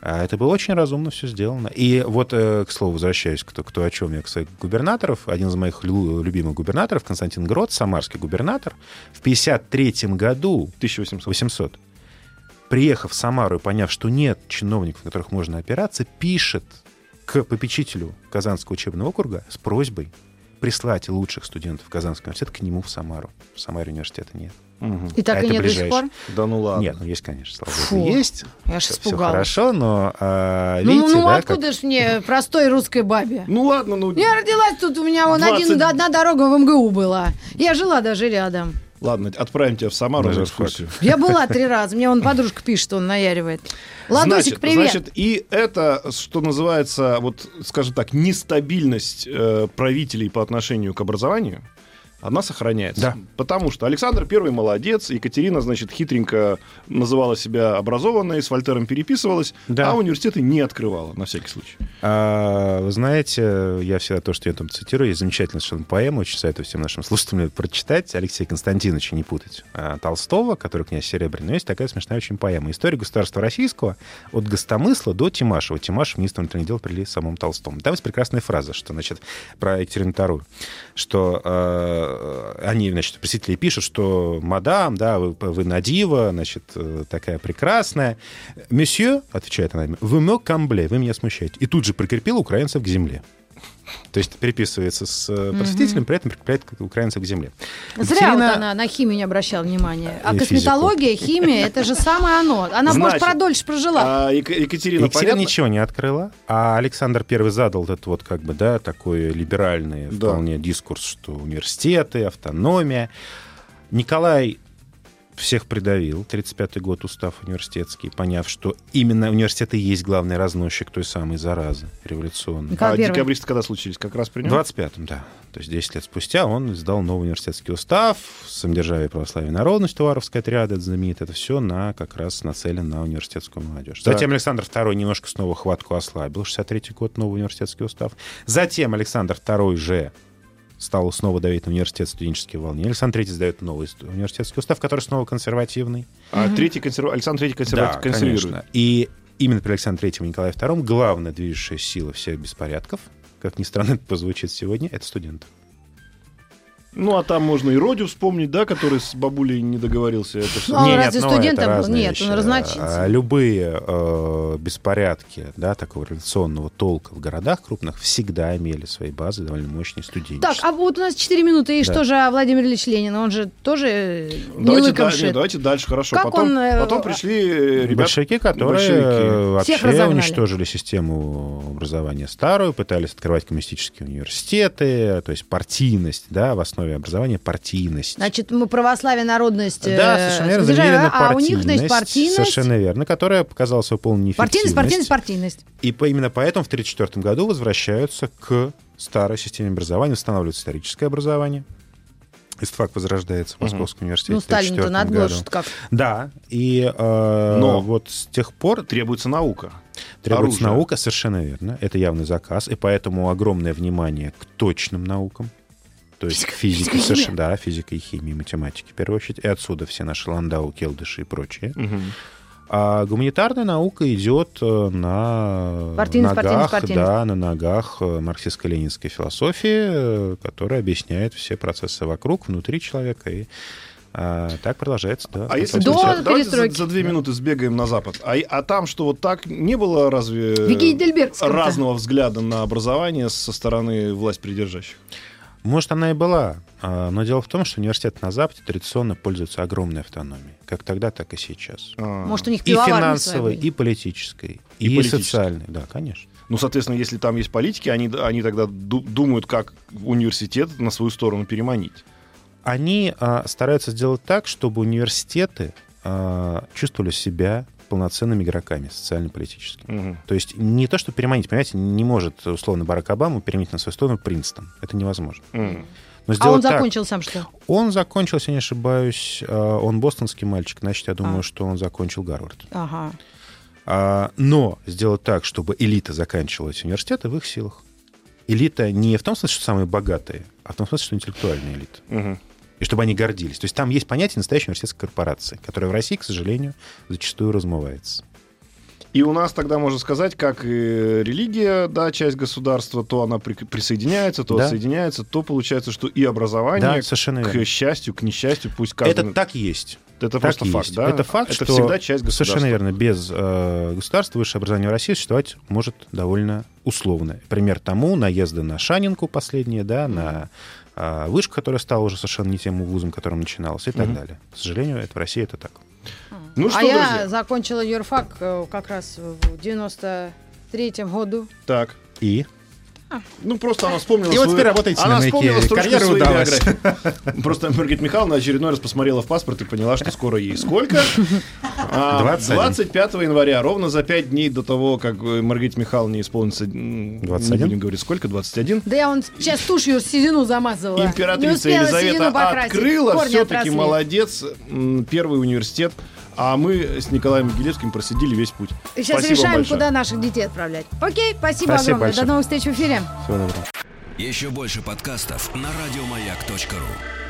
А 0.00 0.24
это 0.24 0.36
было 0.36 0.48
очень 0.48 0.74
разумно 0.74 1.10
все 1.12 1.28
сделано. 1.28 1.68
И 1.68 2.02
вот, 2.04 2.32
э, 2.32 2.64
к 2.66 2.72
слову, 2.72 2.94
возвращаюсь 2.94 3.44
к, 3.44 3.52
то- 3.52 3.62
к 3.62 3.70
то, 3.70 3.84
о 3.84 3.90
чем 3.92 4.12
я, 4.12 4.22
кстати, 4.22 4.48
губернаторов. 4.60 5.28
Один 5.28 5.46
из 5.50 5.54
моих 5.54 5.84
лю- 5.84 6.20
любимых 6.20 6.54
губернаторов, 6.54 7.04
Константин 7.04 7.44
Грот, 7.44 7.70
самарский 7.70 8.18
губернатор, 8.18 8.74
в 9.12 9.20
1953 9.20 10.16
году 10.16 10.68
1800. 10.78 11.26
800. 11.26 11.78
Приехав 12.68 13.12
в 13.12 13.14
Самару 13.14 13.58
и 13.58 13.60
поняв, 13.60 13.92
что 13.92 14.08
нет 14.08 14.40
чиновников, 14.48 15.04
на 15.04 15.12
которых 15.12 15.30
можно 15.30 15.58
опираться, 15.58 16.04
пишет 16.04 16.64
к 17.24 17.44
попечителю 17.44 18.16
Казанского 18.32 18.72
учебного 18.72 19.10
округа 19.10 19.44
с 19.48 19.58
просьбой 19.58 20.08
прислать 20.58 21.08
лучших 21.08 21.44
студентов 21.44 21.88
Казанского 21.88 22.30
университета 22.30 22.50
к 22.52 22.62
нему 22.62 22.82
в 22.82 22.90
Самару. 22.90 23.30
В 23.54 23.60
Самаре 23.60 23.92
университета 23.92 24.36
нет. 24.36 24.52
Мгм. 24.80 25.08
И 25.16 25.22
так 25.22 25.38
А 25.38 25.40
и 25.42 25.48
нет 25.48 25.62
до 25.62 25.68
сих 25.68 25.78
ближайший. 25.82 25.90
пор? 25.90 26.10
Да 26.36 26.46
ну 26.46 26.60
ладно. 26.60 26.82
Нет, 26.82 26.96
ну 27.00 27.06
есть, 27.06 27.22
конечно, 27.22 27.56
слава 27.56 27.70
Фу, 27.72 27.96
богу, 27.96 28.08
есть. 28.10 28.44
Я 28.66 28.78
Все 28.80 28.92
испугалась. 28.92 29.32
хорошо, 29.32 29.72
но 29.72 30.12
а, 30.20 30.80
Ну, 30.82 30.92
видите, 30.92 31.14
ну 31.16 31.22
да, 31.26 31.36
откуда 31.36 31.66
как- 31.68 31.72
ж 31.74 31.82
мне 31.82 32.22
простой 32.26 32.68
русской 32.68 33.02
бабе? 33.02 33.44
Ну 33.46 33.62
ладно, 33.64 33.96
ну... 33.96 34.12
Я 34.12 34.34
родилась 34.34 34.76
тут, 34.80 34.98
у 34.98 35.04
меня 35.04 35.26
вон 35.28 35.38
20 35.40 35.64
один, 35.70 35.82
одна 35.82 36.08
дорога 36.08 36.48
в 36.54 36.58
МГУ 36.58 36.90
была. 36.90 37.28
Я 37.54 37.74
жила 37.74 38.00
даже 38.00 38.28
рядом. 38.28 38.74
Ладно, 39.00 39.30
отправим 39.36 39.76
тебя 39.76 39.90
в 39.90 39.94
Самару 39.94 40.30
на 40.30 40.44
экскурсию. 40.44 40.88
Я 41.02 41.18
была 41.18 41.46
три 41.46 41.66
раза. 41.66 41.94
Мне 41.94 42.08
вон 42.08 42.22
подружка 42.22 42.62
пишет, 42.62 42.84
что 42.84 42.96
он 42.96 43.06
наяривает. 43.06 43.60
Ладосик, 44.08 44.44
значит, 44.44 44.60
привет. 44.60 44.90
Значит, 44.92 45.10
и 45.14 45.44
это, 45.50 46.02
что 46.10 46.40
называется, 46.40 47.18
вот, 47.20 47.46
скажем 47.66 47.92
так, 47.92 48.14
нестабильность 48.14 49.26
э, 49.30 49.68
правителей 49.76 50.30
по 50.30 50.40
отношению 50.42 50.94
к 50.94 51.00
образованию, 51.02 51.60
она 52.24 52.40
сохраняется. 52.40 53.00
Да. 53.02 53.16
Потому 53.36 53.70
что 53.70 53.84
Александр 53.84 54.24
Первый 54.24 54.50
молодец, 54.50 55.10
Екатерина, 55.10 55.60
значит, 55.60 55.90
хитренько 55.90 56.58
называла 56.88 57.36
себя 57.36 57.76
образованной, 57.76 58.42
с 58.42 58.50
Вольтером 58.50 58.86
переписывалась, 58.86 59.54
Да. 59.68 59.90
а 59.90 59.94
университеты 59.94 60.40
не 60.40 60.60
открывала, 60.60 61.12
на 61.12 61.26
всякий 61.26 61.48
случай. 61.48 61.76
А, 62.00 62.80
вы 62.80 62.90
знаете, 62.92 63.78
я 63.82 63.98
всегда 63.98 64.22
то, 64.22 64.32
что 64.32 64.48
я 64.48 64.54
там 64.54 64.70
цитирую, 64.70 65.08
есть 65.08 65.20
замечательная 65.20 65.60
совершенно 65.60 65.84
поэма, 65.84 66.20
очень 66.20 66.38
советую 66.38 66.64
всем 66.64 66.80
нашим 66.80 67.02
слушателям 67.02 67.50
прочитать, 67.50 68.14
Алексея 68.14 68.48
Константиновича, 68.48 69.16
не 69.16 69.22
путать, 69.22 69.62
а, 69.74 69.98
Толстого, 69.98 70.54
который 70.54 70.84
князь 70.84 71.04
Серебряный, 71.04 71.48
но 71.48 71.54
есть 71.54 71.66
такая 71.66 71.88
смешная 71.88 72.16
очень 72.16 72.38
поэма. 72.38 72.70
История 72.70 72.96
государства 72.96 73.42
российского 73.42 73.98
от 74.32 74.48
Гостомысла 74.48 75.12
до 75.12 75.28
Тимашева. 75.28 75.78
Тимашев, 75.78 76.16
министр 76.16 76.40
внутренних 76.40 76.66
дел 76.66 76.78
при 76.78 77.04
самом 77.04 77.36
Толстом. 77.36 77.80
Там 77.80 77.92
есть 77.92 78.02
прекрасная 78.02 78.40
фраза, 78.40 78.72
что, 78.72 78.94
значит, 78.94 79.20
про 79.58 79.80
Екатерину 79.80 80.12
II, 80.12 80.40
что 80.94 81.42
э, 81.44 82.13
они, 82.62 82.90
значит, 82.90 83.18
просители 83.18 83.56
пишут, 83.56 83.84
что 83.84 84.40
мадам, 84.42 84.96
да, 84.96 85.18
вы, 85.18 85.32
вы 85.32 85.64
надива, 85.64 86.30
значит, 86.30 86.64
э, 86.74 87.04
такая 87.08 87.38
прекрасная. 87.38 88.16
Месье, 88.70 89.22
отвечает 89.32 89.74
она, 89.74 89.96
вы 90.00 90.20
me 90.20 90.42
камбле, 90.42 90.88
вы 90.88 90.98
меня 90.98 91.14
смущаете. 91.14 91.56
И 91.60 91.66
тут 91.66 91.84
же 91.84 91.94
прикрепила 91.94 92.38
украинцев 92.38 92.82
к 92.82 92.86
земле. 92.86 93.22
То 94.12 94.18
есть 94.18 94.36
переписывается 94.38 95.06
с 95.06 95.28
э, 95.28 95.52
просветителем, 95.52 96.04
при 96.04 96.16
этом 96.16 96.30
прикрепляет 96.30 96.62
украинцев 96.78 97.22
к 97.22 97.26
земле. 97.26 97.52
Зря 97.96 98.28
Екатерина- 98.32 98.46
вот 98.48 98.56
она 98.56 98.74
на 98.74 98.86
химию 98.88 99.16
не 99.16 99.22
обращала 99.22 99.62
внимания. 99.62 100.20
А 100.24 100.34
И 100.34 100.38
косметология, 100.38 101.16
химия, 101.16 101.66
это 101.66 101.84
же 101.84 101.94
самое 101.94 102.36
оно. 102.36 102.64
Она, 102.72 102.92
может, 102.94 103.18
Значит, 103.18 103.20
продольше 103.20 103.64
прожила. 103.66 104.28
А 104.28 104.30
Ек- 104.32 104.48
Екатерина, 104.50 105.04
Екатерина 105.06 105.10
понятно? 105.32 105.40
ничего 105.40 105.66
не 105.66 105.78
открыла, 105.78 106.32
а 106.48 106.76
Александр 106.78 107.24
I 107.28 107.50
задал 107.50 107.84
этот 107.84 108.06
вот 108.06 108.22
как 108.22 108.40
бы, 108.42 108.54
да, 108.54 108.78
такой 108.78 109.28
либеральный 109.30 110.08
Да. 110.10 110.28
вполне 110.30 110.58
дискурс, 110.58 111.02
что 111.04 111.32
университеты, 111.32 112.24
автономия. 112.24 113.10
Николай 113.90 114.58
всех 115.36 115.66
придавил, 115.66 116.24
35-й 116.28 116.80
год 116.80 117.04
устав 117.04 117.34
университетский, 117.42 118.10
поняв, 118.10 118.48
что 118.48 118.76
именно 118.92 119.30
университеты 119.30 119.76
и 119.76 119.80
есть 119.80 120.02
главный 120.02 120.36
разносчик 120.36 120.90
той 120.90 121.04
самой 121.04 121.36
заразы 121.36 121.88
революционной. 122.04 122.72
Николай 122.72 122.94
А 122.94 122.96
Первый. 122.96 123.14
декабристы 123.14 123.46
когда 123.46 123.62
случились? 123.62 123.98
Как 123.98 124.14
раз 124.14 124.28
при 124.28 124.42
В 124.42 124.46
нем? 124.46 124.54
25-м, 124.54 125.06
да. 125.06 125.24
То 125.52 125.60
есть 125.60 125.70
10 125.70 125.94
лет 125.94 126.04
спустя 126.04 126.46
он 126.46 126.72
издал 126.72 127.00
новый 127.02 127.22
университетский 127.22 127.72
устав, 127.72 128.16
самодержавие 128.46 129.08
православие 129.08 129.50
и 129.50 129.54
народность, 129.54 129.96
Туваровская 129.96 130.42
отряда, 130.42 130.74
это 130.74 130.82
знаменит, 130.82 131.22
это 131.22 131.32
все 131.32 131.60
на, 131.60 131.92
как 131.92 132.16
раз 132.16 132.42
нацелен 132.42 132.88
на 132.88 133.02
университетскую 133.02 133.64
молодежь. 133.64 134.02
Так. 134.02 134.14
Затем 134.14 134.32
Александр 134.32 134.64
II 134.64 134.94
немножко 134.94 135.28
снова 135.28 135.54
хватку 135.54 135.94
ослабил, 135.94 136.42
63-й 136.42 136.94
год, 136.94 137.16
новый 137.18 137.34
университетский 137.34 137.84
устав. 137.84 138.12
Затем 138.46 138.94
Александр 138.94 139.36
II 139.44 139.76
же 139.76 140.12
стал 140.84 141.10
снова 141.12 141.40
давить 141.40 141.66
на 141.66 141.72
университет 141.72 142.08
студенческие 142.08 142.60
волнения. 142.60 142.86
Александр 142.88 143.20
III 143.20 143.26
сдает 143.26 143.62
новый 143.62 143.88
университетский 144.02 144.58
устав, 144.60 144.78
который 144.78 145.00
снова 145.00 145.24
консервативный. 145.24 146.06
А 146.30 146.48
третий 146.54 146.80
консерва- 146.80 147.12
Александр 147.12 147.40
Третий 147.40 147.56
консерва- 147.56 147.92
Да, 147.94 148.00
консервирует. 148.00 148.42
конечно. 148.42 148.64
И 148.72 149.08
именно 149.38 149.60
при 149.60 149.70
Александре 149.70 150.10
III 150.10 150.24
и 150.24 150.28
Николае 150.28 150.52
II 150.52 150.82
главная 150.82 151.32
движущая 151.32 151.78
сила 151.78 152.12
всех 152.12 152.38
беспорядков, 152.38 153.00
как 153.40 153.58
ни 153.58 153.62
странно 153.64 153.94
это 153.94 154.04
позвучит 154.06 154.50
сегодня, 154.52 154.88
это 154.92 155.04
студенты. 155.04 155.46
Ну, 156.94 157.16
а 157.16 157.22
там 157.24 157.42
можно 157.42 157.70
и 157.70 157.76
Родю 157.76 158.06
вспомнить, 158.06 158.50
да, 158.50 158.64
который 158.64 159.00
с 159.00 159.14
бабулей 159.14 159.60
не 159.62 159.78
договорился. 159.78 160.38
Это. 160.40 160.48
Ну, 160.68 160.76
а 160.76 160.82
он 160.82 160.88
Не, 160.90 160.96
разве 160.96 161.20
ну, 161.20 161.30
студентом 161.30 161.64
это 161.64 161.70
был? 161.72 161.76
разные 161.78 162.02
Нет, 162.02 162.10
вещи. 162.20 162.22
он. 162.78 162.78
А, 162.80 163.06
Любые 163.08 163.80
э, 163.86 164.56
беспорядки 164.58 165.46
да, 165.56 165.74
такого 165.74 166.04
революционного 166.04 166.70
толка 166.70 167.14
в 167.14 167.20
городах 167.20 167.62
крупных 167.62 167.98
всегда 168.00 168.56
имели 168.56 168.86
свои 168.86 169.10
базы 169.10 169.42
довольно 169.42 169.68
мощные 169.68 170.04
студенческие. 170.04 170.40
Так, 170.40 170.56
а 170.62 170.72
вот 170.72 170.98
у 170.98 171.00
нас 171.00 171.14
4 171.14 171.42
минуты, 171.42 171.80
и 171.80 171.84
Да. 171.84 171.92
что 171.92 172.04
же 172.04 172.14
а 172.14 172.30
Владимир 172.30 172.62
Ильич 172.64 172.86
Ленин? 172.86 173.14
Он 173.16 173.30
же 173.30 173.50
тоже 173.62 173.88
э, 173.88 174.30
не 174.56 174.64
Давайте, 174.64 174.92
да- 174.92 175.04
лыком 175.04 175.06
не, 175.06 175.12
шит. 175.26 175.32
давайте 175.32 175.58
дальше, 175.58 175.86
хорошо. 175.86 176.16
Как 176.16 176.24
потом, 176.26 176.50
он, 176.50 176.58
э, 176.58 176.78
потом 176.80 177.02
пришли 177.02 177.48
э, 177.48 177.82
ребята. 177.82 177.96
Большевики, 177.96 178.38
которые 178.38 178.68
большевики. 178.68 179.02
э, 179.04 179.58
Всех 179.62 179.82
вообще 179.82 179.86
разогнали. 179.88 180.14
уничтожили 180.14 180.64
систему 180.64 181.62
образования 181.70 182.28
старую, 182.28 182.72
пытались 182.72 183.12
открывать 183.12 183.44
коммунистические 183.46 184.08
университеты, 184.08 185.20
то 185.22 185.30
есть 185.30 185.46
партийность, 185.48 186.26
да, 186.30 186.54
в 186.54 186.60
основе 186.60 186.83
образования 186.92 187.38
партийность. 187.38 188.16
Значит, 188.16 188.50
мы 188.50 188.66
православие, 188.66 189.24
народность, 189.24 189.86
э, 189.86 189.96
да, 189.96 190.16
совершенно 190.18 190.48
верно, 190.48 190.64
содержание, 190.66 190.92
заменили 190.94 191.10
на 191.18 191.28
а 191.30 191.34
у 191.34 191.38
них, 191.40 191.62
значит, 191.62 191.66
партийность, 191.88 191.88
партийность, 191.98 192.36
Совершенно 192.36 192.78
верно, 192.78 193.06
которая 193.06 193.44
показала 193.44 193.82
свою 193.82 193.98
полную 193.98 194.26
неэффективность. 194.26 194.74
партийность, 194.74 195.08
партийность, 195.08 195.58
партийность. 195.60 195.66
И 195.82 195.92
по- 195.92 196.04
именно 196.08 196.30
поэтому 196.30 196.64
в 196.64 196.68
1934 196.68 197.22
году 197.22 197.46
возвращаются 197.48 198.28
к 198.40 198.72
старой 198.96 199.38
системе 199.38 199.70
образования, 199.70 200.12
устанавливают 200.12 200.56
историческое 200.56 201.06
образование. 201.06 201.64
ИСТФАК 202.60 202.94
возрождается 202.94 203.56
в 203.56 203.60
Московском 203.62 204.06
университете 204.06 204.34
Ну, 204.34 204.40
Сталин-то 204.40 204.86
1934 204.86 204.90
надо 204.90 205.10
было 205.12 205.22
году. 205.22 205.34
что-то 205.34 205.50
как. 205.50 205.66
Да, 205.90 206.30
и 206.48 206.82
э, 206.96 207.56
Но- 207.58 207.80
вот 207.80 208.08
с 208.08 208.26
тех 208.26 208.52
пор 208.52 208.84
Требуется 208.84 209.28
наука. 209.28 209.72
требуется 210.22 210.58
оружие. 210.60 210.66
наука, 210.68 210.96
совершенно 210.96 211.44
верно, 211.44 211.78
это 211.80 211.98
явный 211.98 212.24
заказ, 212.24 212.68
и 212.68 212.76
поэтому 212.76 213.28
огромное 213.30 213.74
внимание 213.74 214.32
к 214.38 214.44
точным 214.44 215.02
наукам, 215.02 215.50
то 216.24 216.30
есть 216.30 216.42
Физика, 216.42 216.52
к 216.52 216.54
физике, 216.54 216.90
физика 216.90 216.96
и 216.96 217.00
совершенно, 217.00 217.36
да, 217.36 217.56
физика 217.56 217.94
и 217.94 217.98
химия, 217.98 218.34
математики, 218.34 218.90
в 218.90 218.94
первую 218.94 219.16
очередь, 219.16 219.38
и 219.42 219.48
отсюда 219.48 219.86
все 219.86 220.04
наши 220.04 220.30
Ландау, 220.30 220.72
Келдыши 220.72 221.22
и 221.22 221.24
прочее. 221.24 221.72
Мгм. 221.76 222.02
А 222.68 223.04
гуманитарная 223.04 223.64
наука 223.64 224.12
идет 224.14 224.58
э, 224.62 224.88
на 224.88 225.92
партийность, 225.96 226.34
ногах, 226.34 226.70
партийность. 226.70 227.06
да, 227.06 227.24
на 227.24 227.34
ногах 227.34 227.98
э, 228.00 228.20
марксистско-ленинской 228.20 229.10
философии, 229.10 230.32
э, 230.32 230.36
которая 230.42 230.80
объясняет 230.80 231.34
все 231.34 231.56
процессы 231.58 232.06
вокруг, 232.06 232.48
внутри 232.48 232.80
человека, 232.80 233.30
и 233.30 233.46
а, 234.16 234.48
так 234.62 234.76
продолжается. 234.76 235.28
Да, 235.32 235.48
А 235.50 235.58
если 235.58 235.80
До 235.80 236.22
давайте 236.22 236.48
за- 236.48 236.70
за, 236.70 236.86
две 236.86 237.02
минуты 237.02 237.32
сбегаем 237.32 237.76
на 237.76 237.86
Запад. 237.86 238.20
А, 238.22 238.36
а 238.48 238.62
там 238.62 238.86
что 238.86 239.06
вот 239.06 239.20
так 239.20 239.44
не 239.46 239.76
было 239.76 240.08
разве 240.08 240.54
разного 241.40 241.94
взгляда 241.94 242.40
на 242.40 242.62
образование 242.62 243.28
со 243.28 243.52
стороны 243.52 244.14
власть 244.14 244.38
придержащих? 244.40 244.96
Может, 245.64 245.92
она 245.92 246.10
и 246.10 246.14
была, 246.14 246.56
а, 246.82 247.10
но 247.10 247.24
дело 247.24 247.40
в 247.40 247.48
том, 247.48 247.64
что 247.64 247.80
университеты 247.80 248.18
на 248.20 248.30
Западе 248.30 248.60
традиционно 248.66 249.14
пользуются 249.14 249.62
огромной 249.62 250.02
автономией, 250.02 250.54
как 250.66 250.82
тогда, 250.82 251.10
так 251.10 251.32
и 251.32 251.38
сейчас. 251.38 251.92
А, 251.96 252.26
Может, 252.26 252.48
у 252.48 252.50
них 252.50 252.60
И 252.66 252.70
финансовой, 252.72 253.56
и 253.56 253.70
политической, 253.70 254.60
И 254.78 254.86
и, 254.88 254.96
политической. 254.96 255.22
социальной, 255.22 255.64
да, 255.68 255.84
конечно. 255.90 256.30
Ну, 256.50 256.58
соответственно, 256.58 256.96
если 256.96 257.16
там 257.16 257.36
есть 257.36 257.50
политики, 257.50 257.88
они, 257.88 258.10
они 258.20 258.42
тогда 258.42 258.66
ду- 258.66 259.00
думают, 259.00 259.46
как 259.46 259.72
университет 260.02 260.78
на 260.78 260.90
свою 260.90 261.08
сторону 261.08 261.46
переманить. 261.46 262.04
Они 262.62 263.14
а, 263.18 263.44
стараются 263.48 263.90
сделать 263.90 264.22
так, 264.22 264.46
чтобы 264.46 264.82
университеты 264.82 265.72
а, 266.02 266.66
чувствовали 266.74 267.10
себя 267.10 267.64
полноценными 267.84 268.42
игроками 268.44 268.88
социально-политическими. 268.90 269.96
Мгм. 269.96 270.18
То 270.26 270.34
есть 270.34 270.56
не 270.56 270.86
то, 270.86 270.98
что 270.98 271.12
переманить, 271.12 271.48
понимаете, 271.48 271.76
не 271.78 272.04
может, 272.04 272.46
условно, 272.46 272.84
Барак 272.84 273.10
Обаму 273.10 273.40
переменить 273.40 273.72
на 273.72 273.78
свою 273.78 273.92
сторону 273.92 274.18
Принстон. 274.18 274.70
Это 274.80 274.96
невозможно. 274.96 275.44
Мгм. 275.52 275.86
Но 276.26 276.34
А 276.40 276.50
он 276.50 276.62
так- 276.62 276.72
закончил 276.72 277.04
сам 277.04 277.20
что? 277.20 277.46
Он 277.66 277.92
закончил, 277.92 278.38
если 278.38 278.50
не 278.52 278.56
ошибаюсь, 278.58 279.44
э, 279.46 279.54
он 279.54 280.00
бостонский 280.00 280.46
мальчик, 280.46 280.78
значит, 280.80 281.06
я 281.08 281.14
думаю, 281.14 281.40
А. 281.40 281.42
что 281.42 281.66
он 281.66 281.76
закончил 281.76 282.22
Гарвард. 282.22 282.64
Ага. 282.70 283.12
А, 283.86 284.30
но 284.38 284.78
сделать 284.86 285.22
так, 285.22 285.44
чтобы 285.44 285.76
элита 285.78 286.14
заканчивала 286.14 286.70
эти 286.70 286.84
университеты, 286.84 287.28
в 287.28 287.36
их 287.36 287.44
силах. 287.44 287.82
Элита 288.46 288.90
не 288.90 289.16
в 289.18 289.22
том 289.22 289.36
смысле, 289.36 289.54
что 289.56 289.64
самые 289.64 289.86
богатые, 289.86 290.44
а 290.64 290.72
в 290.72 290.76
том 290.76 290.86
смысле, 290.88 291.04
что 291.04 291.16
интеллектуальная 291.16 291.74
элита. 291.74 291.98
Мгм. 292.08 292.38
И 292.80 292.84
чтобы 292.84 293.02
они 293.04 293.14
гордились. 293.14 293.58
То 293.58 293.64
есть 293.66 293.74
там 293.74 293.90
есть 293.90 294.06
понятие 294.06 294.40
настоящей 294.40 294.68
университетской 294.70 295.08
корпорации, 295.08 295.58
которая 295.64 295.90
в 295.90 295.92
России, 295.94 296.16
к 296.16 296.24
сожалению, 296.24 296.74
зачастую 297.08 297.52
размывается. 297.52 298.24
И 299.12 299.22
у 299.22 299.32
нас 299.32 299.52
тогда 299.52 299.78
можно 299.78 300.00
сказать, 300.00 300.34
как 300.34 300.64
и 300.64 300.68
религия, 300.68 301.86
да, 301.86 302.10
часть 302.10 302.36
государства, 302.36 303.04
то 303.04 303.22
она 303.22 303.38
при- 303.38 303.54
присоединяется, 303.54 304.42
то 304.42 304.56
Да. 304.56 304.64
отсоединяется, 304.64 305.22
то 305.22 305.42
получается, 305.42 305.92
что 305.92 306.08
и 306.08 306.24
образование, 306.24 306.80
Да, 306.96 307.00
совершенно 307.02 307.42
к 307.44 307.46
верно. 307.46 307.64
счастью, 307.64 308.12
к 308.12 308.22
несчастью, 308.22 308.72
пусть 308.76 308.94
каждый... 308.94 309.12
Это 309.20 309.32
так 309.32 309.54
есть. 309.54 310.00
Это 310.18 310.30
Так 310.30 310.40
просто 310.40 310.64
и 310.64 310.70
факт, 310.70 310.86
есть. 310.86 310.96
да? 310.96 311.10
Это 311.10 311.22
факт, 311.22 311.50
Это 311.50 311.64
что 311.64 311.72
всегда 311.74 311.98
часть 312.00 312.24
государства. 312.24 312.44
Совершенно 312.44 312.68
верно. 312.70 312.92
Без 312.92 313.28
э, 313.30 313.92
государства 313.94 314.38
высшее 314.40 314.58
образование 314.58 314.88
в 314.88 314.92
России 314.92 315.14
существовать 315.14 315.56
может 315.68 315.94
довольно 316.10 316.64
условно. 316.82 317.38
Пример 317.48 317.78
тому 317.78 318.16
наезды 318.16 318.62
на 318.62 318.78
Шанинку 318.78 319.28
последние, 319.28 319.84
да, 319.84 320.08
на 320.08 320.50
э, 320.96 321.26
вышку, 321.28 321.54
которая 321.54 321.78
стала 321.78 322.02
уже 322.04 322.16
совершенно 322.16 322.48
не 322.48 322.58
тем 322.58 322.82
вузом, 322.84 323.10
которым 323.10 323.40
начиналась, 323.40 323.86
и 323.88 323.92
так 323.92 324.06
Мгм. 324.06 324.14
далее. 324.14 324.40
К 324.52 324.56
сожалению, 324.56 324.98
это 324.98 325.12
в 325.12 325.16
России 325.16 325.42
это 325.42 325.56
так. 325.56 325.72
Ну 326.56 326.68
что, 326.70 326.78
а 326.78 326.82
я 326.82 326.98
друзья, 327.08 327.28
закончила 327.28 327.84
юрфак 327.84 328.36
э, 328.40 328.66
как 328.70 328.88
раз 328.88 329.18
в 329.18 329.56
93-м 329.56 331.08
году. 331.10 331.48
так. 331.66 331.96
И? 332.20 332.46
Ну, 333.42 333.58
просто 333.58 333.86
она 333.88 333.98
вспомнила 333.98 334.32
И 334.32 334.36
вот 334.36 334.44
свою- 334.44 334.56
теперь 334.58 334.66
работаете 334.68 335.02
она 335.02 335.14
на 335.14 335.18
маяке. 335.20 335.28
вспомнила 335.36 335.60
строчку 335.60 335.74
Карьера 335.90 336.04
своей 336.04 336.22
удалась. 336.22 336.60
биографии. 336.60 337.42
Просто 337.42 337.70
Маргарита 337.72 338.02
Михайловна 338.04 338.34
очередной 338.36 338.70
раз 338.70 338.78
посмотрела 338.80 339.22
в 339.22 339.26
паспорт 339.26 339.60
и 339.60 339.64
поняла, 339.64 339.96
что 339.96 340.10
скоро 340.10 340.38
ей 340.38 340.56
сколько? 340.56 341.02
А, 341.90 342.20
21. 342.22 342.54
25 342.56 343.14
января, 343.22 343.62
ровно 343.62 343.88
за 343.88 344.02
пять 344.02 344.30
дней 344.30 344.48
до 344.48 344.62
того, 344.62 344.98
как 344.98 345.16
э, 345.22 345.42
Маргарите 345.42 345.78
Михайловне 345.80 346.20
исполнится, 346.20 346.64
м, 346.64 347.20
21? 347.20 347.58
не 347.58 347.64
будем 347.64 347.78
говорить, 347.80 348.00
сколько, 348.00 348.28
21, 348.28 348.82
Да 348.84 348.96
я 348.96 349.10
он 349.10 349.22
сейчас 349.38 349.60
тушью 349.60 350.00
седину 350.00 350.44
замазывала. 350.44 351.04
Императрица 351.04 351.68
Елизавета 351.70 352.28
открыла, 352.28 353.24
все-таки 353.26 353.70
молодец, 353.70 354.44
первый 355.10 355.40
университет, 355.40 355.92
а 356.36 356.56
мы 356.56 357.00
с 357.00 357.10
Николаем 357.10 357.48
Могилевским 357.48 357.90
просидели 357.90 358.34
весь 358.34 358.50
путь. 358.50 358.70
Сейчас 358.96 359.18
Спасибо 359.18 359.30
решаем, 359.32 359.54
большое. 359.56 359.78
куда 359.78 359.90
наших 359.90 360.20
детей 360.20 360.46
отправлять. 360.46 360.86
Окей, 361.00 361.34
спасибо, 361.38 361.72
Спасибо 361.72 361.96
огромное. 361.96 361.98
большое. 361.98 362.26
До 362.26 362.32
новых 362.32 362.42
встреч 362.44 362.62
в 362.64 362.72
эфире. 362.72 363.02
Всего 363.24 363.38
доброго. 363.38 363.64
Еще 364.18 364.50
больше 364.50 364.80
подкастов 364.82 365.54
на 365.54 365.68
радиомаяк.ру. 365.84 367.23